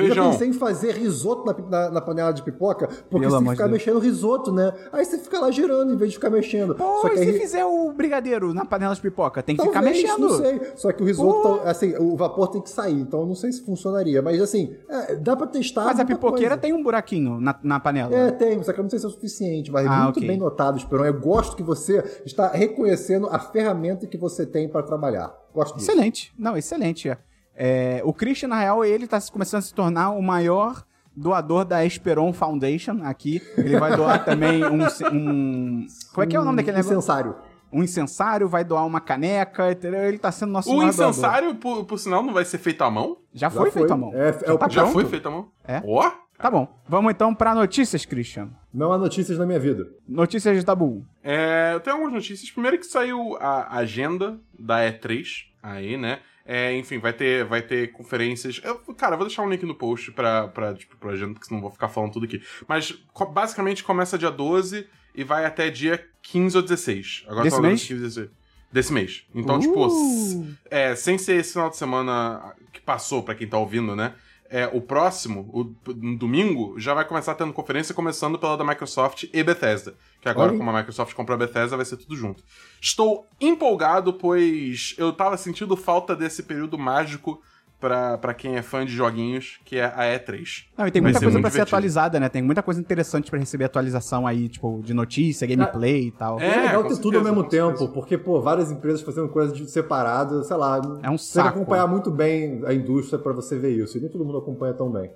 Eu 0.02 0.08
já 0.08 0.14
Feijão. 0.14 0.30
pensei 0.32 0.48
em 0.48 0.52
fazer 0.52 0.94
risoto 0.94 1.44
na, 1.44 1.68
na- 1.68 1.90
na 1.90 2.00
panela 2.00 2.32
de 2.32 2.42
pipoca, 2.42 2.86
porque 2.86 3.26
Pelo 3.26 3.30
você 3.30 3.50
ficar 3.50 3.64
Deus. 3.64 3.70
mexendo 3.70 3.98
risoto, 3.98 4.52
né? 4.52 4.72
Aí 4.92 5.04
você 5.04 5.18
fica 5.18 5.38
lá 5.40 5.50
girando 5.50 5.92
em 5.92 5.96
vez 5.96 6.10
de 6.10 6.16
ficar 6.16 6.30
mexendo. 6.30 6.74
Pô, 6.74 7.00
Só 7.02 7.08
e 7.08 7.10
que 7.10 7.16
se 7.18 7.22
aí, 7.30 7.38
fizer 7.38 7.64
o 7.64 7.92
brigadeiro 7.92 8.52
na 8.54 8.64
panela 8.64 8.94
de 8.94 9.00
pipoca? 9.00 9.42
Tem 9.42 9.56
que 9.56 9.62
Talvez, 9.62 9.96
ficar 9.98 10.12
mexendo. 10.16 10.28
Não 10.28 10.38
sei. 10.38 10.60
Só 10.76 10.92
que 10.92 11.02
o 11.02 11.06
risoto, 11.06 11.60
assim, 11.64 11.94
o 11.96 12.16
vapor 12.16 12.48
tem 12.48 12.60
que 12.62 12.70
sair, 12.70 13.00
então 13.00 13.20
eu 13.20 13.26
não 13.26 13.34
sei 13.34 13.52
se 13.52 13.62
funcionaria. 13.64 14.20
Mas 14.22 14.40
assim, 14.40 14.74
é, 14.88 15.14
dá 15.16 15.34
pra 15.36 15.46
testar. 15.46 15.84
Mas 15.84 16.00
a 16.00 16.04
pipoqueira 16.04 16.50
coisa. 16.56 16.60
tem 16.60 16.72
um 16.72 16.82
buraquinho 16.82 17.40
na, 17.40 17.58
na 17.62 17.80
panela. 17.80 18.14
É, 18.14 18.30
tem, 18.30 18.62
só 18.62 18.72
que 18.72 18.80
eu 18.80 18.82
não 18.82 18.90
sei 18.90 18.98
se 18.98 19.04
é 19.04 19.08
o 19.08 19.10
suficiente, 19.12 19.70
mas 19.70 19.86
Ah, 19.86 20.04
muito 20.04 20.16
ok. 20.18 20.28
bem 20.28 20.38
notado, 20.38 20.76
Esperon. 20.78 21.04
Eu 21.04 21.18
gosto 21.20 21.56
que 21.56 21.62
você 21.62 22.02
está 22.24 22.48
reconhecendo 22.48 23.28
a 23.30 23.38
ferramenta 23.38 24.06
que 24.06 24.16
você 24.18 24.44
tem 24.46 24.68
para 24.68 24.82
trabalhar. 24.82 25.34
Gosto 25.54 25.76
disso. 25.76 25.90
Excelente. 25.90 26.32
Não, 26.38 26.56
excelente. 26.56 27.08
é. 27.08 27.18
É, 27.56 28.00
o 28.04 28.12
Christian, 28.12 28.48
na 28.48 28.58
real, 28.60 28.84
ele 28.84 29.06
tá 29.06 29.18
começando 29.32 29.60
a 29.60 29.62
se 29.62 29.72
tornar 29.74 30.10
o 30.10 30.22
maior 30.22 30.84
doador 31.16 31.64
da 31.64 31.84
Esperon 31.84 32.32
Foundation 32.32 33.00
aqui. 33.02 33.40
Ele 33.56 33.78
vai 33.80 33.96
doar 33.96 34.24
também 34.24 34.62
um, 34.64 34.84
um- 35.12 35.86
Como 36.12 36.24
é 36.24 36.26
que 36.26 36.36
é 36.36 36.40
o 36.40 36.44
nome 36.44 36.58
daquele 36.58 36.76
negócio? 36.76 36.96
Incensário. 36.98 37.34
Um 37.72 37.82
incensário, 37.82 38.48
vai 38.48 38.64
doar 38.64 38.86
uma 38.86 39.00
caneca, 39.00 39.72
entendeu? 39.72 40.00
Ele 40.04 40.18
tá 40.18 40.30
sendo 40.30 40.52
nosso 40.52 40.70
O 40.70 40.76
maior 40.76 40.92
doador. 40.92 41.10
incensário, 41.10 41.54
por, 41.56 41.84
por 41.84 41.98
sinal, 41.98 42.22
não 42.22 42.32
vai 42.32 42.44
ser 42.44 42.58
feito 42.58 42.82
à 42.82 42.90
mão? 42.90 43.16
Já 43.32 43.48
Já 43.48 43.50
foi 43.50 43.70
foi. 43.70 43.80
feito 43.80 43.92
à 43.92 43.96
mão. 43.96 44.12
É, 44.14 44.28
é 44.44 44.52
o- 44.52 44.58
tá 44.58 44.68
Já 44.68 44.86
foi 44.86 45.04
feito 45.06 45.26
à 45.26 45.30
mão? 45.30 45.48
É. 45.66 45.82
Ó! 45.84 46.10
Tá 46.38 46.50
bom. 46.50 46.68
Vamos 46.86 47.10
então 47.12 47.34
pra 47.34 47.54
notícias, 47.54 48.04
Christian. 48.04 48.50
Não 48.72 48.92
há 48.92 48.98
notícias 48.98 49.38
na 49.38 49.46
minha 49.46 49.58
vida. 49.58 49.88
Notícias 50.06 50.54
de 50.58 50.62
Tabu. 50.64 51.02
É, 51.24 51.70
eu 51.72 51.80
tenho 51.80 51.96
algumas 51.96 52.12
notícias. 52.14 52.50
Primeiro 52.50 52.78
que 52.78 52.84
saiu 52.84 53.36
a 53.40 53.78
agenda 53.78 54.38
da 54.58 54.80
E3 54.80 55.24
aí, 55.62 55.96
né? 55.96 56.18
É, 56.48 56.76
enfim, 56.76 56.98
vai 56.98 57.12
ter, 57.12 57.44
vai 57.44 57.60
ter 57.60 57.90
conferências. 57.92 58.60
Eu, 58.62 58.76
cara, 58.94 59.14
eu 59.14 59.18
vou 59.18 59.26
deixar 59.26 59.42
um 59.42 59.50
link 59.50 59.64
no 59.66 59.74
post 59.74 60.12
pra, 60.12 60.46
pra, 60.46 60.74
tipo, 60.74 60.96
pra 60.96 61.10
agenda, 61.10 61.32
porque 61.34 61.46
senão 61.48 61.60
vou 61.60 61.70
ficar 61.72 61.88
falando 61.88 62.12
tudo 62.12 62.24
aqui. 62.26 62.40
Mas 62.68 62.92
co- 63.12 63.26
basicamente 63.26 63.82
começa 63.82 64.16
dia 64.16 64.30
12 64.30 64.86
e 65.14 65.24
vai 65.24 65.44
até 65.44 65.68
dia 65.70 66.04
15 66.22 66.56
ou 66.56 66.62
16. 66.62 67.24
Agora 67.26 67.42
Desse 67.42 67.56
tá 67.56 67.62
mês? 67.62 67.80
15 67.82 67.94
ou 67.94 68.00
16. 68.08 68.30
Desse 68.72 68.92
mês. 68.92 69.24
Então, 69.34 69.56
Uh! 69.56 69.60
tipo, 69.60 70.46
é, 70.70 70.94
sem 70.94 71.18
ser 71.18 71.36
esse 71.40 71.52
final 71.54 71.70
de 71.70 71.76
semana 71.76 72.54
que 72.72 72.80
passou, 72.80 73.22
pra 73.22 73.34
quem 73.34 73.48
tá 73.48 73.58
ouvindo, 73.58 73.96
né? 73.96 74.14
É, 74.50 74.66
o 74.72 74.80
próximo, 74.80 75.48
o, 75.52 75.92
no 75.92 76.16
domingo, 76.16 76.78
já 76.78 76.94
vai 76.94 77.04
começar 77.04 77.34
tendo 77.34 77.52
conferência, 77.52 77.94
começando 77.94 78.38
pela 78.38 78.56
da 78.56 78.64
Microsoft 78.64 79.24
e 79.32 79.42
Bethesda. 79.42 79.94
Que 80.20 80.28
agora, 80.28 80.52
aí. 80.52 80.58
como 80.58 80.70
a 80.70 80.72
Microsoft 80.78 81.14
comprou 81.14 81.34
a 81.34 81.38
Bethesda, 81.38 81.76
vai 81.76 81.84
ser 81.84 81.96
tudo 81.96 82.16
junto. 82.16 82.42
Estou 82.80 83.26
empolgado, 83.40 84.12
pois 84.12 84.94
eu 84.98 85.12
tava 85.12 85.36
sentindo 85.36 85.76
falta 85.76 86.14
desse 86.14 86.42
período 86.42 86.78
mágico 86.78 87.42
pra, 87.80 88.16
pra 88.18 88.32
quem 88.34 88.56
é 88.56 88.62
fã 88.62 88.84
de 88.84 88.92
joguinhos, 88.92 89.58
que 89.64 89.76
é 89.76 89.84
a 89.84 90.18
E3. 90.18 90.64
Não, 90.76 90.86
e 90.86 90.90
tem 90.90 91.02
Vai 91.02 91.12
muita 91.12 91.24
coisa 91.24 91.40
pra 91.40 91.50
ser 91.50 91.60
atualizada, 91.62 92.18
né? 92.18 92.28
Tem 92.28 92.42
muita 92.42 92.62
coisa 92.62 92.80
interessante 92.80 93.30
pra 93.30 93.38
receber 93.38 93.64
atualização 93.64 94.26
aí, 94.26 94.48
tipo, 94.48 94.80
de 94.82 94.94
notícia, 94.94 95.46
gameplay 95.46 96.08
e 96.08 96.10
tal. 96.10 96.40
É, 96.40 96.46
É, 96.46 96.60
legal 96.62 96.82
ter 96.84 96.96
tudo 96.96 97.18
ao 97.18 97.24
certeza, 97.24 97.24
mesmo 97.24 97.44
tempo, 97.48 97.68
certeza. 97.78 97.92
porque, 97.92 98.16
pô, 98.18 98.40
várias 98.40 98.70
empresas 98.70 99.02
fazendo 99.02 99.28
coisas 99.28 99.56
de 99.56 99.70
separado, 99.70 100.42
sei 100.44 100.56
lá. 100.56 100.76
É 101.02 101.10
um 101.10 101.18
Você 101.18 101.34
tem 101.34 101.42
que 101.42 101.48
saco. 101.48 101.48
acompanhar 101.60 101.86
muito 101.86 102.10
bem 102.10 102.62
a 102.66 102.72
indústria 102.72 103.18
pra 103.18 103.32
você 103.32 103.58
ver 103.58 103.70
isso. 103.76 103.98
E 103.98 104.00
nem 104.00 104.10
todo 104.10 104.24
mundo 104.24 104.38
acompanha 104.38 104.74
tão 104.74 104.90
bem. 104.90 105.10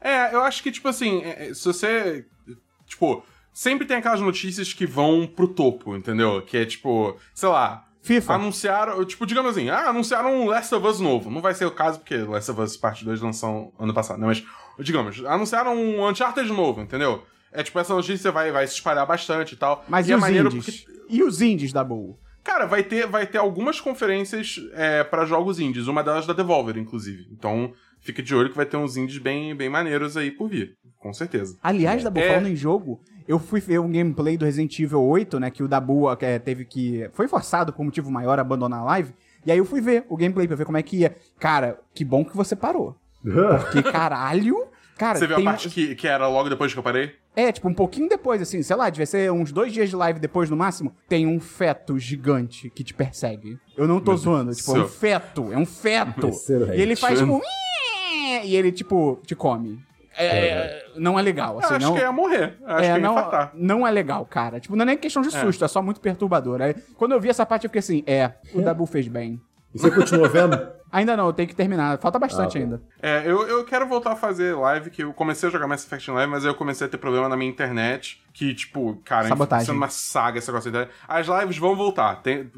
É, 0.00 0.32
eu 0.34 0.42
acho 0.42 0.62
que, 0.62 0.70
tipo 0.70 0.88
assim, 0.88 1.22
é, 1.22 1.48
é, 1.50 1.54
se 1.54 1.64
você. 1.64 2.24
Tipo, 2.86 3.22
sempre 3.52 3.86
tem 3.86 3.96
aquelas 3.96 4.20
notícias 4.20 4.72
que 4.72 4.86
vão 4.86 5.26
pro 5.26 5.48
topo, 5.48 5.96
entendeu? 5.96 6.40
Que 6.42 6.58
é 6.58 6.64
tipo, 6.64 7.16
sei 7.34 7.48
lá. 7.48 7.84
FIFA. 8.08 8.34
Anunciaram, 8.34 9.04
tipo, 9.04 9.26
digamos 9.26 9.50
assim, 9.52 9.68
ah, 9.68 9.88
anunciaram 9.90 10.34
um 10.34 10.46
Last 10.46 10.74
of 10.74 10.86
Us 10.86 10.98
novo. 11.00 11.30
Não 11.30 11.40
vai 11.40 11.54
ser 11.54 11.66
o 11.66 11.70
caso, 11.70 11.98
porque 11.98 12.16
Last 12.16 12.50
of 12.50 12.60
Us 12.60 12.76
Parte 12.76 13.04
2 13.04 13.20
lançou 13.20 13.72
ano 13.78 13.92
passado, 13.94 14.18
né? 14.18 14.26
Mas, 14.26 14.42
digamos, 14.80 15.24
anunciaram 15.24 15.76
um 15.76 16.06
Uncharted 16.08 16.50
novo, 16.50 16.80
entendeu? 16.80 17.22
É 17.52 17.62
tipo, 17.62 17.78
essa 17.78 17.94
notícia 17.94 18.30
vai, 18.32 18.50
vai 18.50 18.66
se 18.66 18.74
espalhar 18.74 19.06
bastante 19.06 19.52
e 19.52 19.56
tal. 19.56 19.84
Mas 19.88 20.06
e 20.06 20.10
e, 20.10 20.12
é 20.12 20.16
os 20.16 20.20
maneiro 20.20 20.48
indies? 20.48 20.84
porque 20.84 21.02
E 21.08 21.22
os 21.22 21.40
indies 21.40 21.72
da 21.72 21.84
Bull? 21.84 22.18
Cara, 22.44 22.64
vai 22.66 22.82
ter, 22.82 23.06
vai 23.06 23.26
ter 23.26 23.36
algumas 23.38 23.78
conferências 23.80 24.56
é, 24.72 25.04
para 25.04 25.26
jogos 25.26 25.60
indies, 25.60 25.86
uma 25.86 26.02
delas 26.02 26.26
da 26.26 26.32
Devolver, 26.32 26.78
inclusive. 26.78 27.26
Então, 27.30 27.72
fica 28.00 28.22
de 28.22 28.34
olho 28.34 28.48
que 28.48 28.56
vai 28.56 28.64
ter 28.64 28.76
uns 28.78 28.96
indies 28.96 29.18
bem, 29.18 29.54
bem 29.54 29.68
maneiros 29.68 30.16
aí 30.16 30.30
por 30.30 30.48
vir, 30.48 30.74
com 30.98 31.12
certeza. 31.12 31.58
Aliás, 31.62 32.02
Dabu, 32.02 32.18
É. 32.20 32.28
falando 32.28 32.48
em 32.48 32.56
jogo, 32.56 33.02
eu 33.28 33.38
fui 33.38 33.60
ver 33.60 33.78
um 33.78 33.92
gameplay 33.92 34.36
do 34.36 34.44
Resident 34.44 34.76
Evil 34.80 35.02
8, 35.02 35.38
né? 35.38 35.50
Que 35.50 35.62
o 35.62 35.68
Dabu 35.68 36.10
é, 36.20 36.38
teve 36.38 36.64
que. 36.64 37.08
Foi 37.12 37.28
forçado 37.28 37.72
por 37.72 37.84
motivo 37.84 38.10
maior 38.10 38.38
a 38.38 38.42
abandonar 38.42 38.80
a 38.80 38.84
live. 38.84 39.12
E 39.46 39.52
aí 39.52 39.58
eu 39.58 39.64
fui 39.64 39.80
ver 39.80 40.04
o 40.08 40.16
gameplay 40.16 40.46
pra 40.48 40.56
ver 40.56 40.64
como 40.64 40.78
é 40.78 40.82
que 40.82 40.96
ia. 40.96 41.14
Cara, 41.38 41.78
que 41.94 42.04
bom 42.04 42.24
que 42.24 42.34
você 42.36 42.56
parou. 42.56 42.96
Porque 43.22 43.82
caralho. 43.82 44.66
Cara, 44.96 45.16
Você 45.16 45.28
viu 45.28 45.36
a 45.36 45.38
tem 45.38 45.46
um- 45.46 45.50
parte 45.50 45.70
que, 45.70 45.94
que 45.94 46.08
era 46.08 46.26
logo 46.26 46.48
depois 46.48 46.72
que 46.72 46.78
eu 46.78 46.82
parei? 46.82 47.12
É, 47.36 47.52
tipo, 47.52 47.68
um 47.68 47.74
pouquinho 47.74 48.08
depois, 48.08 48.42
assim, 48.42 48.60
sei 48.64 48.74
lá, 48.74 48.90
devia 48.90 49.06
ser 49.06 49.30
uns 49.30 49.52
dois 49.52 49.72
dias 49.72 49.88
de 49.90 49.94
live 49.94 50.18
depois 50.18 50.50
no 50.50 50.56
máximo. 50.56 50.92
Tem 51.08 51.24
um 51.24 51.38
feto 51.38 51.96
gigante 52.00 52.68
que 52.68 52.82
te 52.82 52.92
persegue. 52.92 53.56
Eu 53.76 53.86
não 53.86 54.00
tô 54.00 54.16
zoando, 54.16 54.52
tipo, 54.52 54.76
é 54.76 54.80
um 54.80 54.88
feto, 54.88 55.52
é 55.52 55.56
um 55.56 55.64
feto. 55.64 56.26
Excelente. 56.26 56.76
E 56.76 56.80
ele 56.82 56.96
faz 56.96 57.20
tipo. 57.20 57.40
E 58.44 58.54
ele, 58.54 58.70
tipo, 58.70 59.18
te 59.24 59.34
come. 59.34 59.80
É, 60.24 60.86
não 60.96 61.18
é 61.18 61.22
legal, 61.22 61.58
assim, 61.58 61.74
eu 61.74 61.76
acho 61.76 61.86
não. 61.86 61.94
que 61.94 62.00
ia 62.00 62.12
morrer. 62.12 62.56
Eu 62.60 62.66
acho 62.68 62.78
é, 62.78 62.80
que 62.80 62.86
ia 62.86 62.98
não, 62.98 63.12
infartar. 63.12 63.52
não 63.54 63.86
é 63.86 63.90
legal, 63.90 64.26
cara. 64.26 64.58
Tipo, 64.58 64.74
não 64.76 64.82
é 64.82 64.86
nem 64.86 64.96
questão 64.96 65.22
de 65.22 65.30
susto, 65.30 65.64
é, 65.64 65.68
só 65.68 65.80
muito 65.80 66.00
perturbador. 66.00 66.60
Aí, 66.60 66.74
quando 66.96 67.12
eu 67.12 67.20
vi 67.20 67.28
essa 67.28 67.46
parte, 67.46 67.64
eu 67.64 67.70
fiquei 67.70 67.80
assim, 67.80 68.02
é, 68.06 68.32
o 68.54 68.60
Dabu 68.60 68.84
fez 68.86 69.06
bem. 69.08 69.40
E 69.74 69.78
você 69.78 69.90
continuou 69.90 70.28
vendo? 70.28 70.58
Ainda 70.90 71.14
não, 71.18 71.26
eu 71.26 71.34
tenho 71.34 71.46
que 71.46 71.54
terminar. 71.54 71.98
Falta 71.98 72.18
bastante 72.18 72.56
Ah, 72.56 72.60
tá. 72.60 72.64
ainda. 72.64 72.82
É, 73.02 73.22
eu, 73.30 73.46
eu 73.46 73.62
quero 73.62 73.86
voltar 73.86 74.12
a 74.12 74.16
fazer 74.16 74.56
live, 74.56 74.88
que 74.88 75.02
eu 75.04 75.12
comecei 75.12 75.46
a 75.46 75.52
jogar 75.52 75.66
Mass 75.66 75.84
Effect 75.84 76.10
live, 76.10 76.32
mas 76.32 76.46
aí 76.46 76.50
eu 76.50 76.54
comecei 76.54 76.86
a 76.86 76.88
ter 76.88 76.96
problema 76.96 77.28
na 77.28 77.36
minha 77.36 77.50
internet, 77.50 78.24
que, 78.32 78.54
tipo, 78.54 78.96
cara, 79.04 79.24
enfim, 79.24 79.28
Sabotagem. 79.28 79.66
tá 79.66 79.70
sendo 79.70 79.76
uma 79.76 79.90
saga 79.90 80.38
esse 80.38 80.48
negócio 80.48 80.72
da 80.72 80.78
internet. 80.84 80.96
As 81.06 81.26
lives 81.26 81.58
vão 81.58 81.76
voltar, 81.76 82.16
tem- 82.22 82.50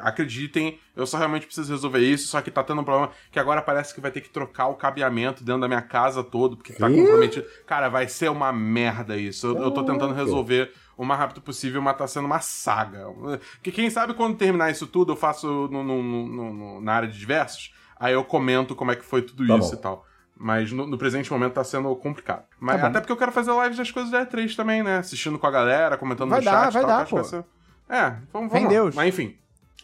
acreditem, 0.00 0.80
eu 0.96 1.06
só 1.06 1.16
realmente 1.16 1.46
preciso 1.46 1.72
resolver 1.72 2.00
isso, 2.00 2.26
só 2.28 2.40
que 2.40 2.50
tá 2.50 2.62
tendo 2.64 2.80
um 2.80 2.84
problema 2.84 3.10
que 3.30 3.38
agora 3.38 3.62
parece 3.62 3.94
que 3.94 4.00
vai 4.00 4.10
ter 4.10 4.20
que 4.20 4.30
trocar 4.30 4.66
o 4.66 4.74
cabeamento 4.74 5.44
dentro 5.44 5.60
da 5.60 5.68
minha 5.68 5.82
casa 5.82 6.24
todo, 6.24 6.56
porque 6.56 6.72
tá 6.72 6.90
comprometido. 6.90 7.46
Cara, 7.66 7.88
vai 7.88 8.08
ser 8.08 8.30
uma 8.30 8.52
merda 8.52 9.16
isso. 9.16 9.46
Eu, 9.46 9.58
eu 9.62 9.70
tô 9.70 9.84
tentando 9.84 10.12
resolver 10.12 10.72
o 10.96 11.04
mais 11.04 11.20
rápido 11.20 11.40
possível, 11.40 11.80
mas 11.82 11.96
tá 11.96 12.06
sendo 12.06 12.24
uma 12.26 12.40
saga. 12.40 13.06
Que 13.62 13.70
quem 13.70 13.90
sabe 13.90 14.14
quando 14.14 14.36
terminar 14.36 14.70
isso 14.70 14.86
tudo, 14.86 15.12
eu 15.12 15.16
faço 15.16 15.68
no- 15.70 15.82
no- 15.84 16.02
no- 16.02 16.80
na 16.80 16.92
área 16.94 17.08
de 17.08 17.18
diversos, 17.18 17.74
aí 17.98 18.12
eu 18.14 18.24
comento 18.24 18.74
como 18.74 18.90
é 18.92 18.96
que 18.96 19.04
foi 19.04 19.22
tudo 19.22 19.46
Tá 19.46 19.56
isso 19.56 19.72
bom. 19.72 19.76
e 19.76 19.80
tal. 19.82 20.06
Mas 20.38 20.70
no, 20.70 20.86
no 20.86 20.98
presente 20.98 21.32
momento 21.32 21.54
tá 21.54 21.64
sendo 21.64 21.94
complicado. 21.96 22.44
Mas, 22.60 22.76
Tá 22.76 22.82
bom. 22.82 22.88
até 22.88 23.00
porque 23.00 23.12
eu 23.12 23.16
quero 23.16 23.32
fazer 23.32 23.52
lives 23.62 23.78
das 23.78 23.90
coisas 23.90 24.10
da 24.10 24.20
E3 24.26 24.54
também, 24.54 24.82
né? 24.82 24.98
Assistindo 24.98 25.38
com 25.38 25.46
a 25.46 25.50
galera, 25.50 25.96
comentando 25.96 26.28
Vai 26.30 26.40
no 26.40 26.44
dar, 26.44 26.64
chat 26.64 26.72
vai 26.74 26.82
tal. 26.82 26.90
dar, 26.90 27.06
pô. 27.06 27.16
vai 27.16 27.24
ser- 27.24 27.44
É, 27.88 28.16
vamos, 28.32 28.52
vamos. 28.52 28.68
Deus. 28.68 28.94
Mas 28.94 29.08
enfim. 29.08 29.36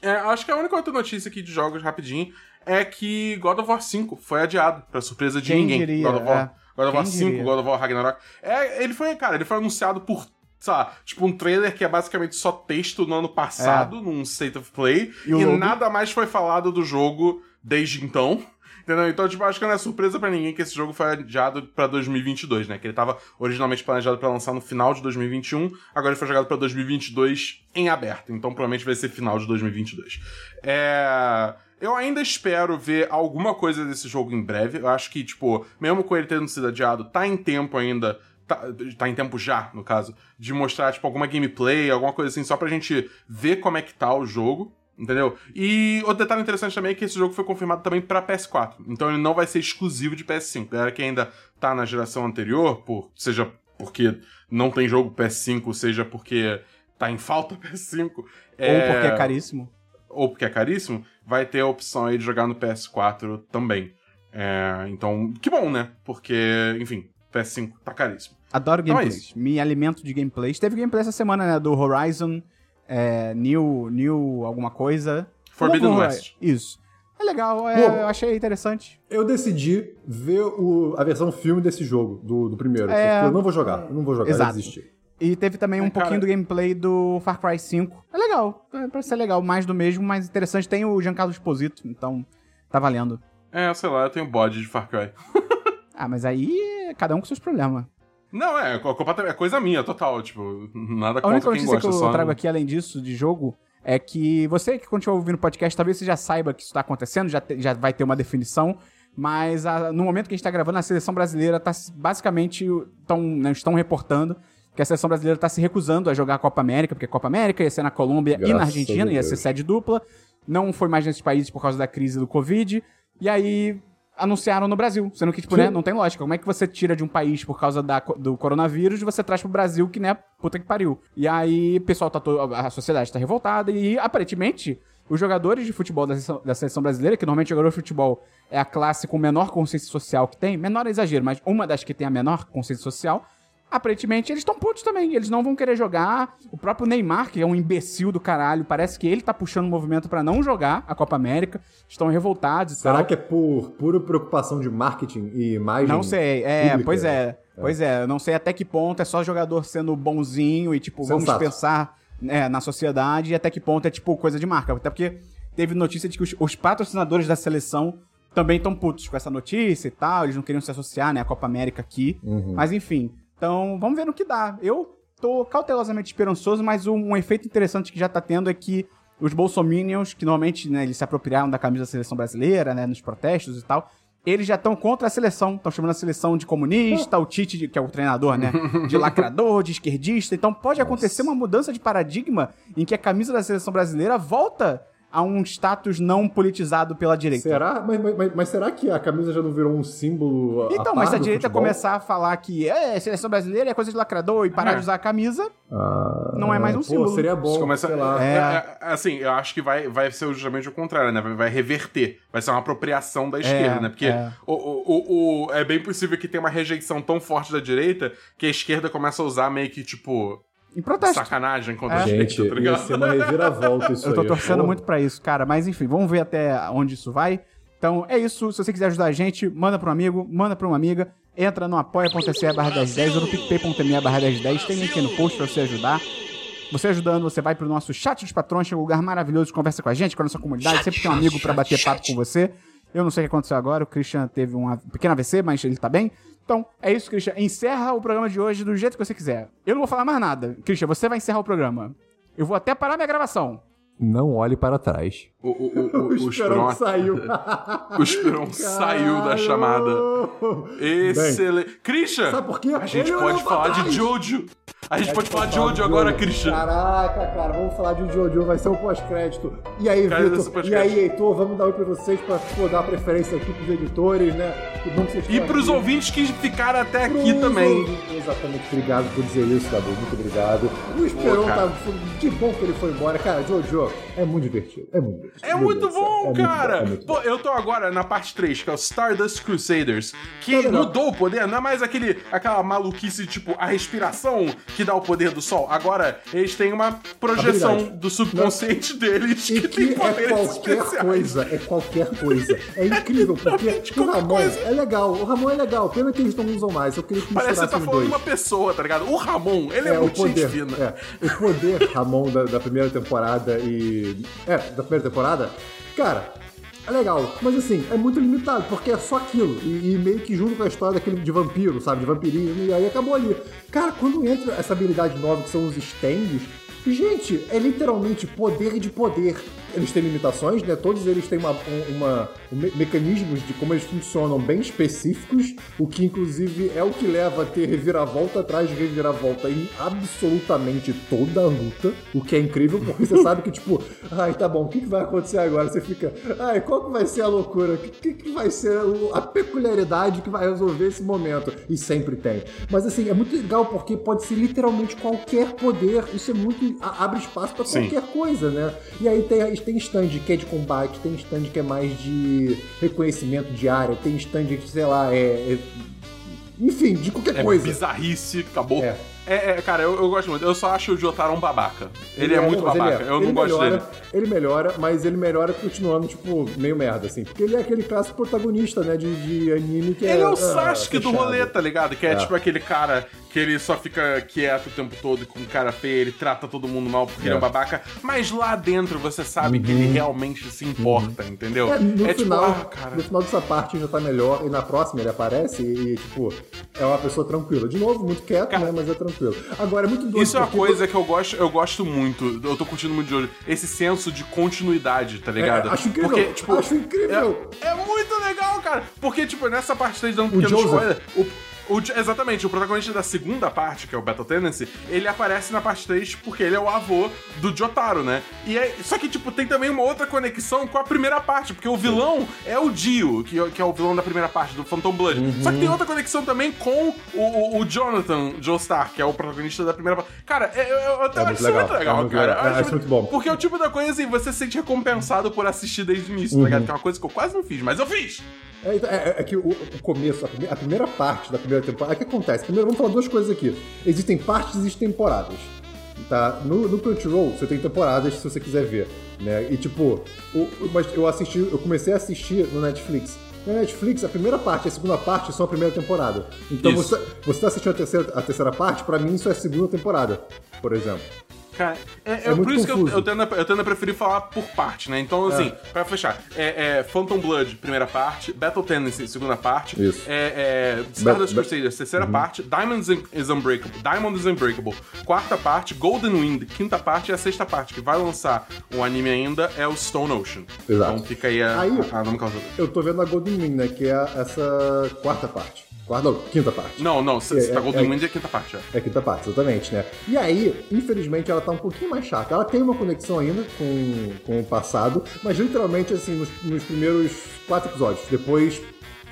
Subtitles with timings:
[0.02, 2.34] É, acho que a única outra notícia aqui de jogos, rapidinho,
[2.66, 5.78] é que God of War 5 foi adiado, pra surpresa de Quem ninguém.
[5.78, 6.50] diria, God of War, é.
[6.76, 7.44] God of War Quem 5, diria?
[7.44, 8.20] God of War Ragnarok.
[8.42, 10.26] É, ele foi, cara, ele foi anunciado por,
[10.62, 14.56] sei lá, tipo um trailer que é basicamente só texto no ano passado, num State
[14.58, 18.40] of Play, E e nada mais foi falado do jogo desde então.
[18.82, 19.08] Entendeu?
[19.08, 21.86] Então, tipo, acho que não é surpresa pra ninguém que esse jogo foi adiado pra
[21.88, 22.78] 2022, né?
[22.78, 26.46] Que ele tava originalmente planejado pra lançar no final de 2021, agora ele foi jogado
[26.46, 28.32] pra 2022 em aberto.
[28.32, 30.20] Então, provavelmente vai ser final de 2022.
[30.62, 31.54] É...
[31.80, 34.78] Eu ainda espero ver alguma coisa desse jogo em breve.
[34.78, 38.20] Eu acho que, tipo, mesmo com ele tendo sido adiado, tá em tempo ainda
[38.54, 38.66] tá,
[38.98, 42.56] tá em tempo já, no caso, de mostrar, tipo, alguma gameplay, alguma coisa assim, só
[42.56, 44.72] pra gente ver como é que tá o jogo.
[44.98, 45.36] Entendeu?
[45.54, 48.74] E outro detalhe interessante também é que esse jogo foi confirmado também pra PS4.
[48.86, 50.68] Então ele não vai ser exclusivo de PS5.
[50.68, 56.04] Galera que ainda tá na geração anterior, por, seja porque não tem jogo PS5, seja
[56.04, 56.60] porque
[56.98, 58.10] tá em falta PS5.
[58.16, 58.24] Ou
[58.56, 59.72] porque é caríssimo.
[60.08, 63.94] ou porque é caríssimo, vai ter a opção aí de jogar no PS4 também.
[64.30, 65.90] É, então, que bom, né?
[66.04, 68.36] Porque, enfim, PS5 tá caríssimo.
[68.52, 69.34] Adoro Então é gameplays.
[69.34, 70.58] Me alimento de gameplays.
[70.58, 71.58] Teve gameplay essa semana, né?
[71.60, 72.42] Do Horizon,
[72.88, 75.26] é, New, New alguma coisa.
[75.50, 76.34] Forbidden West.
[76.40, 76.80] Isso.
[77.20, 77.96] É legal, é, Pô.
[77.98, 79.00] eu achei interessante.
[79.08, 82.90] Eu decidi ver o- a versão filme desse jogo, do, do primeiro.
[82.90, 83.14] É.
[83.20, 84.58] Porque eu não vou jogar, eu não vou jogar, Exato.
[85.20, 88.04] E teve também um É, cara- pouquinho do gameplay do Far Cry 5.
[88.12, 90.68] É legal, é, parece ser legal, mais do mesmo, mas interessante.
[90.68, 92.26] Tem o Giancarlo Esposito, então
[92.68, 93.20] tá valendo.
[93.52, 95.12] É, sei lá, eu tenho bode de Far Cry.
[96.04, 96.50] Ah, mas aí
[96.88, 97.84] é cada um com seus problemas.
[98.32, 100.20] Não, é, é coisa minha, total.
[100.22, 102.10] Tipo, nada A única contra quem notícia que gosta, eu só...
[102.10, 105.96] trago aqui, além disso, de jogo, é que você que continua ouvindo o podcast, talvez
[105.98, 108.78] você já saiba que isso tá acontecendo, já, te- já vai ter uma definição,
[109.16, 112.66] mas a- no momento que a gente tá gravando, a seleção brasileira tá se- basicamente
[113.06, 114.36] tão, né, estão reportando
[114.74, 117.26] que a seleção brasileira tá se recusando a jogar a Copa América, porque a Copa
[117.28, 120.00] América ia ser na Colômbia e Graças na Argentina, a ia ser sede dupla.
[120.48, 122.82] Não foi mais nesses países por causa da crise do Covid.
[123.20, 123.78] E aí
[124.22, 126.22] anunciaram no Brasil, sendo que, tipo, Que- né, não tem lógica.
[126.22, 129.22] Como é que você tira de um país por causa da, do coronavírus e você
[129.22, 131.00] traz pro Brasil, que, né, puta que pariu.
[131.16, 135.72] E aí, o pessoal tá todo, a sociedade tá revoltada e, aparentemente, os jogadores de
[135.72, 139.18] futebol da seleção, da seleção brasileira, que normalmente jogador de futebol é a classe com
[139.18, 142.44] menor consciência social que tem, menor é exagero, mas uma das que tem a menor
[142.46, 143.24] consciência social,
[143.72, 145.14] aparentemente eles estão putos também.
[145.14, 146.36] Eles não vão querer jogar.
[146.50, 149.68] O próprio Neymar, que é um imbecil do caralho, parece que ele tá puxando o
[149.68, 151.60] movimento pra não jogar a Copa América.
[151.88, 153.06] Estão revoltados e Será tal.
[153.06, 155.88] que é por pura preocupação de marketing e imagem?
[155.88, 156.84] Não sei, é, pública?
[156.84, 157.38] pois é.
[157.54, 161.04] Pois é, eu não sei até que ponto é só jogador sendo bonzinho e, tipo,
[161.04, 161.38] vamos Sensato.
[161.38, 164.72] pensar né, na sociedade e até que ponto é, tipo, coisa de marca.
[164.72, 165.18] Até porque
[165.54, 167.98] teve notícia de que os, os patrocinadores da seleção
[168.34, 171.24] também estão putos com essa notícia e tal, eles não queriam se associar, né, à
[171.24, 172.18] Copa América aqui.
[172.22, 172.54] Uhum.
[172.54, 173.12] Mas enfim,
[173.42, 174.56] então vamos ver no que dá.
[174.62, 178.86] Eu tô cautelosamente esperançoso, mas um, um efeito interessante que já tá tendo é que
[179.20, 183.00] os bolsominions, que normalmente né, eles se apropriaram da camisa da seleção brasileira, né, nos
[183.00, 183.90] protestos e tal,
[184.24, 187.66] eles já estão contra a seleção, estão chamando a seleção de comunista, o Tite, de-
[187.66, 188.52] que é o treinador, né,
[188.88, 190.36] de lacrador, de esquerdista.
[190.36, 194.84] Então pode acontecer uma mudança de paradigma em que a camisa da seleção brasileira volta
[195.12, 197.42] a um status não politizado pela direita.
[197.48, 197.80] Será?
[197.86, 200.68] Mas, mas- mas- será que a camisa já não virou um símbolo?
[200.68, 201.62] a- Então, mas se a direita futebol?
[201.62, 204.74] começar a falar que é, seleção brasileira é coisa de lacrador e parar É.
[204.76, 207.14] de usar a camisa, Ah, não é mais um pô, símbolo.
[207.14, 208.22] Seria bom, Isso começa, sei lá.
[208.24, 211.20] é, é, assim, eu acho que vai, vai ser justamente o contrário, né?
[211.20, 212.18] Vai, vai reverter.
[212.32, 213.88] Vai ser uma apropriação da esquerda, né?
[213.88, 214.30] Porque é.
[214.46, 218.12] O, o, o, o- é bem possível que tenha uma rejeição tão forte da direita
[218.38, 220.42] que a esquerda começa a usar meio que, tipo,
[220.76, 221.14] em protesto.
[221.16, 222.02] sacanagem contra É.
[222.02, 222.86] a Gente, direita, tá ia ligado?
[222.86, 224.26] ser uma reviravolta isso Eu tô aí.
[224.26, 224.66] torcendo Pô.
[224.66, 225.44] muito pra isso, cara.
[225.46, 227.40] Mas enfim, vamos ver até onde isso vai.
[227.78, 228.50] Então é isso.
[228.52, 231.12] Se você quiser ajudar a gente, manda pra um amigo, manda pra uma amiga.
[231.36, 234.64] Entra no apoia.se barra 1010 ou no picpay.me barra 1010.
[234.66, 236.00] Tem link aí no post pra você ajudar.
[236.70, 239.52] Você ajudando, você vai pro nosso chat dos patrões, que é um lugar maravilhoso de
[239.52, 240.82] conversa com a gente, com a nossa comunidade.
[240.84, 242.50] Sempre tem um amigo pra bater papo com você.
[242.94, 245.76] Eu não sei o que aconteceu agora, o Christian teve um pequeno AVC, mas ele
[245.76, 246.10] tá bem.
[246.44, 247.34] Então, é isso, Christian.
[247.36, 249.48] Encerra o programa de hoje do jeito que você quiser.
[249.64, 250.56] Eu não vou falar mais nada.
[250.64, 251.94] Christian, você vai encerrar o programa.
[252.36, 253.60] Eu vou até parar minha gravação.
[254.00, 255.28] Não olhe para trás.
[255.42, 257.14] O, o, o, o, O o Esperão Esperon, saiu.
[257.98, 259.90] o Esperon saiu da chamada.
[260.80, 261.78] Excelente.
[261.82, 262.30] Christian!
[262.30, 262.74] Sabe por quê?
[262.74, 263.90] A gente Ele pode falar de.
[263.90, 264.46] Jojo.
[264.90, 265.68] A gente pode falar de Jojo.
[265.70, 266.50] Jojo agora, Christian.
[266.52, 269.52] Caraca, cara, vamos falar de Jojo, vai ser um pós-crédito.
[269.80, 270.64] E aí, Vitor?
[270.66, 274.34] E aí, Heitor, vamos dar oi pra vocês pra pô, dar preferência aqui pros editores,
[274.34, 274.52] né?
[274.82, 275.76] Que bom que vocês E pros aqui.
[275.76, 277.80] ouvintes que ficaram até aqui Pros também.
[277.80, 278.16] ouvintes.
[278.16, 279.86] Exatamente, obrigado por dizer isso, Dabu.
[279.92, 280.70] Muito obrigado.
[280.98, 281.72] O Esperon Pô, tá.
[282.20, 283.18] Que bom que ele foi embora.
[283.18, 283.81] Cara, Jojo,
[284.16, 284.88] é muito divertido.
[284.92, 285.46] É muito divertido.
[285.46, 286.76] É muito bom, é muito cara!
[286.78, 290.12] é muito Pô, eu tô agora na parte 3, que é o Stardust Crusaders,
[290.42, 294.84] que Tá mudou o poder, não é mais aquele, aquela maluquice, tipo, a respiração que
[294.84, 295.66] dá o poder do sol.
[295.70, 297.98] Agora, eles têm uma projeção Habilidade.
[297.98, 301.02] do subconsciente deles E que, que tem é poderes qualquer especiais.
[301.06, 302.58] coisa, é qualquer coisa.
[302.76, 304.58] É incrível, porque o Ramon coisa.
[304.60, 306.96] é legal, o Ramon é legal, pena que eles não usam mais.
[306.96, 308.08] Eu queria que Parece que você tá falando de dois.
[308.08, 309.10] uma pessoa, tá ligado?
[309.10, 310.76] O Ramon, ele é, É, o muito poder, gente fina.
[311.20, 313.71] é, o poder Ramon da, da primeira temporada e.
[314.46, 315.50] É, da primeira temporada,
[315.96, 316.32] cara,
[316.86, 317.36] é legal.
[317.40, 319.58] Mas assim, é muito limitado, porque é só aquilo.
[319.62, 322.00] E, e meio que junto com a história daquele de vampiro, sabe?
[322.00, 323.36] De vampirismo, e aí acabou ali.
[323.70, 326.42] Cara, quando entra essa habilidade nova que são os stands,
[326.86, 329.36] gente, é literalmente poder de poder.
[329.74, 330.76] Eles têm limitações, né?
[330.76, 335.54] Todos eles têm uma, um- uma, um me- mecanismos de como eles funcionam bem específicos,
[335.78, 340.92] o que inclusive é o que leva a ter reviravolta atrás de reviravolta em absolutamente
[341.08, 344.64] toda a luta, o que é incrível, porque você sabe que, tipo, ai, tá bom,
[344.64, 345.68] o que, que vai acontecer agora?
[345.68, 347.74] Você fica, ai, qual que vai ser a loucura?
[347.74, 348.78] O que, que, que vai ser
[349.12, 351.52] a peculiaridade que vai resolver esse momento?
[351.68, 352.42] E sempre tem.
[352.70, 356.76] Mas assim, é muito legal porque pode ser literalmente qualquer poder, isso é muito.
[356.80, 357.88] a- abre espaço pra Sim.
[357.88, 358.74] qualquer coisa, né?
[359.00, 362.56] E aí tem, tem stand que é de combate, tem stand que é mais de
[362.80, 365.18] reconhecimento de área, tem stand que, sei lá, é.
[365.54, 365.58] é-
[366.60, 367.64] enfim, de qualquer É coisa.
[367.64, 368.84] bizarrice, acabou.
[368.84, 368.96] É.
[369.26, 370.44] É, é, cara, eu, eu gosto muito.
[370.44, 371.88] Eu só acho o Jotaro um babaca.
[372.16, 373.04] Ele, é muito mas ele babaca.
[373.04, 373.08] é.
[373.08, 373.82] Eu Ele não gosto melhora, dele.
[374.12, 377.22] Ele melhora, mas ele melhora continuando, tipo, meio merda, assim.
[377.24, 380.14] Porque ele é aquele clássico protagonista, né, de, de anime que é.
[380.14, 381.24] Ele é o ah, Sasuke do fechado.
[381.24, 381.94] rolê, tá ligado?
[381.96, 382.16] Que é, É.
[382.16, 386.12] tipo aquele cara que ele só fica quieto o tempo todo com cara feia, ele
[386.12, 387.40] trata todo mundo mal porque ele é um É.
[387.40, 391.68] babaca, mas lá dentro você sabe que ele realmente se importa, entendeu?
[391.68, 391.72] Uhum.
[391.72, 392.96] É, no, tipo, final, ah, cara.
[392.96, 396.30] no final dessa parte já tá melhor, e na próxima ele aparece e, tipo,
[396.78, 397.66] é uma pessoa tranquila.
[397.68, 399.11] De novo, muito quieto, Cara, né, mas é tranquilo.
[399.58, 400.22] Agora, é muito doido.
[400.22, 403.14] Isso é uma coisa que eu gosto, eu gosto muito, eu tô curtindo muito de
[403.14, 403.30] olho.
[403.46, 405.68] Esse senso de continuidade, tá ligado?
[405.68, 407.50] É, acho incrível, Porque, tipo, acho incrível.
[407.60, 408.82] É, é muito legal, cara.
[409.00, 411.26] Porque, tipo, nessa parte 3 dando um pequeno spoiler, o.
[411.72, 415.60] o exatamente, o protagonista da segunda parte, que é o Battle Tendency, ele aparece na
[415.60, 417.10] parte 3 porque ele é o avô
[417.40, 418.22] do Jotaro, né?
[418.46, 421.68] E é, só que, tipo, tem também uma outra conexão com a primeira parte, porque
[421.68, 424.92] o vilão é o Dio, que, que é o vilão da primeira parte, do Phantom
[424.92, 425.42] Blood.
[425.42, 425.72] Só que tem Uhum.
[425.72, 429.96] outra conexão também com o, o- o Jonathan Joestar, que é o protagonista da primeira
[430.02, 430.10] parte.
[430.26, 432.26] Cara, eu, eu, eu até É acho legal, muito legal, é muito cara.
[432.34, 432.44] legal.
[432.46, 433.04] Eu É, acho muito bom.
[433.06, 436.16] Porque é o tipo da coisa assim, você se sente recompensado por assistir desde o
[436.18, 436.64] início, tá ligado?
[436.64, 438.20] Que é uma coisa que eu quase não fiz, mas eu fiz!
[438.64, 441.64] É, então, é- é que o, o começo, a primeira, a primeira parte da primeira
[441.64, 441.94] temporada.
[441.94, 442.44] O que acontece?
[442.44, 443.56] Primeiro, vamos falar duas coisas aqui.
[443.84, 445.36] Existem partes e existem temporadas.
[446.08, 446.40] Tá?
[446.44, 448.88] No, no Crunchyroll, você tem temporadas se você quiser ver.
[449.20, 449.48] Né?
[449.50, 450.00] E tipo,
[450.34, 453.16] o- mas eu assisti, eu comecei a assistir no Netflix.
[453.46, 456.26] Na Netflix, a primeira parte e a segunda parte são a primeira temporada.
[456.50, 456.82] Então Isso.
[456.90, 459.66] você, você tá assistindo a terceira, a terceira parte, pra mim isso é a segunda
[459.68, 460.20] temporada,
[460.60, 461.00] por exemplo.
[461.56, 462.96] Cara, é, é É por isso que eu, confuso.
[462.96, 464.98] eu, tendo a, eu tendo a preferir falar por parte, né?
[464.98, 470.02] Então, assim, pra fechar, é, é Phantom Blood, primeira parte, Battle Tendency, segunda parte, Isso.
[470.08, 474.74] é, é Stardust Crusaders, terceira parte, Diamonds is Unbreakable, Diamond is Unbreakable,
[475.04, 479.10] quarta parte, Golden Wind, quinta parte e a sexta parte, que vai lançar o anime
[479.10, 480.42] ainda, é o Stone Ocean.
[480.68, 480.92] Exato.
[480.94, 482.32] Então fica aí a, Aí- a, a.
[482.56, 483.68] Eu tô vendo a Golden Wind, né?
[483.68, 485.64] Que é a- essa quarta parte.
[485.86, 486.80] Quarta, não, quinta parte.
[486.82, 488.60] Não, não, É, tá é, Golden é- Wind é a quinta parte, é.
[488.72, 489.84] É a quinta parte, exatamente, né?
[490.08, 492.34] E aí, infelizmente, ela tá um pouquinho mais chata.
[492.34, 497.12] Ela tem uma conexão ainda com, com o passado, mas literalmente, assim, nos, nos primeiros
[497.46, 498.06] quatro episódios.
[498.10, 498.60] Depois,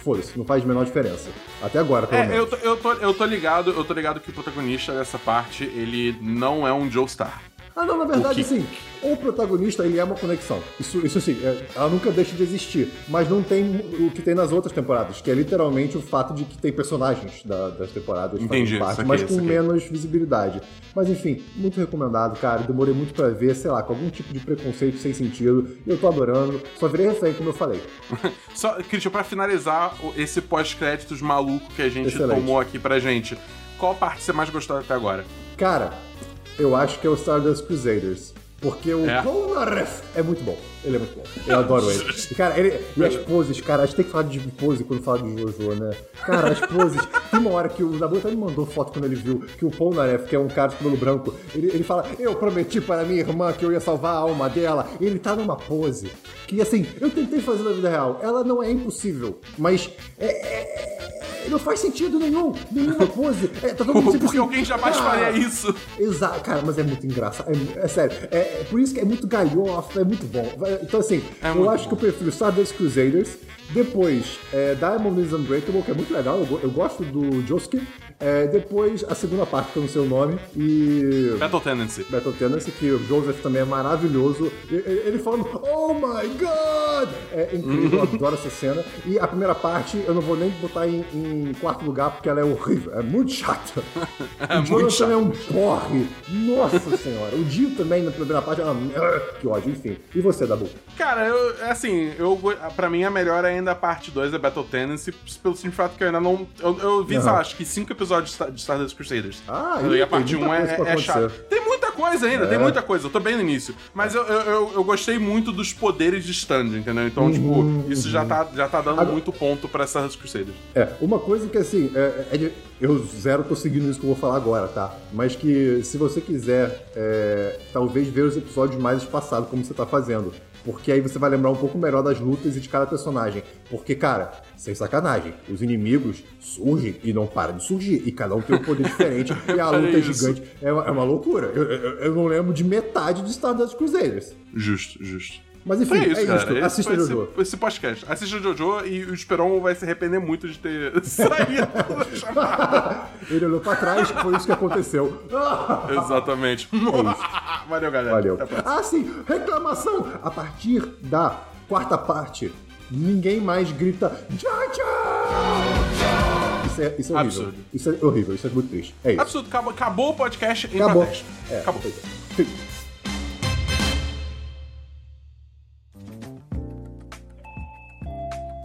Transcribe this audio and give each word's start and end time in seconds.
foda-se, 0.03 0.37
não 0.39 0.45
faz 0.45 0.63
a 0.65 0.67
menor 0.67 0.85
diferença. 0.85 1.29
Até 1.63 1.79
agora, 1.79 2.07
pelo 2.07 2.23
É, 2.23 2.27
menos. 2.27 2.39
eu 2.39 2.47
tô, 2.47 2.57
eu, 2.67 2.77
tô, 2.77 2.93
eu 2.95 3.15
tô 3.15 3.25
ligado, 3.25 3.71
eu 3.71 3.85
tô 3.85 3.93
ligado 3.93 4.21
que 4.21 4.31
o 4.31 4.33
protagonista 4.33 4.93
dessa 4.93 5.19
parte, 5.19 5.65
ele 5.65 6.17
não 6.21 6.67
é 6.67 6.73
um 6.73 6.91
Joestar. 6.91 7.43
Ah, 7.75 7.85
não, 7.87 7.99
na 7.99 8.05
verdade, 8.05 8.41
O 8.41 8.45
assim, 8.45 8.67
o 9.03 9.17
protagonista, 9.17 9.85
ele 9.87 9.99
é 9.99 10.05
uma 10.05 10.15
conexão. 10.17 10.61
Isso, 10.79 11.05
isso 11.07 11.19
assim, 11.19 11.39
é- 11.43 11.67
ela 11.75 11.89
nunca 11.89 12.11
deixa 12.11 12.35
de 12.37 12.43
existir. 12.43 12.89
Mas 13.09 13.29
não 13.29 13.43
tem 13.43 13.77
o 14.01 14.11
que 14.11 14.21
tem 14.21 14.35
nas 14.35 14.53
outras 14.53 14.73
temporadas, 14.73 15.21
que 15.21 15.31
é 15.31 15.35
literalmente 15.35 15.97
o 15.97 16.03
fato 16.03 16.35
de 16.35 16.45
que 16.45 16.59
tem 16.59 16.73
personagens 16.73 17.43
da- 17.45 17.71
das 17.71 17.91
temporadas 17.91 18.41
Entendi, 18.41 18.79
parte, 18.79 18.97
saquei, 18.97 19.09
mas 19.09 19.23
com 19.23 19.41
menos 19.41 19.85
visibilidade. 19.85 20.61
Mas 20.95 21.09
enfim, 21.09 21.43
muito 21.57 21.79
recomendado, 21.79 22.39
cara. 22.41 22.63
Demorei 22.63 22.93
muito 22.93 23.15
pra 23.15 23.29
ver, 23.29 23.55
sei 23.55 23.71
lá, 23.71 23.83
com 23.83 23.93
algum 23.93 24.11
tipo 24.11 24.33
de 24.33 24.41
preconceito 24.41 24.99
sem 24.99 25.15
sentido. 25.15 25.69
E 25.87 25.91
eu 25.91 25.97
tô 25.97 26.09
adorando. 26.09 26.61
Só 26.79 26.89
virei 26.89 27.07
refém, 27.09 27.33
como 27.33 27.51
eu 27.51 27.55
falei. 27.55 27.81
Só, 28.55 28.75
Christian, 28.83 29.11
pra 29.11 29.23
finalizar 29.25 29.95
esse 30.17 30.41
pós-créditos 30.41 31.23
maluco 31.23 31.73
que 31.75 31.83
a 31.83 31.89
gente 31.89 32.09
Excelente. 32.09 32.37
tomou 32.41 32.59
aqui 32.61 32.79
pra 32.79 32.99
gente, 32.99 33.39
qual 33.79 33.95
parte 33.95 34.23
você 34.23 34.33
mais 34.33 34.51
gostou 34.51 34.77
até 34.77 34.93
agora? 34.93 35.25
Cara, 35.57 35.93
eu 36.61 36.77
acho 36.77 36.99
que 37.01 37.07
é 37.07 37.11
o 37.11 37.15
Stardust 37.15 37.67
Crusaders. 37.67 38.35
Porque 38.61 38.93
o 38.93 39.09
É? 39.09 39.23
É 40.15 40.23
muito 40.23 40.45
bom. 40.45 40.59
Ele 40.83 40.97
é 40.97 40.99
muito 40.99 41.15
bom. 41.15 41.23
Eu 41.47 41.59
adoro 41.59 41.91
ele. 41.91 42.05
E, 42.31 42.35
cara, 42.35 42.59
ele, 42.59 42.81
e 42.97 43.05
as 43.05 43.15
poses, 43.17 43.61
cara, 43.61 43.83
a 43.83 43.87
gente 43.87 43.97
tem 43.97 44.05
que 44.05 44.11
falar 44.11 44.25
de 44.25 44.41
pose 44.41 44.83
quando 44.83 45.03
fala 45.03 45.19
de 45.19 45.41
Jojo, 45.41 45.75
né? 45.75 45.91
Cara, 46.25 46.53
as 46.53 46.61
poses. 46.61 47.01
Tem 47.31 47.39
uma 47.39 47.51
hora 47.51 47.69
que 47.69 47.83
o 47.83 47.91
Nabu 47.99 48.17
até 48.17 48.31
me 48.31 48.37
mandou 48.37 48.65
foto 48.65 48.93
quando 48.93 49.05
ele 49.05 49.15
viu 49.15 49.45
que 49.59 49.65
o 49.65 49.71
Polnareff, 49.71 50.27
que 50.27 50.35
é 50.35 50.39
um 50.39 50.49
cara 50.49 50.69
de 50.69 50.77
cabelo 50.77 50.97
branco, 50.97 51.35
ele, 51.55 51.69
ele 51.69 51.85
fala: 51.85 52.07
Eu 52.19 52.35
prometi 52.35 52.81
para 52.81 53.05
minha 53.05 53.21
irmã 53.21 53.53
que 53.53 53.65
eu 53.65 53.73
ia 53.73 53.81
salvar 53.81 54.15
a 54.15 54.19
alma 54.19 54.49
dela. 54.49 54.89
E 54.99 55.05
ele 55.05 55.19
tá 55.19 55.37
numa 55.37 55.57
pose 55.57 56.11
que, 56.47 56.61
assim, 56.63 56.87
eu 57.01 57.11
tentei 57.11 57.41
fazer 57.41 57.63
na 57.63 57.71
vida 57.73 57.89
real. 57.91 58.19
Ela 58.23 58.43
não 58.43 58.63
é 58.63 58.71
impossível, 58.71 59.39
mas 59.59 59.91
é- 60.19 60.27
é- 60.27 61.01
não 61.49 61.59
faz 61.59 61.81
sentido 61.81 62.19
nenhum. 62.19 62.53
Nenhuma 62.71 63.07
pose. 63.07 63.51
É, 63.63 63.69
tá 63.69 63.85
todo 63.85 63.95
mundo 63.95 64.13
Porque 64.13 64.27
assim, 64.27 64.39
alguém 64.39 64.65
jamais 64.65 64.97
"Ah, 64.99 65.03
faria 65.03 65.31
isso. 65.39 65.75
Exato, 65.99 66.41
cara, 66.43 66.63
mas 66.65 66.79
é 66.79 66.83
muito 66.85 67.05
engraçado. 67.05 67.51
É, 67.77 67.85
é 67.85 67.89
sério, 67.89 68.17
é, 68.31 68.39
é 68.39 68.67
por 68.71 68.79
isso 68.79 68.95
que 68.95 69.01
é 69.01 69.05
muito 69.05 69.27
galhofa, 69.27 70.01
é 70.01 70.05
muito 70.05 70.27
bom. 70.27 70.49
Então, 70.83 71.01
assim, 71.01 71.23
É 71.43 71.51
eu 71.51 71.69
acho 71.71 71.89
que 71.89 71.95
eu 71.95 71.99
prefiro 71.99 72.31
Stardust 72.31 72.75
Crusaders. 72.75 73.37
Depois, 73.73 74.39
é, 74.53 74.75
Diamond 74.75 75.21
is 75.21 75.33
Unbreakable, 75.33 75.83
que 75.83 75.91
é 75.91 75.95
muito 75.95 76.13
legal, 76.13 76.39
eu, 76.39 76.61
eu 76.63 76.71
gosto 76.71 77.05
do 77.05 77.47
Josuke. 77.47 77.81
É, 78.19 78.47
depois, 78.49 79.03
a 79.09 79.15
segunda 79.15 79.47
parte, 79.47 79.73
que 79.73 79.79
eu 79.79 79.83
não 79.83 79.89
sei 79.89 80.03
o 80.03 80.05
nome. 80.05 80.39
E. 80.55 81.37
Battle 81.39 81.61
Tendency. 81.61 82.05
Battle 82.11 82.35
Tendency, 82.35 82.71
que 82.71 82.91
o 82.91 82.99
Joseph 83.07 83.41
também 83.41 83.63
é 83.63 83.65
maravilhoso. 83.65 84.53
Ele 84.71 85.19
falando, 85.19 85.49
oh 85.63 85.95
my 85.95 86.29
god! 86.39 87.09
É 87.33 87.49
incrível, 87.55 88.01
eu 88.01 88.03
adoro 88.15 88.35
essa 88.35 88.51
cena. 88.51 88.85
E 89.07 89.19
a 89.19 89.27
primeira 89.27 89.55
parte, 89.55 90.03
eu 90.07 90.13
não 90.13 90.21
vou 90.21 90.37
nem 90.37 90.51
botar 90.51 90.87
em, 90.87 91.03
em 91.15 91.55
quarto 91.61 91.83
lugar, 91.83 92.11
porque 92.11 92.29
ela 92.29 92.41
é 92.41 92.45
horrível, 92.45 92.99
é 92.99 93.03
muito 93.03 93.33
chata. 93.33 93.81
o 93.81 94.55
muito 94.57 94.69
Jonathan 94.69 94.91
chato. 94.91 95.11
é 95.13 95.17
um 95.17 95.31
porre. 95.31 96.07
Nossa 96.29 96.97
senhora. 96.99 97.35
O 97.37 97.45
Dio 97.45 97.71
também, 97.71 98.03
na 98.03 98.11
primeira 98.11 98.43
parte, 98.43 98.61
é 98.61 98.65
uma... 98.65 99.21
que 99.41 99.47
ódio, 99.47 99.71
enfim. 99.71 99.97
E 100.15 100.21
você, 100.21 100.47
Dabu? 100.47 100.69
Cara, 100.99 101.27
eu, 101.27 101.71
assim, 101.71 102.13
eu, 102.19 102.39
pra 102.77 102.91
mim 102.91 103.03
a 103.03 103.11
melhor 103.11 103.47
ainda 103.61 103.73
a 103.73 103.75
parte 103.75 104.11
2 104.11 104.35
é 104.35 104.39
Battle 104.39 104.65
Tendency, 104.65 105.13
pelo 105.43 105.55
simples 105.57 105.77
fato 105.77 105.97
que 105.97 106.03
eu 106.03 106.09
ainda 106.09 106.21
não. 106.21 106.47
Eu, 106.61 106.79
eu 106.81 107.05
vi, 107.05 107.15
sei 107.15 107.25
lá, 107.25 107.33
Aham. 107.33 107.41
acho 107.41 107.57
que 107.57 107.65
cinco 107.65 107.93
episódios 107.93 108.31
de 108.31 108.35
Star- 108.35 108.51
de 108.51 108.61
Stardust 108.61 108.97
Crusaders. 108.97 109.43
Ah, 109.49 109.81
e 109.83 109.97
ih, 109.97 110.03
a 110.03 110.07
parte 110.07 110.35
tem 110.35 110.43
1 110.43 110.47
muita 110.49 110.63
é, 110.65 110.71
é 110.71 110.93
acontecer. 110.93 111.31
Tem 111.49 111.65
muita 111.65 111.93
coisa 111.93 112.27
ainda, 112.27 112.47
tem 112.47 112.57
É. 112.57 112.61
muita 112.61 112.83
coisa. 112.83 113.07
Eu 113.07 113.11
tô 113.11 113.21
bem 113.21 113.37
no 113.37 113.43
início. 113.43 113.75
Mas 113.95 114.15
eu, 114.15 114.23
eu, 114.25 114.41
eu, 114.41 114.73
eu 114.75 114.85
gostei 114.85 115.19
muito 115.19 115.53
dos 115.53 115.73
poderes 115.73 116.25
de 116.25 116.33
stand, 116.33 116.77
entendeu? 116.79 117.07
Então, 117.07 117.25
Uhum, 117.27 117.33
tipo, 117.83 117.93
isso 117.93 118.09
já 118.11 118.25
tá, 118.25 118.49
já 118.55 118.69
tá 118.69 118.81
dando 118.81 119.01
Agora- 119.01 119.13
muito 119.13 119.33
ponto 119.33 119.69
pra 119.69 119.85
Stardust 119.85 120.19
Crusaders. 120.19 120.57
É, 120.75 120.89
uma 121.01 121.19
coisa 121.19 121.49
que 121.49 121.59
assim, 121.59 121.91
é, 121.95 122.27
é 122.33 122.37
de- 122.39 122.53
eu 122.81 122.99
zero 123.07 123.45
tô 123.45 123.55
seguindo 123.55 123.91
isso 123.91 123.99
que 124.01 124.07
eu 124.07 124.11
vou 124.13 124.17
falar 124.19 124.37
agora, 124.37 124.67
tá? 124.69 124.95
Mas 125.13 125.37
que 125.37 125.83
se 125.85 125.99
você 125.99 126.21
quiser, 126.21 126.89
é, 126.97 127.59
talvez 127.73 128.09
ver 128.09 128.23
os 128.23 128.37
episódios 128.37 128.81
mais 128.81 129.03
espaçados, 129.03 129.49
como 129.51 129.63
você 129.65 129.75
tá 129.75 129.85
fazendo. 129.85 130.33
Porque 130.65 130.93
aí 130.93 131.01
você 131.01 131.19
vai 131.19 131.31
lembrar 131.31 131.51
um 131.51 131.57
pouco 131.57 131.79
melhor 131.79 132.03
das 132.03 132.21
lutas 132.21 132.57
e 132.57 132.61
de 132.61 132.69
cada 132.69 132.87
personagem. 132.87 133.43
Porque, 133.71 133.95
cara, 133.95 134.31
sem 134.57 134.75
sacanagem, 134.75 135.33
os 135.49 135.63
inimigos 135.63 136.23
surgem 136.39 136.97
e 137.03 137.13
não 137.13 137.27
param 137.27 137.57
de 137.57 137.65
surgir. 137.65 138.03
E 138.07 138.13
cada 138.13 138.35
um 138.35 138.43
tem 138.43 138.57
um 138.57 138.63
poder 138.63 138.85
diferente. 138.85 139.33
e 139.55 139.59
a 139.59 139.71
luta 139.71 139.99
é 139.99 140.03
gigante. 140.03 140.43
É 140.61 140.73
uma, 140.73 140.85
é 140.87 140.91
uma 140.91 141.05
loucura. 141.05 141.47
Eu, 141.55 141.63
eu- 141.65 141.99
eu 142.01 142.15
não 142.15 142.27
lembro 142.27 142.53
de 142.53 142.63
metade 142.63 143.23
de 143.23 143.31
Stardust 143.31 143.77
Crusaders. 143.77 144.35
Justo, 144.55 145.03
justo. 145.05 145.41
Mas 145.65 145.79
enfim, 145.83 145.89
Foi 145.91 145.99
isso, 146.09 146.21
é 146.23 146.27
cara. 146.27 146.39
isso. 146.43 146.53
Esse 146.53 146.65
Assista 146.65 146.95
foi 146.95 147.01
Jojo. 147.07 147.29
esse, 147.33 147.43
esse 147.43 147.57
podcast. 147.59 148.07
Assista 148.09 148.39
Jojo 148.39 148.87
e 148.87 149.05
o 149.05 149.13
Esperon 149.15 149.61
vai 149.61 149.75
se 149.75 149.85
arrepender 149.85 150.19
muito 150.19 150.49
de 150.49 150.59
ter 150.59 150.93
saído 151.05 151.67
da 151.67 152.05
chamada. 152.17 153.03
Ele 153.29 153.45
olhou 153.45 153.61
pra 153.61 153.77
trás, 153.77 154.09
foi 154.11 154.35
isso 154.37 154.47
que 154.47 154.53
aconteceu. 154.53 155.23
Exatamente. 156.05 156.67
Valeu, 157.69 157.91
galera. 157.91 158.15
Valeu. 158.17 158.39
Ah, 158.65 158.83
sim, 158.83 159.11
reclamação! 159.29 160.07
A 160.23 160.31
partir 160.31 160.81
da 161.03 161.39
quarta 161.69 161.99
parte, 161.99 162.51
ninguém 162.91 163.39
mais 163.41 163.71
grita 163.71 164.09
tchau, 164.39 164.51
tchau! 164.73 165.61
Isso 166.67 166.83
é, 166.83 166.95
isso 166.99 167.13
é 167.13 167.17
horrível. 167.21 167.43
Absurdo. 167.43 167.55
Isso 167.75 167.91
é 167.91 168.05
horrível, 168.07 168.35
isso 168.35 168.47
é 168.47 168.51
muito 168.51 168.69
triste. 168.71 168.95
É 169.05 169.13
isso. 169.13 169.21
Absurdo, 169.21 169.49
acabou, 169.49 169.71
acabou 169.73 170.11
o 170.11 170.15
podcast 170.15 170.67
em 170.73 170.81
Acabou. 170.81 171.03
protesto. 171.03 171.25
É, 171.51 171.59
Acabou. 171.61 171.83
pois 171.83 172.49